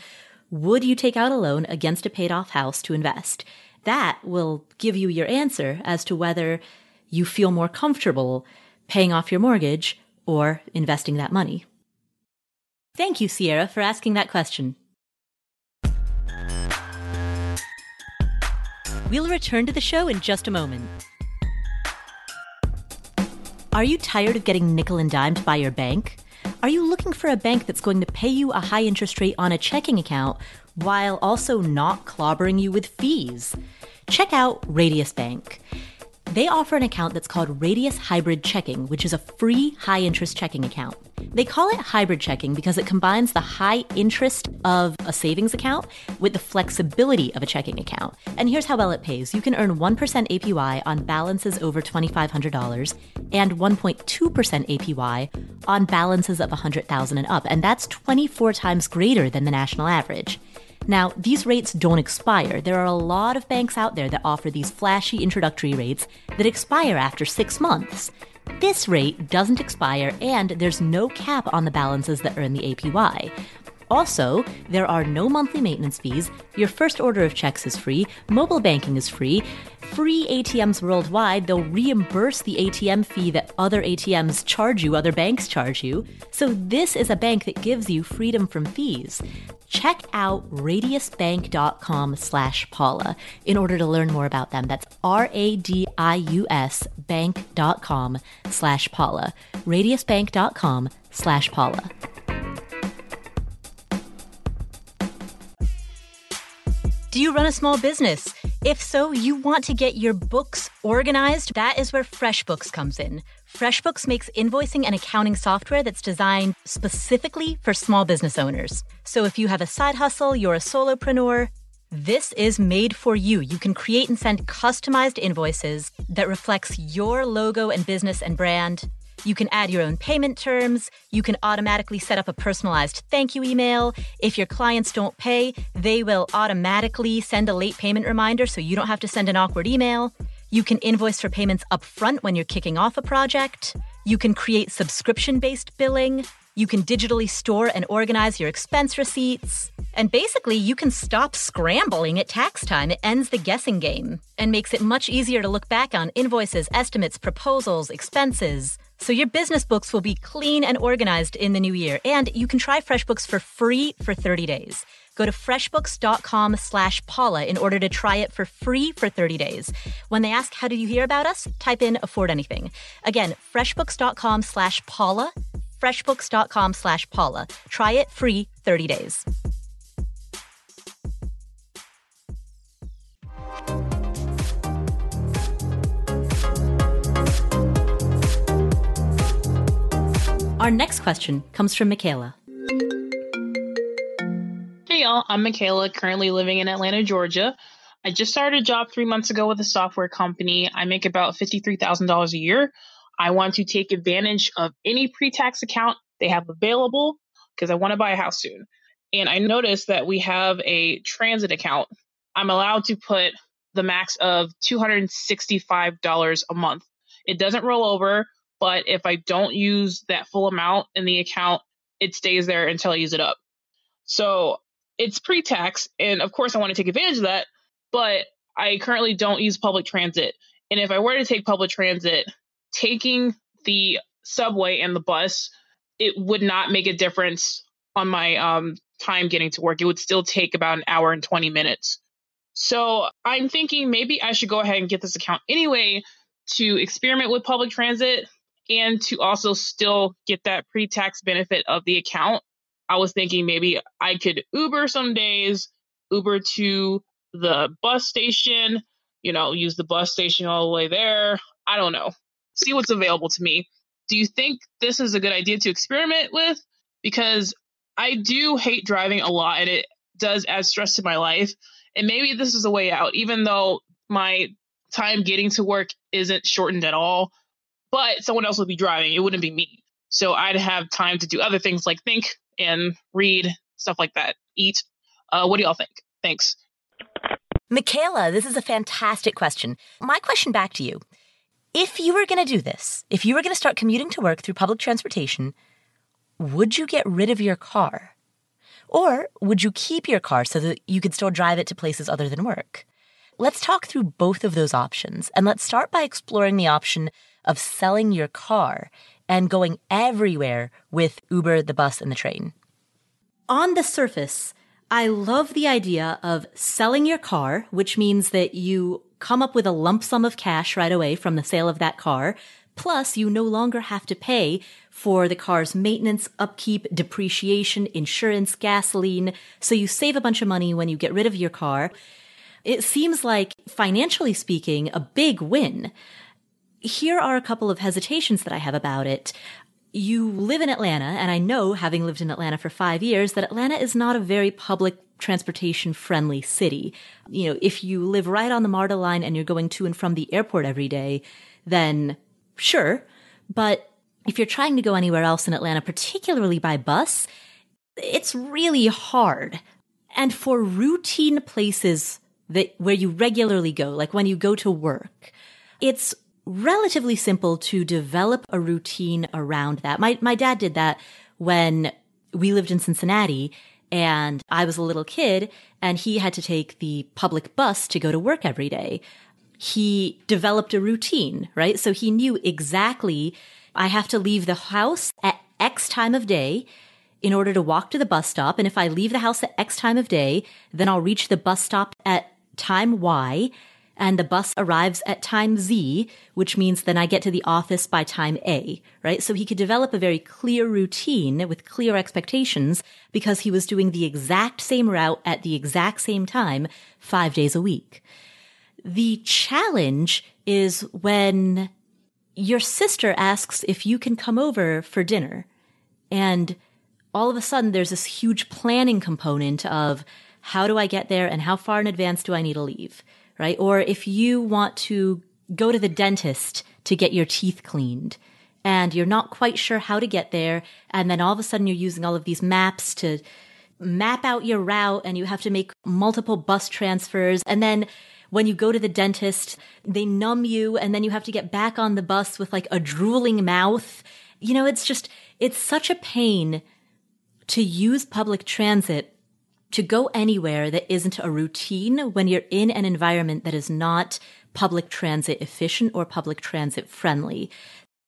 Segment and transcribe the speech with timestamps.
[0.52, 3.44] Would you take out a loan against a paid off house to invest?
[3.84, 6.62] That will give you your answer as to whether
[7.10, 8.46] you feel more comfortable
[8.88, 11.66] paying off your mortgage or investing that money.
[12.96, 14.76] Thank you, Sierra, for asking that question.
[19.10, 20.88] We'll return to the show in just a moment.
[23.74, 26.18] Are you tired of getting nickel and dimed by your bank?
[26.62, 29.36] Are you looking for a bank that's going to pay you a high interest rate
[29.38, 30.38] on a checking account
[30.76, 33.56] while also not clobbering you with fees?
[34.10, 35.62] Check out Radius Bank.
[36.34, 40.38] They offer an account that's called Radius Hybrid Checking, which is a free high interest
[40.38, 40.96] checking account.
[41.34, 45.88] They call it hybrid checking because it combines the high interest of a savings account
[46.20, 48.14] with the flexibility of a checking account.
[48.38, 52.94] And here's how well it pays you can earn 1% APY on balances over $2,500
[53.32, 55.30] and 1.2% APY
[55.68, 57.46] on balances of 100,000 and up.
[57.50, 60.40] And that's 24 times greater than the national average.
[60.90, 62.62] Now, these rates don't expire.
[62.62, 66.48] There are a lot of banks out there that offer these flashy introductory rates that
[66.48, 68.10] expire after six months.
[68.60, 73.32] This rate doesn't expire and there's no cap on the balances that earn the APY.
[73.90, 78.60] Also, there are no monthly maintenance fees, your first order of checks is free, mobile
[78.60, 79.42] banking is free,
[79.82, 85.48] free ATMs worldwide, they'll reimburse the ATM fee that other ATMs charge you, other banks
[85.48, 86.06] charge you.
[86.32, 89.22] So this is a bank that gives you freedom from fees.
[89.68, 93.16] Check out radiusbank.com slash Paula
[93.46, 94.66] in order to learn more about them.
[94.66, 98.18] That's R-A-D-I-U-S bank.com
[98.50, 99.34] slash Paula.
[99.54, 101.90] radiusbank.com slash Paula.
[107.20, 108.34] Do you run a small business?
[108.64, 111.54] If so, you want to get your books organized.
[111.54, 113.24] That is where FreshBooks comes in.
[113.54, 118.86] FreshBooks makes invoicing and accounting software that's designed specifically for small business owners.
[119.04, 121.50] So if you have a side hustle, you're a solopreneur,
[121.92, 123.42] this is made for you.
[123.42, 128.90] You can create and send customized invoices that reflects your logo and business and brand
[129.26, 130.90] you can add your own payment terms.
[131.12, 133.94] You can automatically set up a personalized thank you email.
[134.20, 138.76] If your clients don't pay, they will automatically send a late payment reminder so you
[138.76, 140.14] don't have to send an awkward email.
[140.52, 143.76] You can invoice for payments upfront when you're kicking off a project.
[144.06, 146.26] You can create subscription based billing.
[146.56, 149.72] You can digitally store and organize your expense receipts.
[149.94, 152.92] And basically, you can stop scrambling at tax time.
[152.92, 156.68] It ends the guessing game and makes it much easier to look back on invoices,
[156.74, 158.78] estimates, proposals, expenses.
[159.00, 162.00] So your business books will be clean and organized in the new year.
[162.06, 164.86] And you can try FreshBooks for free for 30 days.
[165.16, 169.72] Go to freshbooks.com slash Paula in order to try it for free for 30 days.
[170.10, 171.48] When they ask, how did you hear about us?
[171.60, 172.72] Type in afford anything.
[173.04, 175.34] Again, freshbooks.com slash Paula
[175.80, 177.48] freshbooks.com slash Paula.
[177.70, 179.26] Try it free 30 days.
[190.60, 192.34] Our next question comes from Mikayla.
[194.90, 197.56] Hey y'all, I'm Mikayla, currently living in Atlanta, Georgia.
[198.04, 200.70] I just started a job three months ago with a software company.
[200.74, 202.74] I make about $53,000 a year.
[203.18, 207.16] I want to take advantage of any pre tax account they have available
[207.56, 208.68] because I want to buy a house soon.
[209.14, 211.88] And I noticed that we have a transit account.
[212.36, 213.32] I'm allowed to put
[213.76, 216.84] the max of $265 a month.
[217.26, 218.28] It doesn't roll over,
[218.60, 221.62] but if I don't use that full amount in the account,
[222.00, 223.38] it stays there until I use it up.
[224.06, 224.58] So
[224.98, 225.88] it's pre tax.
[226.00, 227.48] And of course, I want to take advantage of that,
[227.92, 228.26] but
[228.58, 230.36] I currently don't use public transit.
[230.72, 232.28] And if I were to take public transit,
[232.72, 233.36] taking
[233.66, 235.50] the subway and the bus,
[235.98, 237.64] it would not make a difference
[237.96, 239.82] on my um, time getting to work.
[239.82, 242.00] It would still take about an hour and 20 minutes.
[242.54, 246.04] So I'm thinking maybe I should go ahead and get this account anyway
[246.56, 248.28] to experiment with public transit
[248.70, 252.44] and to also still get that pre tax benefit of the account.
[252.88, 255.70] I was thinking maybe I could Uber some days,
[256.12, 257.04] Uber to
[257.34, 258.82] the bus station,
[259.22, 261.40] you know, use the bus station all the way there.
[261.68, 262.12] I don't know.
[262.56, 263.68] See what's available to me.
[264.08, 266.60] Do you think this is a good idea to experiment with?
[267.04, 267.54] Because
[267.96, 269.86] I do hate driving a lot and it
[270.18, 271.52] does add stress to my life.
[271.96, 274.48] And maybe this is a way out, even though my
[274.94, 277.32] time getting to work isn't shortened at all
[277.92, 279.14] but someone else would be driving.
[279.14, 279.84] It wouldn't be me.
[280.10, 284.36] So I'd have time to do other things like think and read, stuff like that,
[284.56, 284.84] eat.
[285.32, 285.92] Uh, what do y'all think?
[286.24, 286.56] Thanks.
[287.72, 289.78] Mikayla, this is a fantastic question.
[290.02, 291.00] My question back to you.
[291.74, 294.22] If you were going to do this, if you were going to start commuting to
[294.22, 295.54] work through public transportation,
[296.40, 298.16] would you get rid of your car?
[298.88, 302.10] Or would you keep your car so that you could still drive it to places
[302.10, 302.88] other than work?
[303.38, 307.12] Let's talk through both of those options, and let's start by exploring the option
[307.46, 308.92] of selling your car
[309.28, 312.54] and going everywhere with Uber, the bus, and the train.
[313.48, 314.54] On the surface,
[314.92, 319.68] I love the idea of selling your car, which means that you come up with
[319.68, 322.36] a lump sum of cash right away from the sale of that car.
[322.76, 329.34] Plus, you no longer have to pay for the car's maintenance, upkeep, depreciation, insurance, gasoline.
[329.60, 331.92] So you save a bunch of money when you get rid of your car.
[332.64, 335.92] It seems like, financially speaking, a big win
[336.80, 339.34] here are a couple of hesitations that I have about it.
[339.92, 343.44] You live in Atlanta, and I know, having lived in Atlanta for five years, that
[343.44, 346.94] Atlanta is not a very public transportation friendly city.
[347.30, 349.96] You know, if you live right on the MARTA line and you're going to and
[349.96, 351.22] from the airport every day,
[351.66, 352.18] then
[352.56, 353.06] sure.
[353.54, 353.90] But
[354.28, 357.28] if you're trying to go anywhere else in Atlanta, particularly by bus,
[357.98, 359.60] it's really hard.
[360.16, 362.20] And for routine places
[362.50, 365.32] that where you regularly go, like when you go to work,
[365.82, 366.16] it's
[366.50, 370.00] relatively simple to develop a routine around that.
[370.00, 371.00] My, my dad did that
[371.38, 371.92] when
[372.34, 373.52] we lived in Cincinnati
[373.92, 378.00] and I was a little kid and he had to take the public bus to
[378.00, 379.00] go to work every day.
[379.58, 381.80] He developed a routine, right?
[381.80, 383.36] So he knew exactly
[383.76, 386.66] I have to leave the house at X time of day
[387.22, 388.58] in order to walk to the bus stop.
[388.58, 390.44] And if I leave the house at X time of day,
[390.74, 393.52] then I'll reach the bus stop at time Y
[394.00, 397.86] and the bus arrives at time Z, which means then I get to the office
[397.86, 399.22] by time A, right?
[399.22, 402.82] So he could develop a very clear routine with clear expectations
[403.12, 407.56] because he was doing the exact same route at the exact same time five days
[407.56, 408.02] a week.
[408.84, 411.70] The challenge is when
[412.36, 415.46] your sister asks if you can come over for dinner
[416.10, 416.56] and
[417.14, 420.06] all of a sudden there's this huge planning component of
[420.42, 423.04] how do I get there and how far in advance do I need to leave?
[423.40, 423.56] Right?
[423.58, 425.24] Or if you want to
[425.56, 428.18] go to the dentist to get your teeth cleaned
[428.64, 430.62] and you're not quite sure how to get there.
[430.92, 433.20] And then all of a sudden you're using all of these maps to
[433.80, 437.42] map out your route and you have to make multiple bus transfers.
[437.46, 437.88] And then
[438.30, 441.52] when you go to the dentist, they numb you and then you have to get
[441.52, 444.04] back on the bus with like a drooling mouth.
[444.40, 445.10] You know, it's just,
[445.40, 446.62] it's such a pain
[447.48, 449.16] to use public transit
[449.72, 454.20] to go anywhere that isn't a routine when you're in an environment that is not
[454.54, 457.50] public transit efficient or public transit friendly.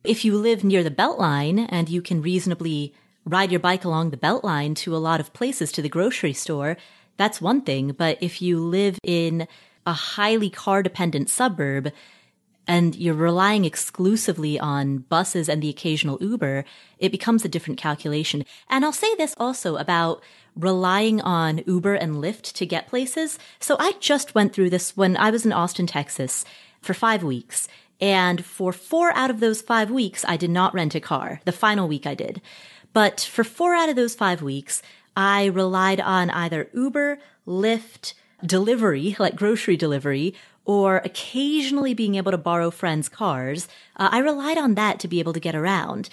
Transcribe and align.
If 0.04 0.26
you 0.26 0.36
live 0.38 0.64
near 0.64 0.84
the 0.84 0.90
Beltline 0.90 1.68
and 1.70 1.88
you 1.88 2.02
can 2.02 2.22
reasonably 2.22 2.96
ride 3.26 3.52
your 3.52 3.60
bike 3.60 3.86
along 3.86 4.10
the 4.10 4.18
Beltline 4.18 4.76
to 4.78 4.96
a 4.96 4.98
lot 4.98 5.20
of 5.20 5.34
places 5.34 5.72
to 5.74 5.82
the 5.82 5.90
grocery 5.90 6.34
store, 6.34 6.78
that's 7.18 7.40
one 7.40 7.62
thing. 7.62 7.92
But 7.92 8.18
if 8.22 8.42
you 8.42 8.60
live 8.60 8.98
in 9.04 9.48
a 9.86 9.94
highly 9.94 10.50
car 10.50 10.82
dependent 10.82 11.30
suburb, 11.30 11.92
and 12.68 12.96
you're 12.96 13.14
relying 13.14 13.66
exclusively 13.66 14.60
on 14.60 15.00
buses 15.00 15.50
and 15.50 15.62
the 15.62 15.70
occasional 15.70 16.18
Uber, 16.22 16.64
it 17.00 17.12
becomes 17.12 17.44
a 17.44 17.50
different 17.50 17.80
calculation. 17.80 18.46
And 18.70 18.86
I'll 18.86 18.92
say 18.92 19.14
this 19.16 19.36
also 19.38 19.78
about 19.78 20.22
relying 20.56 21.22
on 21.22 21.62
Uber 21.66 21.96
and 21.96 22.16
Lyft 22.16 22.54
to 22.54 22.66
get 22.66 22.88
places. 22.88 23.40
So 23.60 23.76
I 23.80 23.94
just 24.00 24.36
went 24.36 24.54
through 24.54 24.70
this 24.70 24.96
when 24.96 25.18
I 25.18 25.32
was 25.32 25.46
in 25.46 25.54
Austin, 25.54 25.88
Texas 25.88 26.46
for 26.82 26.94
five 26.94 27.24
weeks. 27.24 27.68
And 28.00 28.44
for 28.44 28.74
four 28.74 29.12
out 29.16 29.30
of 29.30 29.40
those 29.40 29.62
five 29.62 29.92
weeks, 29.92 30.26
I 30.28 30.36
did 30.36 30.50
not 30.50 30.74
rent 30.74 30.96
a 30.96 31.00
car. 31.00 31.40
The 31.46 31.52
final 31.52 31.88
week 31.88 32.08
I 32.08 32.16
did. 32.16 32.42
But 32.94 33.22
for 33.22 33.44
four 33.44 33.74
out 33.74 33.90
of 33.90 33.96
those 33.96 34.16
five 34.16 34.42
weeks, 34.42 34.82
I 35.16 35.46
relied 35.46 36.02
on 36.02 36.30
either 36.30 36.70
Uber, 36.74 37.20
Lyft, 37.48 38.14
delivery, 38.46 39.16
like 39.20 39.36
grocery 39.36 39.78
delivery, 39.78 40.34
or 40.66 40.98
occasionally 40.98 41.94
being 41.94 42.16
able 42.16 42.32
to 42.32 42.38
borrow 42.38 42.72
friends' 42.72 43.10
cars. 43.10 43.68
Uh, 43.96 44.10
I 44.12 44.20
relied 44.20 44.58
on 44.58 44.76
that 44.76 45.00
to 45.00 45.08
be 45.08 45.20
able 45.20 45.34
to 45.34 45.40
get 45.40 45.56
around. 45.56 46.10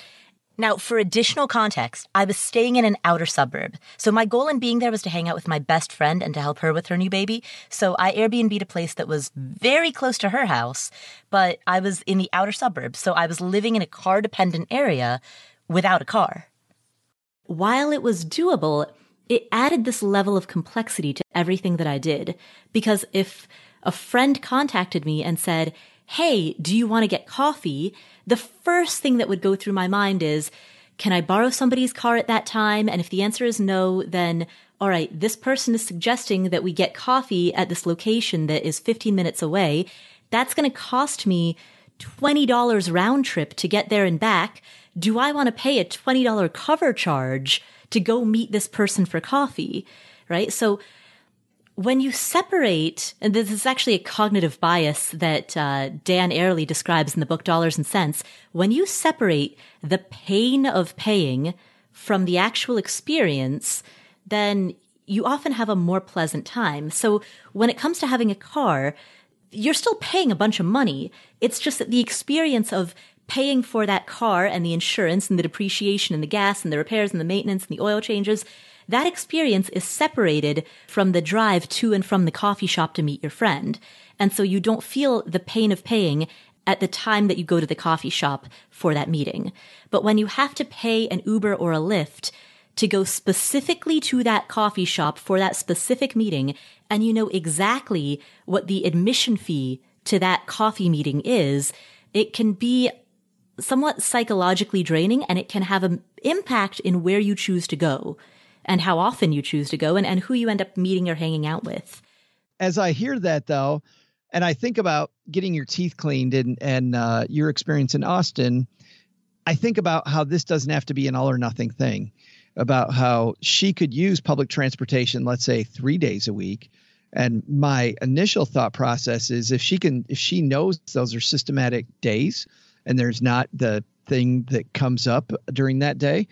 Now, 0.61 0.77
for 0.77 0.99
additional 0.99 1.47
context, 1.47 2.09
I 2.17 2.25
was 2.25 2.37
staying 2.37 2.75
in 2.75 2.85
an 2.85 2.97
outer 3.05 3.27
suburb. 3.27 3.77
So 3.97 4.11
my 4.11 4.25
goal 4.25 4.49
in 4.49 4.59
being 4.59 4.81
there 4.81 4.91
was 4.91 5.03
to 5.03 5.11
hang 5.11 5.29
out 5.29 5.37
with 5.37 5.47
my 5.47 5.61
best 5.61 5.93
friend 5.93 6.21
and 6.21 6.35
to 6.35 6.41
help 6.41 6.59
her 6.59 6.73
with 6.73 6.89
her 6.89 6.97
new 6.97 7.09
baby. 7.09 7.45
So 7.69 7.95
I 7.97 8.13
Airbnb'd 8.13 8.63
a 8.63 8.67
place 8.67 8.95
that 8.95 9.07
was 9.07 9.31
very 9.37 9.93
close 9.93 10.19
to 10.19 10.31
her 10.31 10.47
house, 10.47 10.91
but 11.31 11.61
I 11.69 11.79
was 11.79 12.03
in 12.03 12.19
the 12.19 12.29
outer 12.33 12.51
suburb. 12.51 12.97
So 12.97 13.13
I 13.13 13.27
was 13.27 13.41
living 13.41 13.77
in 13.77 13.83
a 13.83 13.87
car 13.87 14.21
dependent 14.21 14.67
area 14.69 15.21
without 15.69 16.03
a 16.03 16.05
car. 16.05 16.49
While 17.45 17.93
it 17.93 18.03
was 18.03 18.25
doable, 18.25 18.91
it 19.29 19.47
added 19.53 19.85
this 19.85 20.03
level 20.03 20.37
of 20.37 20.49
complexity 20.49 21.15
to 21.15 21.23
everything 21.37 21.77
that 21.77 21.87
I 21.87 21.99
did. 21.99 22.35
Because 22.73 23.05
if 23.13 23.47
a 23.89 23.91
friend 23.91 24.43
contacted 24.43 25.07
me 25.07 25.25
and 25.25 25.41
said, 25.41 25.73
Hey, 26.05 26.53
do 26.61 26.77
you 26.77 26.87
want 26.87 27.05
to 27.05 27.09
get 27.09 27.27
coffee? 27.27 27.95
The 28.27 28.37
first 28.37 29.01
thing 29.01 29.17
that 29.17 29.31
would 29.31 29.41
go 29.41 29.57
through 29.57 29.73
my 29.73 29.89
mind 29.89 30.23
is, 30.23 30.51
can 30.99 31.11
I 31.11 31.23
borrow 31.23 31.49
somebody's 31.49 31.95
car 31.95 32.17
at 32.19 32.27
that 32.27 32.45
time? 32.45 32.87
And 32.87 33.01
if 33.01 33.09
the 33.09 33.23
answer 33.23 33.47
is 33.47 33.59
no, 33.59 34.03
then 34.03 34.47
all 34.79 34.91
right, 34.91 35.09
this 35.19 35.37
person 35.37 35.75
is 35.75 35.85
suggesting 35.85 36.51
that 36.51 36.63
we 36.63 36.71
get 36.71 36.93
coffee 36.93 37.53
at 37.55 37.71
this 37.71 37.87
location 37.87 38.47
that 38.49 38.63
is 38.63 38.79
15 38.79 39.15
minutes 39.15 39.41
away. 39.41 39.87
That's 40.29 40.53
going 40.53 40.71
to 40.71 40.77
cost 40.77 41.27
me 41.27 41.57
$20 41.99 42.93
round 42.93 43.25
trip 43.25 43.55
to 43.55 43.69
get 43.69 43.89
there 43.89 44.05
and 44.05 44.21
back. 44.21 44.61
Do 44.99 45.19
I 45.19 45.33
want 45.33 45.47
to 45.47 45.53
pay 45.53 45.79
a 45.79 45.85
$20 45.85 46.53
cover 46.53 46.93
charge 46.93 47.63
to 47.89 48.01
go 48.01 48.27
meet 48.27 48.53
this 48.53 48.69
person 48.69 49.07
for 49.07 49.19
coffee? 49.19 49.87
Right. 50.29 50.53
So 50.53 50.79
when 51.79 52.01
you 52.01 52.11
separate, 52.11 53.15
and 53.21 53.33
this 53.33 53.53
is 53.53 53.65
actually 53.65 53.95
a 53.95 54.01
cognitive 54.01 54.59
bias 54.59 55.11
that 55.11 55.57
uh, 55.57 55.91
Dan 56.03 56.33
Ariely 56.33 56.67
describes 56.67 57.15
in 57.15 57.21
the 57.21 57.27
book 57.27 57.45
Dollars 57.45 57.77
and 57.77 57.87
Sense, 57.87 58.25
when 58.51 58.73
you 58.73 58.85
separate 58.85 59.57
the 59.81 59.99
pain 59.99 60.67
of 60.67 60.97
paying 60.97 61.55
from 61.93 62.25
the 62.25 62.37
actual 62.37 62.79
experience, 62.79 63.85
then 64.27 64.75
you 65.07 65.25
often 65.25 65.53
have 65.53 65.69
a 65.69 65.77
more 65.77 66.01
pleasant 66.01 66.45
time. 66.45 66.91
So 66.91 67.23
when 67.53 67.71
it 67.71 67.79
comes 67.79 68.01
to 68.01 68.09
having 68.09 68.33
a 68.33 68.35
car, 68.35 68.97
you're 69.53 69.73
still 69.73 69.95
paying 70.01 70.33
a 70.33 70.37
bunch 70.37 70.59
of 70.59 70.67
money. 70.67 71.13
It's 71.41 71.61
just 71.61 71.79
that 71.79 71.93
the 71.93 72.01
experience 72.01 72.73
of 72.73 72.93
paying 73.29 73.63
for 73.63 73.87
that 73.87 74.09
car 74.09 74.47
and 74.47 74.67
the 74.67 74.73
insurance 74.73 75.31
and 75.31 75.39
the 75.39 75.45
depreciation 75.45 76.15
and 76.15 76.25
the 76.25 76.27
gas 76.27 76.65
and 76.65 76.73
the 76.73 76.79
repairs 76.79 77.13
and 77.13 77.21
the 77.21 77.25
maintenance 77.25 77.67
and 77.67 77.79
the 77.79 77.81
oil 77.81 78.01
changes, 78.01 78.45
that 78.89 79.07
experience 79.07 79.69
is 79.71 79.85
separated 79.85 80.65
from 80.87 81.13
the 81.13 81.21
drive 81.21 81.69
to 81.69 81.93
and 81.93 82.05
from 82.05 82.25
the 82.25 82.31
coffee 82.31 82.67
shop 82.67 82.95
to 82.95 83.03
meet 83.03 83.23
your 83.23 83.31
friend. 83.31 83.79
And 84.19 84.33
so 84.33 84.43
you 84.43 84.61
don't 84.61 84.83
feel 84.83 85.23
the 85.23 85.39
pain 85.39 85.71
of 85.71 85.85
paying 85.85 86.27
at 86.67 86.81
the 86.81 86.89
time 86.89 87.29
that 87.29 87.39
you 87.39 87.45
go 87.45 87.61
to 87.61 87.67
the 87.67 87.75
coffee 87.75 88.11
shop 88.11 88.47
for 88.71 88.95
that 88.95 89.09
meeting. 89.09 89.53
But 89.91 90.05
when 90.05 90.19
you 90.19 90.27
have 90.27 90.55
to 90.57 90.65
pay 90.65 91.07
an 91.09 91.23
Uber 91.25 91.55
or 91.55 91.73
a 91.73 91.77
Lyft 91.79 92.31
to 92.77 92.89
go 92.89 93.05
specifically 93.05 94.01
to 94.01 94.23
that 94.23 94.49
coffee 94.49 94.85
shop 94.85 95.19
for 95.19 95.39
that 95.39 95.57
specific 95.57 96.15
meeting, 96.17 96.55
and 96.89 97.05
you 97.05 97.13
know 97.13 97.29
exactly 97.29 98.21
what 98.47 98.69
the 98.69 98.85
admission 98.85 99.37
fee 99.37 99.81
to 100.05 100.19
that 100.19 100.47
coffee 100.47 100.89
meeting 100.89 101.21
is, 101.23 101.73
it 102.15 102.33
can 102.33 102.53
be 102.53 102.91
somewhat 103.61 104.03
psychologically 104.03 104.83
draining 104.83 105.25
and 105.25 105.39
it 105.39 105.49
can 105.49 105.63
have 105.63 105.83
an 105.83 106.03
impact 106.23 106.81
in 106.81 107.03
where 107.03 107.19
you 107.19 107.35
choose 107.35 107.67
to 107.67 107.77
go 107.77 108.17
and 108.69 108.81
how 108.81 108.99
often 108.99 109.33
you 109.33 109.43
choose 109.43 109.71
to 109.71 109.77
go 109.77 109.97
and, 109.97 110.07
and 110.07 110.21
who 110.21 110.35
you 110.35 110.49
end 110.49 110.63
up 110.63 110.77
meeting 110.77 111.09
or 111.09 111.15
hanging 111.15 111.47
out 111.47 111.65
with. 111.65 112.03
As 112.61 112.79
I 112.79 112.93
hear 112.93 113.19
that 113.19 113.47
though, 113.47 113.83
and 114.31 114.45
I 114.45 114.53
think 114.53 114.79
about 114.79 115.11
getting 115.31 115.55
your 115.55 115.65
teeth 115.65 115.97
cleaned 115.97 116.35
and, 116.35 116.59
and 116.61 116.95
uh, 116.95 117.25
your 117.29 117.49
experience 117.49 117.95
in 117.95 118.05
Austin, 118.05 118.69
I 119.47 119.55
think 119.55 119.79
about 119.79 120.07
how 120.07 120.25
this 120.25 120.45
doesn't 120.45 120.71
have 120.71 120.85
to 120.87 120.95
be 120.95 121.09
an 121.09 121.15
all 121.15 121.31
or 121.31 121.39
nothing 121.39 121.71
thing, 121.71 122.13
about 122.57 122.93
how 122.93 123.35
she 123.41 123.73
could 123.73 123.95
use 123.95 124.21
public 124.21 124.51
transportation, 124.51 125.25
let's 125.25 125.45
say 125.45 125.65
three 125.65 125.97
days 125.97 126.29
a 126.29 126.35
week. 126.35 126.71
And 127.15 127.43
my 127.49 127.95
initial 128.03 128.45
thought 128.45 128.75
process 128.75 129.31
is 129.31 129.51
if 129.51 129.63
she 129.63 129.79
can, 129.79 130.05
if 130.11 130.19
she 130.19 130.43
knows 130.43 130.79
those 130.93 131.15
are 131.15 131.21
systematic 131.21 131.87
days 132.03 132.47
and 132.85 132.99
there's 132.99 133.23
not 133.23 133.49
the 133.55 133.83
thing 134.07 134.47
that 134.51 134.75
comes 134.75 135.07
up 135.07 135.33
during 135.53 135.79
that 135.79 135.97
day, 135.97 136.29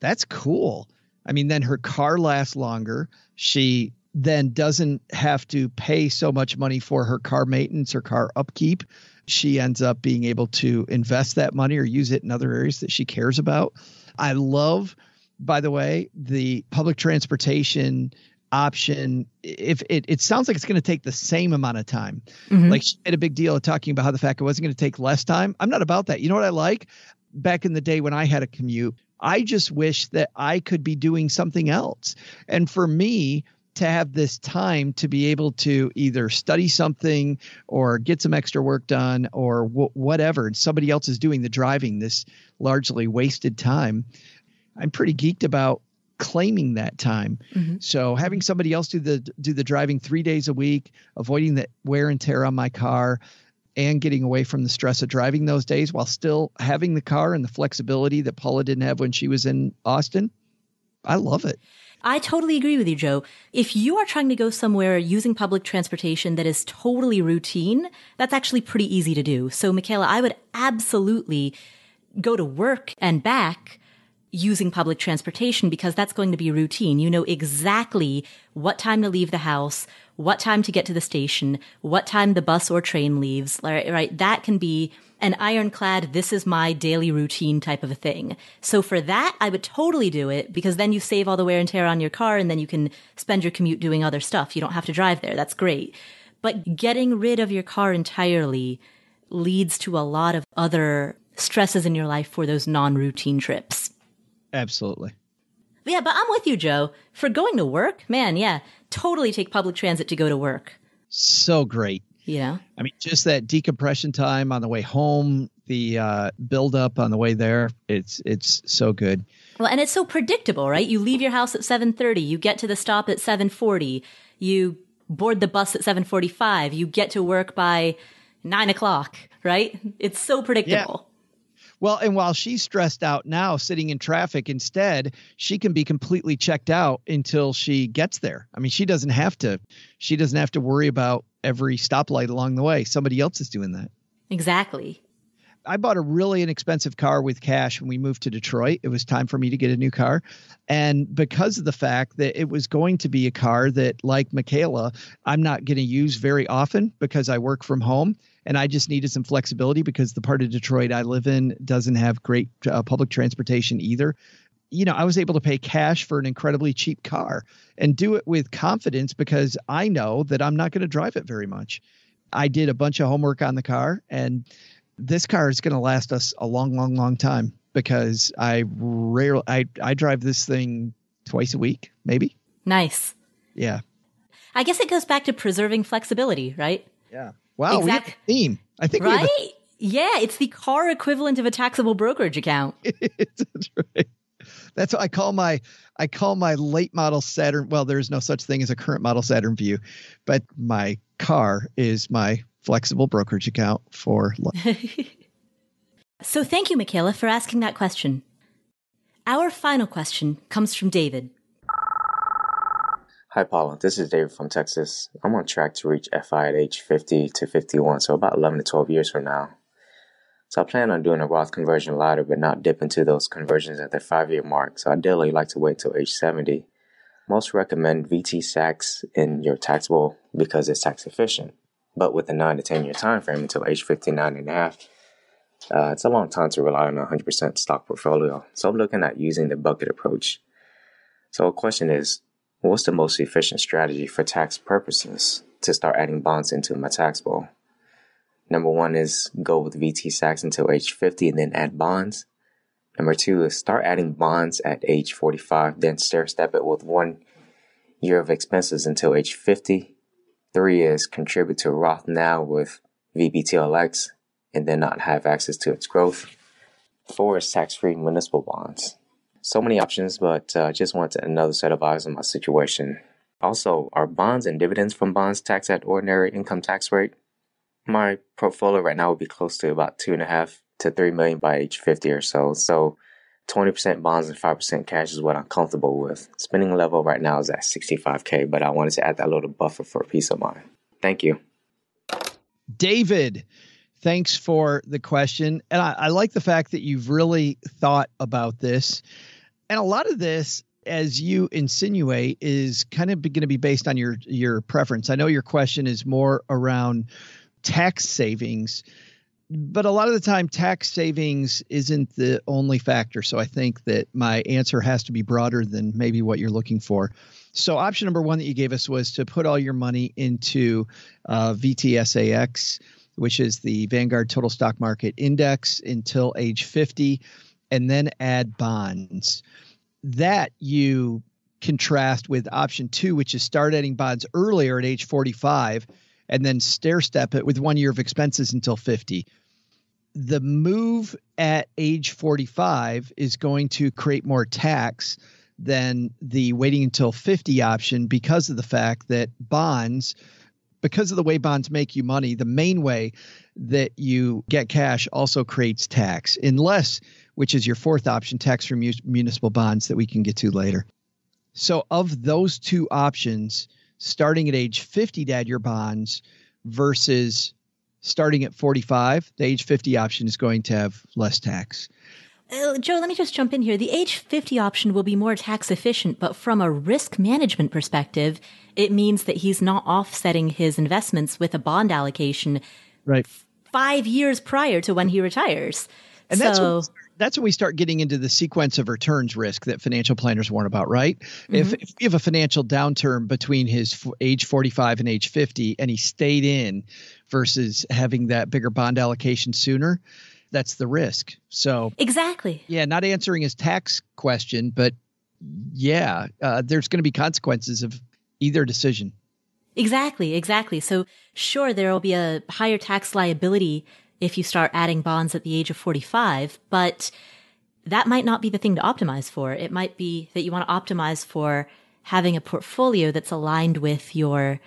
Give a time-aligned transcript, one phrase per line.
[0.00, 0.88] that's cool.
[1.26, 3.08] I mean, then her car lasts longer.
[3.34, 8.30] She then doesn't have to pay so much money for her car maintenance or car
[8.36, 8.84] upkeep.
[9.26, 12.80] She ends up being able to invest that money or use it in other areas
[12.80, 13.72] that she cares about.
[14.18, 14.94] I love,
[15.40, 18.12] by the way, the public transportation
[18.52, 22.22] option if it, it sounds like it's going to take the same amount of time
[22.48, 22.68] mm-hmm.
[22.68, 24.72] like she made a big deal of talking about how the fact it wasn't going
[24.72, 26.86] to take less time i'm not about that you know what i like
[27.34, 30.84] back in the day when i had a commute I just wish that I could
[30.84, 32.14] be doing something else.
[32.46, 37.98] And for me, to have this time to be able to either study something or
[37.98, 41.98] get some extra work done or w- whatever, and somebody else is doing the driving,
[41.98, 42.24] this
[42.60, 44.04] largely wasted time.
[44.76, 45.82] I'm pretty geeked about
[46.18, 47.38] claiming that time.
[47.54, 47.76] Mm-hmm.
[47.80, 51.66] So having somebody else do the do the driving 3 days a week, avoiding the
[51.84, 53.18] wear and tear on my car,
[53.76, 57.34] and getting away from the stress of driving those days while still having the car
[57.34, 60.30] and the flexibility that Paula didn't have when she was in Austin.
[61.04, 61.58] I love it.
[62.06, 63.22] I totally agree with you, Joe.
[63.52, 68.34] If you are trying to go somewhere using public transportation that is totally routine, that's
[68.34, 69.48] actually pretty easy to do.
[69.48, 71.54] So, Mikayla, I would absolutely
[72.20, 73.80] go to work and back
[74.30, 76.98] using public transportation because that's going to be routine.
[76.98, 79.86] You know exactly what time to leave the house,
[80.16, 84.16] what time to get to the station, what time the bus or train leaves, right?
[84.16, 88.36] That can be an ironclad, this is my daily routine type of a thing.
[88.60, 91.58] So for that, I would totally do it because then you save all the wear
[91.58, 94.54] and tear on your car and then you can spend your commute doing other stuff.
[94.54, 95.34] You don't have to drive there.
[95.34, 95.94] That's great.
[96.42, 98.80] But getting rid of your car entirely
[99.30, 103.90] leads to a lot of other stresses in your life for those non-routine trips.
[104.52, 105.14] Absolutely.
[105.84, 106.92] Yeah, but I'm with you, Joe.
[107.12, 108.60] For going to work, man, yeah,
[108.90, 110.72] totally take public transit to go to work.
[111.08, 112.02] So great.
[112.24, 112.58] Yeah.
[112.78, 117.10] I mean, just that decompression time on the way home, the uh, build up on
[117.10, 117.70] the way there.
[117.88, 119.24] It's it's so good.
[119.58, 120.86] Well, and it's so predictable, right?
[120.86, 124.02] You leave your house at 7:30, you get to the stop at 7:40,
[124.38, 124.78] you
[125.08, 127.96] board the bus at 7:45, you get to work by
[128.42, 129.78] nine o'clock, right?
[129.98, 131.06] It's so predictable.
[131.06, 131.13] Yeah.
[131.84, 136.34] Well, and while she's stressed out now sitting in traffic, instead, she can be completely
[136.34, 138.48] checked out until she gets there.
[138.54, 139.60] I mean, she doesn't have to
[139.98, 142.84] she doesn't have to worry about every stoplight along the way.
[142.84, 143.90] Somebody else is doing that.
[144.30, 145.02] Exactly.
[145.66, 148.80] I bought a really inexpensive car with cash when we moved to Detroit.
[148.82, 150.22] It was time for me to get a new car.
[150.66, 154.30] And because of the fact that it was going to be a car that, like
[154.30, 158.16] Mikayla, I'm not going to use very often because I work from home
[158.46, 161.94] and I just needed some flexibility because the part of Detroit I live in doesn't
[161.96, 164.14] have great uh, public transportation either.
[164.70, 167.44] You know, I was able to pay cash for an incredibly cheap car
[167.78, 171.24] and do it with confidence because I know that I'm not going to drive it
[171.24, 171.80] very much.
[172.32, 174.44] I did a bunch of homework on the car and
[174.98, 179.42] this car is going to last us a long, long, long time because I rarely
[179.46, 182.36] I I drive this thing twice a week, maybe.
[182.64, 183.14] Nice.
[183.54, 183.80] Yeah.
[184.54, 186.86] I guess it goes back to preserving flexibility, right?
[187.12, 187.32] Yeah.
[187.56, 187.80] Wow.
[187.80, 188.58] Exact- we theme.
[188.80, 189.28] I think right.
[189.40, 192.74] A- yeah, it's the car equivalent of a taxable brokerage account.
[193.00, 194.08] That's right.
[194.74, 195.60] That's what I call my
[195.98, 197.68] I call my late model Saturn.
[197.68, 199.78] Well, there's no such thing as a current model Saturn Vue,
[200.26, 204.34] but my car is my flexible brokerage account for.
[206.22, 208.22] so thank you, Mikayla, for asking that question.
[209.26, 211.30] Our final question comes from David.
[213.34, 213.76] Hi, Paula.
[213.76, 215.08] This is David from Texas.
[215.24, 218.62] I'm on track to reach FI at age 50 to 51, so about 11 to
[218.62, 219.56] 12 years from now.
[220.48, 223.80] So I plan on doing a Roth conversion ladder, but not dip into those conversions
[223.80, 224.78] at the five year mark.
[224.78, 226.64] So ideally, like to wait till age 70.
[227.28, 231.54] Most recommend VTSAX in your taxable because it's tax efficient.
[231.96, 234.88] But with a nine to 10 year time frame until age 59 and a half,
[235.74, 238.44] uh, it's a long time to rely on a 100% stock portfolio.
[238.52, 240.40] So I'm looking at using the bucket approach.
[241.32, 242.20] So the question is,
[242.70, 246.96] what's the most efficient strategy for tax purposes to start adding bonds into my tax
[246.96, 247.48] taxable?
[248.50, 252.26] Number one is go with VTSAX until age 50 and then add bonds.
[252.98, 257.18] Number two is start adding bonds at age 45, then stair step it with one
[258.00, 259.94] year of expenses until age 50
[260.54, 262.80] Three is contribute to Roth now with
[263.16, 264.10] VBTLX
[264.54, 266.36] and then not have access to its growth.
[267.12, 268.96] Four is tax free municipal bonds.
[269.46, 272.98] So many options, but uh, just wanted another set of eyes on my situation.
[273.42, 277.12] Also, are bonds and dividends from bonds taxed at ordinary income tax rate?
[277.86, 281.10] My portfolio right now would be close to about two and a half to three
[281.10, 282.54] million by age 50 or so.
[282.54, 282.96] So
[283.48, 286.26] 20% bonds and 5% cash is what I'm comfortable with.
[286.38, 289.84] Spending level right now is at 65K, but I wanted to add that little buffer
[289.84, 290.62] for peace of mind.
[291.02, 291.38] Thank you.
[292.74, 293.44] David,
[294.00, 295.60] thanks for the question.
[295.70, 299.02] And I, I like the fact that you've really thought about this.
[299.68, 303.88] And a lot of this, as you insinuate, is kind of going to be based
[303.88, 305.10] on your your preference.
[305.10, 307.06] I know your question is more around
[307.62, 308.84] tax savings
[309.50, 313.22] but a lot of the time tax savings isn't the only factor.
[313.22, 316.80] So i think that my answer has to be broader than maybe what you're looking
[316.80, 317.10] for.
[317.52, 320.86] So option number one that you gave us was to put all your money into
[321.28, 322.80] uh, vtsax
[323.16, 327.20] which is the vanguard total stock market index until age 50
[327.74, 329.42] and then add bonds
[330.02, 331.22] that you
[331.60, 335.86] contrast with option two which is start adding bonds earlier at age 45
[336.28, 339.26] and then stair step it with one year of expenses until 50.
[340.14, 345.16] The move at age 45 is going to create more tax
[345.58, 350.14] than the waiting until 50 option because of the fact that bonds,
[350.80, 353.12] because of the way bonds make you money, the main way
[353.56, 357.00] that you get cash also creates tax, unless,
[357.34, 360.86] which is your fourth option, tax from municipal bonds that we can get to later.
[361.52, 363.68] So, of those two options,
[363.98, 366.22] starting at age 50 to add your bonds
[366.64, 367.54] versus
[368.00, 371.88] starting at 45, the age 50 option is going to have less tax.
[372.52, 373.76] Uh, Joe, let me just jump in here.
[373.76, 378.40] The age 50 option will be more tax efficient, but from a risk management perspective,
[378.76, 382.60] it means that he's not offsetting his investments with a bond allocation
[383.06, 383.26] right
[383.72, 385.88] five years prior to when he retires.
[386.30, 389.66] And so, that's what, that's when we start getting into the sequence of returns risk
[389.66, 391.18] that financial planners warn about, right?
[391.18, 391.54] Mm-hmm.
[391.54, 395.76] If, if you have a financial downturn between his f- age 45 and age 50
[395.78, 396.84] and he stayed in
[397.28, 400.00] versus having that bigger bond allocation sooner,
[400.50, 401.34] that's the risk.
[401.48, 402.62] So, exactly.
[402.66, 404.94] Yeah, not answering his tax question, but
[405.72, 408.00] yeah, uh, there's going to be consequences of
[408.40, 409.12] either decision.
[409.76, 410.80] Exactly, exactly.
[410.80, 411.04] So,
[411.34, 413.84] sure, there will be a higher tax liability
[414.24, 417.10] if you start adding bonds at the age of 45, but
[417.86, 419.52] that might not be the thing to optimize for.
[419.52, 421.68] It might be that you want to optimize for
[422.02, 424.60] having a portfolio that's aligned with your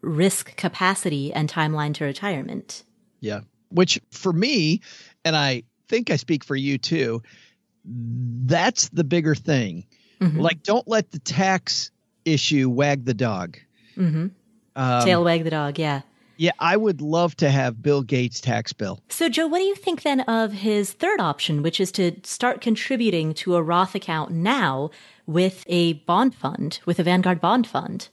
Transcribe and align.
risk 0.00 0.56
capacity 0.56 1.32
and 1.32 1.50
timeline 1.50 1.94
to 1.94 2.04
retirement. 2.04 2.82
Yeah. 3.20 3.40
which 3.70 4.00
for 4.10 4.32
me, 4.32 4.80
and 5.24 5.36
I 5.36 5.62
think 5.88 6.10
I 6.10 6.16
speak 6.16 6.44
for 6.44 6.56
you 6.56 6.78
too, 6.78 7.22
that's 7.84 8.88
the 8.90 9.04
bigger 9.04 9.34
thing. 9.34 9.86
Mm-hmm. 10.20 10.40
Like, 10.40 10.62
don't 10.62 10.86
let 10.86 11.10
the 11.10 11.18
tax 11.18 11.90
issue 12.24 12.68
wag 12.68 13.04
the 13.04 13.14
dog. 13.14 13.58
Mm-hmm. 13.96 14.26
Um, 14.74 15.04
Tail 15.04 15.24
wag 15.24 15.44
the 15.44 15.50
dog, 15.50 15.78
yeah. 15.78 16.02
Yeah, 16.42 16.50
I 16.58 16.76
would 16.76 17.00
love 17.00 17.36
to 17.36 17.50
have 17.50 17.80
Bill 17.80 18.02
Gates' 18.02 18.40
tax 18.40 18.72
bill. 18.72 19.00
So, 19.08 19.28
Joe, 19.28 19.46
what 19.46 19.58
do 19.58 19.64
you 19.64 19.76
think 19.76 20.02
then 20.02 20.22
of 20.22 20.50
his 20.50 20.92
third 20.92 21.20
option, 21.20 21.62
which 21.62 21.78
is 21.78 21.92
to 21.92 22.16
start 22.24 22.60
contributing 22.60 23.32
to 23.34 23.54
a 23.54 23.62
Roth 23.62 23.94
account 23.94 24.32
now 24.32 24.90
with 25.24 25.62
a 25.68 25.92
bond 25.92 26.34
fund, 26.34 26.80
with 26.84 26.98
a 26.98 27.04
Vanguard 27.04 27.40
bond 27.40 27.68
fund? 27.68 28.08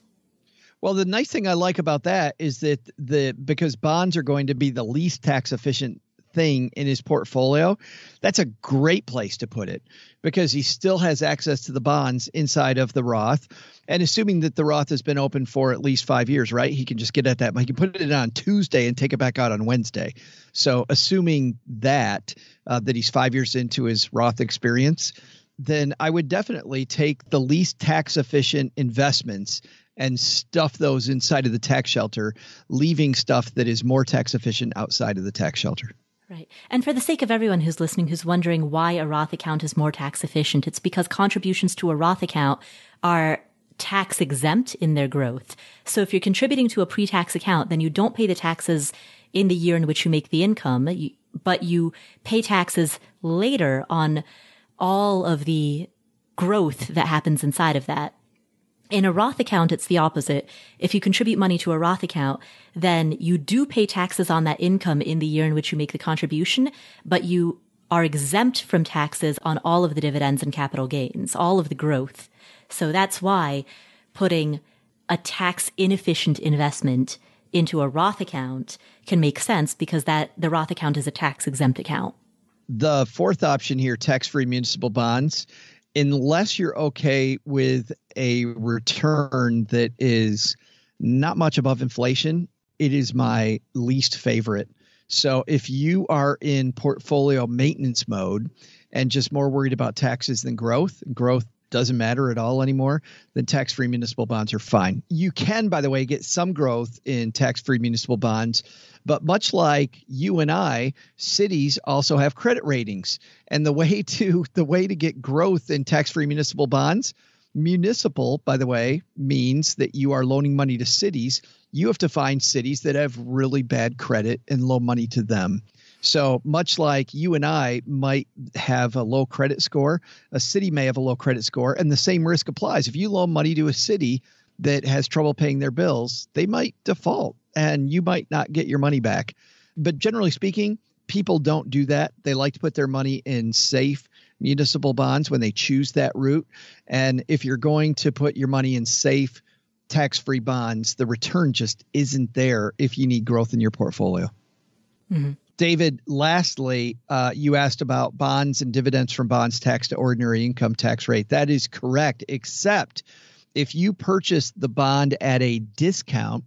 Well, 0.80 0.94
the 0.94 1.04
nice 1.04 1.28
thing 1.28 1.48
I 1.48 1.54
like 1.54 1.80
about 1.80 2.04
that 2.04 2.36
is 2.38 2.60
that 2.60 2.88
the 2.96 3.32
because 3.32 3.74
bonds 3.74 4.16
are 4.16 4.22
going 4.22 4.46
to 4.46 4.54
be 4.54 4.70
the 4.70 4.84
least 4.84 5.24
tax 5.24 5.50
efficient 5.50 6.00
thing 6.32 6.70
in 6.76 6.86
his 6.86 7.02
portfolio, 7.02 7.76
that's 8.20 8.38
a 8.38 8.44
great 8.44 9.06
place 9.06 9.38
to 9.38 9.46
put 9.46 9.68
it 9.68 9.82
because 10.22 10.52
he 10.52 10.62
still 10.62 10.98
has 10.98 11.22
access 11.22 11.62
to 11.62 11.72
the 11.72 11.80
bonds 11.80 12.28
inside 12.28 12.78
of 12.78 12.92
the 12.92 13.04
Roth. 13.04 13.48
And 13.88 14.02
assuming 14.02 14.40
that 14.40 14.54
the 14.54 14.64
Roth 14.64 14.90
has 14.90 15.02
been 15.02 15.18
open 15.18 15.46
for 15.46 15.72
at 15.72 15.80
least 15.80 16.04
five 16.04 16.28
years, 16.30 16.52
right? 16.52 16.72
He 16.72 16.84
can 16.84 16.98
just 16.98 17.12
get 17.12 17.26
at 17.26 17.38
that. 17.38 17.58
He 17.58 17.66
can 17.66 17.76
put 17.76 17.96
it 17.96 18.12
on 18.12 18.30
Tuesday 18.30 18.86
and 18.86 18.96
take 18.96 19.12
it 19.12 19.18
back 19.18 19.38
out 19.38 19.52
on 19.52 19.64
Wednesday. 19.64 20.14
So, 20.52 20.84
assuming 20.88 21.58
that 21.80 22.34
uh, 22.66 22.80
that 22.80 22.96
he's 22.96 23.10
five 23.10 23.34
years 23.34 23.54
into 23.56 23.84
his 23.84 24.12
Roth 24.12 24.40
experience, 24.40 25.12
then 25.58 25.94
I 26.00 26.08
would 26.08 26.28
definitely 26.28 26.86
take 26.86 27.28
the 27.28 27.40
least 27.40 27.78
tax 27.78 28.16
efficient 28.16 28.72
investments 28.76 29.60
and 29.96 30.18
stuff 30.18 30.78
those 30.78 31.08
inside 31.08 31.46
of 31.46 31.52
the 31.52 31.58
tax 31.58 31.90
shelter, 31.90 32.34
leaving 32.68 33.14
stuff 33.14 33.54
that 33.54 33.68
is 33.68 33.84
more 33.84 34.04
tax 34.04 34.34
efficient 34.34 34.72
outside 34.74 35.18
of 35.18 35.24
the 35.24 35.32
tax 35.32 35.60
shelter. 35.60 35.90
Right. 36.30 36.48
And 36.70 36.84
for 36.84 36.92
the 36.92 37.00
sake 37.00 37.22
of 37.22 37.30
everyone 37.32 37.62
who's 37.62 37.80
listening 37.80 38.06
who's 38.06 38.24
wondering 38.24 38.70
why 38.70 38.92
a 38.92 39.04
Roth 39.04 39.32
account 39.32 39.64
is 39.64 39.76
more 39.76 39.90
tax 39.90 40.22
efficient, 40.22 40.68
it's 40.68 40.78
because 40.78 41.08
contributions 41.08 41.74
to 41.74 41.90
a 41.90 41.96
Roth 41.96 42.22
account 42.22 42.60
are 43.02 43.42
tax 43.78 44.20
exempt 44.20 44.76
in 44.76 44.94
their 44.94 45.08
growth. 45.08 45.56
So 45.84 46.02
if 46.02 46.12
you're 46.12 46.20
contributing 46.20 46.68
to 46.68 46.82
a 46.82 46.86
pre-tax 46.86 47.34
account, 47.34 47.68
then 47.68 47.80
you 47.80 47.90
don't 47.90 48.14
pay 48.14 48.28
the 48.28 48.36
taxes 48.36 48.92
in 49.32 49.48
the 49.48 49.56
year 49.56 49.74
in 49.74 49.88
which 49.88 50.04
you 50.04 50.10
make 50.10 50.28
the 50.28 50.44
income, 50.44 50.88
but 51.42 51.64
you 51.64 51.92
pay 52.22 52.42
taxes 52.42 53.00
later 53.22 53.84
on 53.90 54.22
all 54.78 55.24
of 55.24 55.46
the 55.46 55.90
growth 56.36 56.88
that 56.88 57.08
happens 57.08 57.42
inside 57.42 57.74
of 57.74 57.86
that. 57.86 58.14
In 58.90 59.04
a 59.04 59.12
Roth 59.12 59.38
account, 59.38 59.70
it's 59.70 59.86
the 59.86 59.98
opposite. 59.98 60.48
If 60.80 60.94
you 60.94 61.00
contribute 61.00 61.38
money 61.38 61.58
to 61.58 61.70
a 61.70 61.78
Roth 61.78 62.02
account, 62.02 62.40
then 62.74 63.12
you 63.12 63.38
do 63.38 63.64
pay 63.64 63.86
taxes 63.86 64.30
on 64.30 64.42
that 64.44 64.60
income 64.60 65.00
in 65.00 65.20
the 65.20 65.26
year 65.26 65.46
in 65.46 65.54
which 65.54 65.70
you 65.70 65.78
make 65.78 65.92
the 65.92 65.98
contribution, 65.98 66.70
but 67.04 67.22
you 67.22 67.60
are 67.88 68.02
exempt 68.02 68.62
from 68.62 68.82
taxes 68.82 69.38
on 69.42 69.58
all 69.58 69.84
of 69.84 69.94
the 69.94 70.00
dividends 70.00 70.42
and 70.42 70.52
capital 70.52 70.88
gains, 70.88 71.36
all 71.36 71.60
of 71.60 71.68
the 71.68 71.74
growth. 71.74 72.28
So 72.68 72.90
that's 72.90 73.22
why 73.22 73.64
putting 74.12 74.60
a 75.08 75.16
tax 75.16 75.70
inefficient 75.76 76.40
investment 76.40 77.18
into 77.52 77.82
a 77.82 77.88
Roth 77.88 78.20
account 78.20 78.76
can 79.06 79.20
make 79.20 79.38
sense 79.38 79.74
because 79.74 80.04
that 80.04 80.32
the 80.36 80.50
Roth 80.50 80.70
account 80.70 80.96
is 80.96 81.06
a 81.06 81.12
tax 81.12 81.46
exempt 81.46 81.78
account. 81.78 82.14
The 82.68 83.06
fourth 83.06 83.42
option 83.42 83.78
here, 83.78 83.96
tax 83.96 84.28
free 84.28 84.46
municipal 84.46 84.90
bonds, 84.90 85.48
unless 85.94 86.58
you're 86.58 86.78
okay 86.78 87.38
with 87.44 87.92
a 88.16 88.44
return 88.44 89.64
that 89.70 89.92
is 89.98 90.56
not 90.98 91.36
much 91.36 91.58
above 91.58 91.82
inflation, 91.82 92.48
it 92.78 92.92
is 92.92 93.14
my 93.14 93.60
least 93.74 94.16
favorite. 94.16 94.68
So 95.08 95.44
if 95.46 95.68
you 95.68 96.06
are 96.08 96.38
in 96.40 96.72
portfolio 96.72 97.46
maintenance 97.46 98.06
mode 98.06 98.50
and 98.92 99.10
just 99.10 99.32
more 99.32 99.48
worried 99.50 99.72
about 99.72 99.96
taxes 99.96 100.42
than 100.42 100.56
growth, 100.56 101.02
growth 101.12 101.46
doesn't 101.70 101.96
matter 101.96 102.30
at 102.30 102.38
all 102.38 102.62
anymore, 102.62 103.02
then 103.34 103.46
tax 103.46 103.72
free 103.72 103.88
municipal 103.88 104.26
bonds 104.26 104.52
are 104.52 104.58
fine. 104.58 105.02
You 105.08 105.32
can, 105.32 105.68
by 105.68 105.80
the 105.80 105.90
way, 105.90 106.04
get 106.04 106.24
some 106.24 106.52
growth 106.52 106.98
in 107.04 107.32
tax 107.32 107.60
free 107.62 107.78
municipal 107.78 108.16
bonds 108.16 108.62
but 109.06 109.24
much 109.24 109.52
like 109.52 110.02
you 110.06 110.40
and 110.40 110.50
I, 110.50 110.94
cities 111.16 111.78
also 111.84 112.16
have 112.16 112.34
credit 112.34 112.64
ratings. 112.64 113.18
And 113.48 113.64
the 113.64 113.72
way 113.72 114.02
to 114.02 114.44
the 114.54 114.64
way 114.64 114.86
to 114.86 114.94
get 114.94 115.22
growth 115.22 115.70
in 115.70 115.84
tax-free 115.84 116.26
municipal 116.26 116.66
bonds, 116.66 117.14
municipal, 117.54 118.38
by 118.44 118.56
the 118.56 118.66
way, 118.66 119.02
means 119.16 119.76
that 119.76 119.94
you 119.94 120.12
are 120.12 120.24
loaning 120.24 120.56
money 120.56 120.78
to 120.78 120.86
cities. 120.86 121.42
You 121.72 121.86
have 121.88 121.98
to 121.98 122.08
find 122.08 122.42
cities 122.42 122.82
that 122.82 122.94
have 122.94 123.16
really 123.18 123.62
bad 123.62 123.98
credit 123.98 124.40
and 124.48 124.62
loan 124.62 124.84
money 124.84 125.06
to 125.08 125.22
them. 125.22 125.62
So 126.00 126.40
much 126.44 126.78
like 126.78 127.12
you 127.12 127.34
and 127.34 127.44
I 127.44 127.82
might 127.86 128.28
have 128.54 128.96
a 128.96 129.02
low 129.02 129.26
credit 129.26 129.62
score, 129.62 130.00
a 130.32 130.40
city 130.40 130.70
may 130.70 130.86
have 130.86 130.96
a 130.96 131.00
low 131.00 131.16
credit 131.16 131.44
score, 131.44 131.74
and 131.74 131.92
the 131.92 131.96
same 131.96 132.26
risk 132.26 132.48
applies. 132.48 132.88
If 132.88 132.96
you 132.96 133.10
loan 133.10 133.30
money 133.32 133.54
to 133.54 133.68
a 133.68 133.72
city 133.72 134.22
that 134.60 134.84
has 134.84 135.08
trouble 135.08 135.34
paying 135.34 135.58
their 135.58 135.70
bills, 135.70 136.28
they 136.34 136.46
might 136.46 136.74
default 136.84 137.36
and 137.56 137.90
you 137.90 138.02
might 138.02 138.30
not 138.30 138.52
get 138.52 138.66
your 138.66 138.78
money 138.78 139.00
back. 139.00 139.34
But 139.76 139.98
generally 139.98 140.30
speaking, 140.30 140.78
people 141.06 141.38
don't 141.38 141.70
do 141.70 141.86
that. 141.86 142.12
They 142.22 142.34
like 142.34 142.54
to 142.54 142.60
put 142.60 142.74
their 142.74 142.86
money 142.86 143.22
in 143.24 143.52
safe 143.52 144.08
municipal 144.38 144.94
bonds 144.94 145.30
when 145.30 145.40
they 145.40 145.50
choose 145.50 145.92
that 145.92 146.12
route. 146.14 146.46
And 146.86 147.24
if 147.28 147.44
you're 147.44 147.56
going 147.56 147.94
to 147.96 148.12
put 148.12 148.36
your 148.36 148.48
money 148.48 148.74
in 148.74 148.86
safe, 148.86 149.42
tax 149.88 150.18
free 150.18 150.38
bonds, 150.38 150.94
the 150.94 151.06
return 151.06 151.52
just 151.52 151.84
isn't 151.92 152.32
there 152.32 152.72
if 152.78 152.96
you 152.96 153.06
need 153.06 153.24
growth 153.24 153.52
in 153.52 153.60
your 153.60 153.70
portfolio. 153.70 154.30
Mm-hmm. 155.12 155.32
David, 155.60 156.00
lastly, 156.06 156.96
uh, 157.10 157.32
you 157.34 157.54
asked 157.54 157.82
about 157.82 158.16
bonds 158.16 158.62
and 158.62 158.72
dividends 158.72 159.12
from 159.12 159.28
bonds 159.28 159.60
tax 159.60 159.88
to 159.88 159.94
ordinary 159.94 160.42
income 160.42 160.74
tax 160.74 161.06
rate. 161.06 161.28
That 161.28 161.50
is 161.50 161.68
correct, 161.68 162.24
except 162.30 163.02
if 163.54 163.74
you 163.74 163.92
purchase 163.92 164.52
the 164.56 164.70
bond 164.70 165.18
at 165.20 165.42
a 165.42 165.58
discount, 165.58 166.44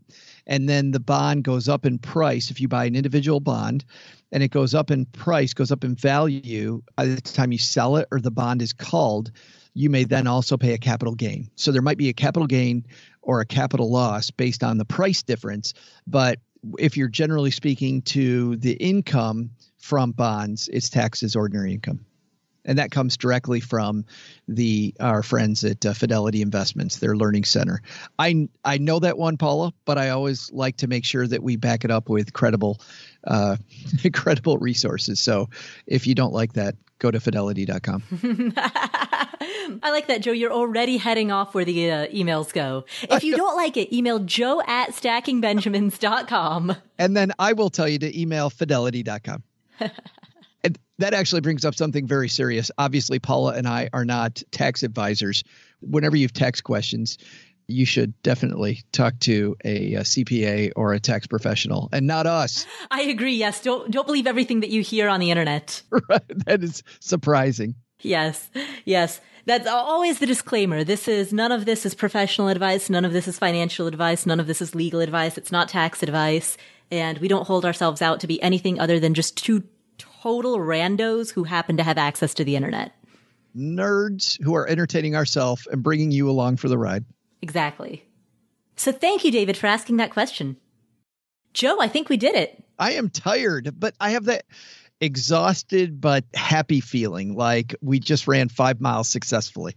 and 0.47 0.67
then 0.67 0.89
the 0.89 0.99
bond 0.99 1.43
goes 1.43 1.69
up 1.69 1.85
in 1.85 1.99
price 1.99 2.49
if 2.49 2.59
you 2.59 2.67
buy 2.67 2.85
an 2.85 2.95
individual 2.95 3.39
bond 3.39 3.85
and 4.31 4.41
it 4.41 4.49
goes 4.49 4.73
up 4.73 4.89
in 4.89 5.05
price 5.05 5.53
goes 5.53 5.71
up 5.71 5.83
in 5.83 5.93
value 5.93 6.81
by 6.95 7.05
the 7.05 7.21
time 7.21 7.51
you 7.51 7.59
sell 7.59 7.97
it 7.97 8.07
or 8.11 8.19
the 8.19 8.31
bond 8.31 8.63
is 8.63 8.73
called 8.73 9.31
you 9.75 9.91
may 9.91 10.05
then 10.05 10.25
also 10.25 10.57
pay 10.57 10.73
a 10.73 10.77
capital 10.77 11.13
gain 11.13 11.49
so 11.55 11.71
there 11.71 11.83
might 11.83 11.99
be 11.99 12.09
a 12.09 12.13
capital 12.13 12.47
gain 12.47 12.83
or 13.21 13.39
a 13.39 13.45
capital 13.45 13.91
loss 13.91 14.31
based 14.31 14.63
on 14.63 14.79
the 14.79 14.85
price 14.85 15.23
difference 15.23 15.75
but 16.07 16.39
if 16.79 16.97
you're 16.97 17.07
generally 17.07 17.51
speaking 17.51 18.01
to 18.01 18.55
the 18.57 18.73
income 18.73 19.51
from 19.77 20.11
bonds 20.11 20.69
it's 20.71 20.89
taxed 20.89 21.23
as 21.23 21.35
ordinary 21.35 21.73
income 21.73 22.05
and 22.65 22.77
that 22.77 22.91
comes 22.91 23.17
directly 23.17 23.59
from 23.59 24.05
the 24.47 24.93
our 24.99 25.23
friends 25.23 25.63
at 25.63 25.85
uh, 25.85 25.93
Fidelity 25.93 26.41
Investments, 26.41 26.97
their 26.97 27.15
learning 27.15 27.43
center. 27.43 27.81
I 28.17 28.47
I 28.63 28.77
know 28.77 28.99
that 28.99 29.17
one, 29.17 29.37
Paula, 29.37 29.73
but 29.85 29.97
I 29.97 30.09
always 30.09 30.51
like 30.51 30.77
to 30.77 30.87
make 30.87 31.05
sure 31.05 31.27
that 31.27 31.43
we 31.43 31.55
back 31.55 31.83
it 31.83 31.91
up 31.91 32.09
with 32.09 32.33
credible, 32.33 32.79
uh, 33.25 33.57
credible 34.13 34.57
resources. 34.57 35.19
So 35.19 35.49
if 35.87 36.07
you 36.07 36.15
don't 36.15 36.33
like 36.33 36.53
that, 36.53 36.75
go 36.99 37.11
to 37.11 37.19
fidelity.com. 37.19 38.03
I 39.81 39.91
like 39.91 40.07
that, 40.07 40.21
Joe. 40.21 40.31
You're 40.31 40.53
already 40.53 40.97
heading 40.97 41.31
off 41.31 41.53
where 41.53 41.65
the 41.65 41.91
uh, 41.91 42.07
emails 42.07 42.53
go. 42.53 42.85
If 43.03 43.23
you 43.23 43.35
don't 43.35 43.55
like 43.55 43.77
it, 43.77 43.95
email 43.95 44.19
joe 44.19 44.61
at 44.65 44.91
stackingbenjamins.com. 44.91 46.75
And 46.97 47.17
then 47.17 47.31
I 47.39 47.53
will 47.53 47.69
tell 47.69 47.87
you 47.87 47.99
to 47.99 48.19
email 48.19 48.49
fidelity.com 48.49 49.43
that 50.99 51.13
actually 51.13 51.41
brings 51.41 51.65
up 51.65 51.75
something 51.75 52.07
very 52.07 52.29
serious. 52.29 52.71
Obviously, 52.77 53.19
Paula 53.19 53.53
and 53.53 53.67
I 53.67 53.89
are 53.93 54.05
not 54.05 54.41
tax 54.51 54.83
advisors. 54.83 55.43
Whenever 55.81 56.15
you 56.15 56.23
have 56.25 56.33
tax 56.33 56.61
questions, 56.61 57.17
you 57.67 57.85
should 57.85 58.13
definitely 58.23 58.83
talk 58.91 59.17
to 59.19 59.55
a, 59.63 59.95
a, 59.95 60.01
CPA 60.01 60.71
or 60.75 60.93
a 60.93 60.99
tax 60.99 61.27
professional, 61.27 61.89
and 61.91 62.05
not 62.05 62.27
us. 62.27 62.65
I 62.91 63.03
agree. 63.03 63.35
Yes, 63.35 63.61
don't 63.61 63.89
don't 63.89 64.05
believe 64.05 64.27
everything 64.27 64.59
that 64.61 64.69
you 64.69 64.81
hear 64.81 65.07
on 65.09 65.19
the 65.19 65.31
internet. 65.31 65.81
That 66.45 66.63
is 66.63 66.83
surprising. 66.99 67.75
Yes, 68.01 68.49
yes. 68.85 69.21
That's 69.45 69.67
always 69.67 70.19
the 70.19 70.25
disclaimer. 70.25 70.83
This 70.83 71.07
is 71.07 71.33
none 71.33 71.51
of 71.51 71.65
this 71.65 71.85
is 71.85 71.93
professional 71.93 72.47
advice. 72.47 72.89
None 72.89 73.03
of 73.03 73.11
this 73.11 73.27
is 73.27 73.37
financial 73.37 73.87
advice. 73.87 74.25
None 74.25 74.39
of 74.39 74.47
this 74.47 74.61
is 74.61 74.73
legal 74.73 75.01
advice. 75.01 75.37
It's 75.37 75.51
not 75.51 75.67
tax 75.67 76.01
advice. 76.01 76.57
And 76.89 77.17
we 77.17 77.27
don't 77.27 77.47
hold 77.47 77.65
ourselves 77.65 78.01
out 78.01 78.21
to 78.21 78.27
be 78.27 78.41
anything 78.41 78.79
other 78.79 78.99
than 78.99 79.13
just 79.13 79.35
two 79.35 79.63
total 79.97 80.57
randos 80.57 81.31
who 81.31 81.43
happen 81.43 81.75
to 81.77 81.83
have 81.83 81.97
access 81.97 82.33
to 82.35 82.45
the 82.45 82.55
internet. 82.55 82.93
Nerds 83.55 84.41
who 84.41 84.55
are 84.55 84.67
entertaining 84.67 85.15
ourselves 85.15 85.67
and 85.67 85.83
bringing 85.83 86.11
you 86.11 86.29
along 86.29 86.57
for 86.57 86.69
the 86.69 86.77
ride. 86.77 87.03
Exactly. 87.41 88.05
So 88.77 88.91
thank 88.91 89.23
you, 89.25 89.31
David, 89.31 89.57
for 89.57 89.67
asking 89.67 89.97
that 89.97 90.11
question. 90.11 90.57
Joe, 91.53 91.77
I 91.79 91.87
think 91.87 92.09
we 92.09 92.17
did 92.17 92.35
it. 92.35 92.63
I 92.79 92.93
am 92.93 93.09
tired, 93.09 93.75
but 93.77 93.93
I 93.99 94.11
have 94.11 94.25
that 94.25 94.45
exhausted 95.03 96.01
but 96.01 96.25
happy 96.33 96.79
feeling 96.79 97.35
like 97.35 97.75
we 97.81 97.99
just 97.99 98.27
ran 98.27 98.49
five 98.49 98.81
miles 98.81 99.09
successfully. 99.09 99.75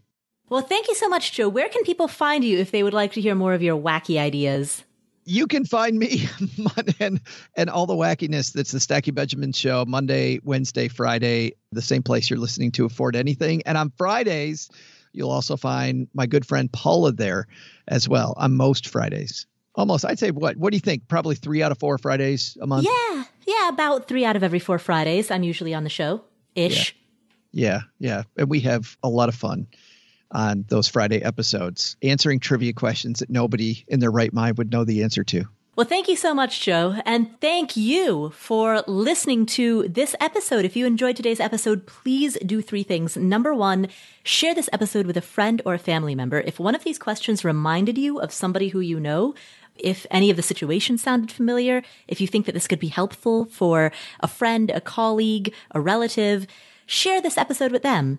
Well, 0.48 0.62
thank 0.62 0.88
you 0.88 0.94
so 0.94 1.08
much, 1.08 1.32
Joe. 1.32 1.48
Where 1.48 1.68
can 1.68 1.82
people 1.82 2.08
find 2.08 2.44
you 2.44 2.58
if 2.58 2.70
they 2.70 2.82
would 2.82 2.94
like 2.94 3.12
to 3.14 3.20
hear 3.20 3.34
more 3.34 3.52
of 3.52 3.62
your 3.62 3.80
wacky 3.80 4.18
ideas? 4.18 4.84
you 5.26 5.46
can 5.46 5.64
find 5.64 5.98
me 5.98 6.28
and 7.00 7.20
and 7.56 7.68
all 7.68 7.86
the 7.86 7.94
wackiness 7.94 8.52
that's 8.52 8.72
the 8.72 8.80
Stacking 8.80 9.14
Benjamins 9.14 9.58
show 9.58 9.84
Monday, 9.86 10.40
Wednesday, 10.44 10.88
Friday, 10.88 11.52
the 11.72 11.82
same 11.82 12.02
place 12.02 12.30
you're 12.30 12.38
listening 12.38 12.70
to 12.72 12.86
Afford 12.86 13.16
Anything. 13.16 13.62
And 13.66 13.76
on 13.76 13.92
Fridays, 13.98 14.70
you'll 15.12 15.30
also 15.30 15.56
find 15.56 16.08
my 16.14 16.26
good 16.26 16.46
friend 16.46 16.72
Paula 16.72 17.12
there 17.12 17.48
as 17.88 18.08
well 18.08 18.34
on 18.36 18.56
most 18.56 18.88
Fridays. 18.88 19.46
Almost, 19.74 20.06
I'd 20.06 20.18
say 20.18 20.30
what? 20.30 20.56
What 20.56 20.70
do 20.70 20.76
you 20.76 20.80
think? 20.80 21.06
Probably 21.08 21.34
three 21.34 21.62
out 21.62 21.72
of 21.72 21.78
four 21.78 21.98
Fridays 21.98 22.56
a 22.62 22.66
month. 22.66 22.86
Yeah, 22.86 23.24
yeah, 23.46 23.68
about 23.68 24.08
three 24.08 24.24
out 24.24 24.36
of 24.36 24.42
every 24.42 24.58
four 24.58 24.78
Fridays. 24.78 25.30
I'm 25.30 25.42
usually 25.42 25.74
on 25.74 25.84
the 25.84 25.90
show 25.90 26.24
ish. 26.54 26.94
Yeah. 27.52 27.80
yeah, 28.00 28.16
yeah, 28.16 28.22
and 28.36 28.50
we 28.50 28.60
have 28.60 28.96
a 29.02 29.08
lot 29.08 29.28
of 29.28 29.34
fun 29.34 29.66
on 30.30 30.64
those 30.68 30.88
Friday 30.88 31.22
episodes, 31.22 31.96
answering 32.02 32.40
trivia 32.40 32.72
questions 32.72 33.20
that 33.20 33.30
nobody 33.30 33.84
in 33.88 34.00
their 34.00 34.10
right 34.10 34.32
mind 34.32 34.58
would 34.58 34.72
know 34.72 34.84
the 34.84 35.02
answer 35.02 35.24
to. 35.24 35.44
Well, 35.76 35.86
thank 35.86 36.08
you 36.08 36.16
so 36.16 36.32
much, 36.32 36.62
Joe. 36.62 36.96
And 37.04 37.38
thank 37.38 37.76
you 37.76 38.30
for 38.30 38.82
listening 38.86 39.44
to 39.46 39.86
this 39.88 40.16
episode. 40.20 40.64
If 40.64 40.74
you 40.74 40.86
enjoyed 40.86 41.16
today's 41.16 41.38
episode, 41.38 41.86
please 41.86 42.38
do 42.46 42.62
three 42.62 42.82
things. 42.82 43.14
Number 43.14 43.54
one, 43.54 43.88
share 44.22 44.54
this 44.54 44.70
episode 44.72 45.04
with 45.04 45.18
a 45.18 45.20
friend 45.20 45.60
or 45.66 45.74
a 45.74 45.78
family 45.78 46.14
member. 46.14 46.40
If 46.40 46.58
one 46.58 46.74
of 46.74 46.82
these 46.82 46.98
questions 46.98 47.44
reminded 47.44 47.98
you 47.98 48.18
of 48.18 48.32
somebody 48.32 48.68
who 48.68 48.80
you 48.80 48.98
know, 48.98 49.34
if 49.78 50.06
any 50.10 50.30
of 50.30 50.36
the 50.36 50.42
situations 50.42 51.02
sounded 51.02 51.30
familiar, 51.30 51.82
if 52.08 52.20
you 52.20 52.26
think 52.26 52.46
that 52.46 52.52
this 52.52 52.66
could 52.66 52.80
be 52.80 52.88
helpful 52.88 53.44
for 53.46 53.92
a 54.20 54.28
friend, 54.28 54.70
a 54.70 54.80
colleague, 54.80 55.54
a 55.72 55.80
relative, 55.80 56.46
share 56.86 57.20
this 57.20 57.38
episode 57.38 57.72
with 57.72 57.82
them. 57.82 58.18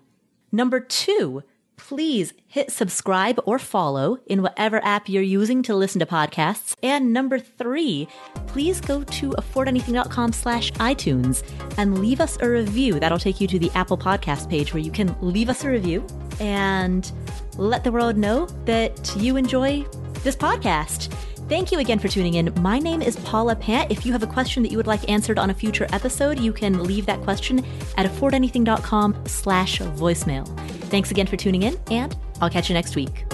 Number 0.52 0.80
two, 0.80 1.44
please 1.78 2.34
hit 2.48 2.72
subscribe 2.72 3.40
or 3.46 3.60
follow 3.60 4.20
in 4.26 4.42
whatever 4.42 4.84
app 4.84 5.08
you're 5.08 5.22
using 5.22 5.62
to 5.64 5.76
listen 5.76 6.00
to 6.00 6.06
podcasts. 6.06 6.76
And 6.84 7.14
number 7.14 7.40
three, 7.40 8.08
please 8.48 8.82
go 8.82 9.04
to 9.04 9.30
affordanything.com 9.32 10.34
slash 10.34 10.72
iTunes 10.74 11.44
and 11.78 12.00
leave 12.00 12.20
us 12.20 12.38
a 12.42 12.50
review. 12.50 13.00
That'll 13.00 13.20
take 13.20 13.40
you 13.40 13.48
to 13.48 13.60
the 13.60 13.72
Apple 13.76 13.98
podcast 13.98 14.50
page 14.50 14.74
where 14.74 14.84
you 14.84 14.92
can 14.92 15.16
leave 15.22 15.50
us 15.50 15.64
a 15.64 15.70
review 15.70 16.06
and 16.40 17.10
let 17.58 17.84
the 17.84 17.92
world 17.92 18.18
know 18.18 18.48
that 18.66 19.16
you 19.16 19.38
enjoy 19.38 19.84
this 20.24 20.36
podcast. 20.36 21.14
Thank 21.48 21.72
you 21.72 21.80
again 21.80 21.98
for 21.98 22.10
tuning 22.10 22.34
in. 22.34 22.54
My 22.60 22.78
name 22.78 23.02
is 23.02 23.16
Paula 23.18 23.56
Pant. 23.56 23.90
If 23.90 24.06
you 24.06 24.12
have 24.12 24.22
a 24.22 24.28
question 24.28 24.64
that 24.64 24.72
you 24.72 24.78
would 24.78 24.88
like 24.88 25.10
answered 25.10 25.40
on 25.40 25.50
a 25.50 25.54
future 25.54 25.88
episode, 25.94 26.40
you 26.40 26.52
can 26.52 26.84
leave 26.84 27.06
that 27.06 27.22
question 27.22 27.66
at 27.96 28.06
affordanything.com 28.06 29.26
slash 29.26 29.80
voicemail. 29.80 30.46
Thanks 30.90 31.10
again 31.10 31.26
for 31.26 31.38
tuning 31.38 31.64
in, 31.64 31.80
and 31.90 32.18
I'll 32.42 32.50
catch 32.50 32.70
you 32.70 32.74
next 32.74 32.98
week. 32.98 33.26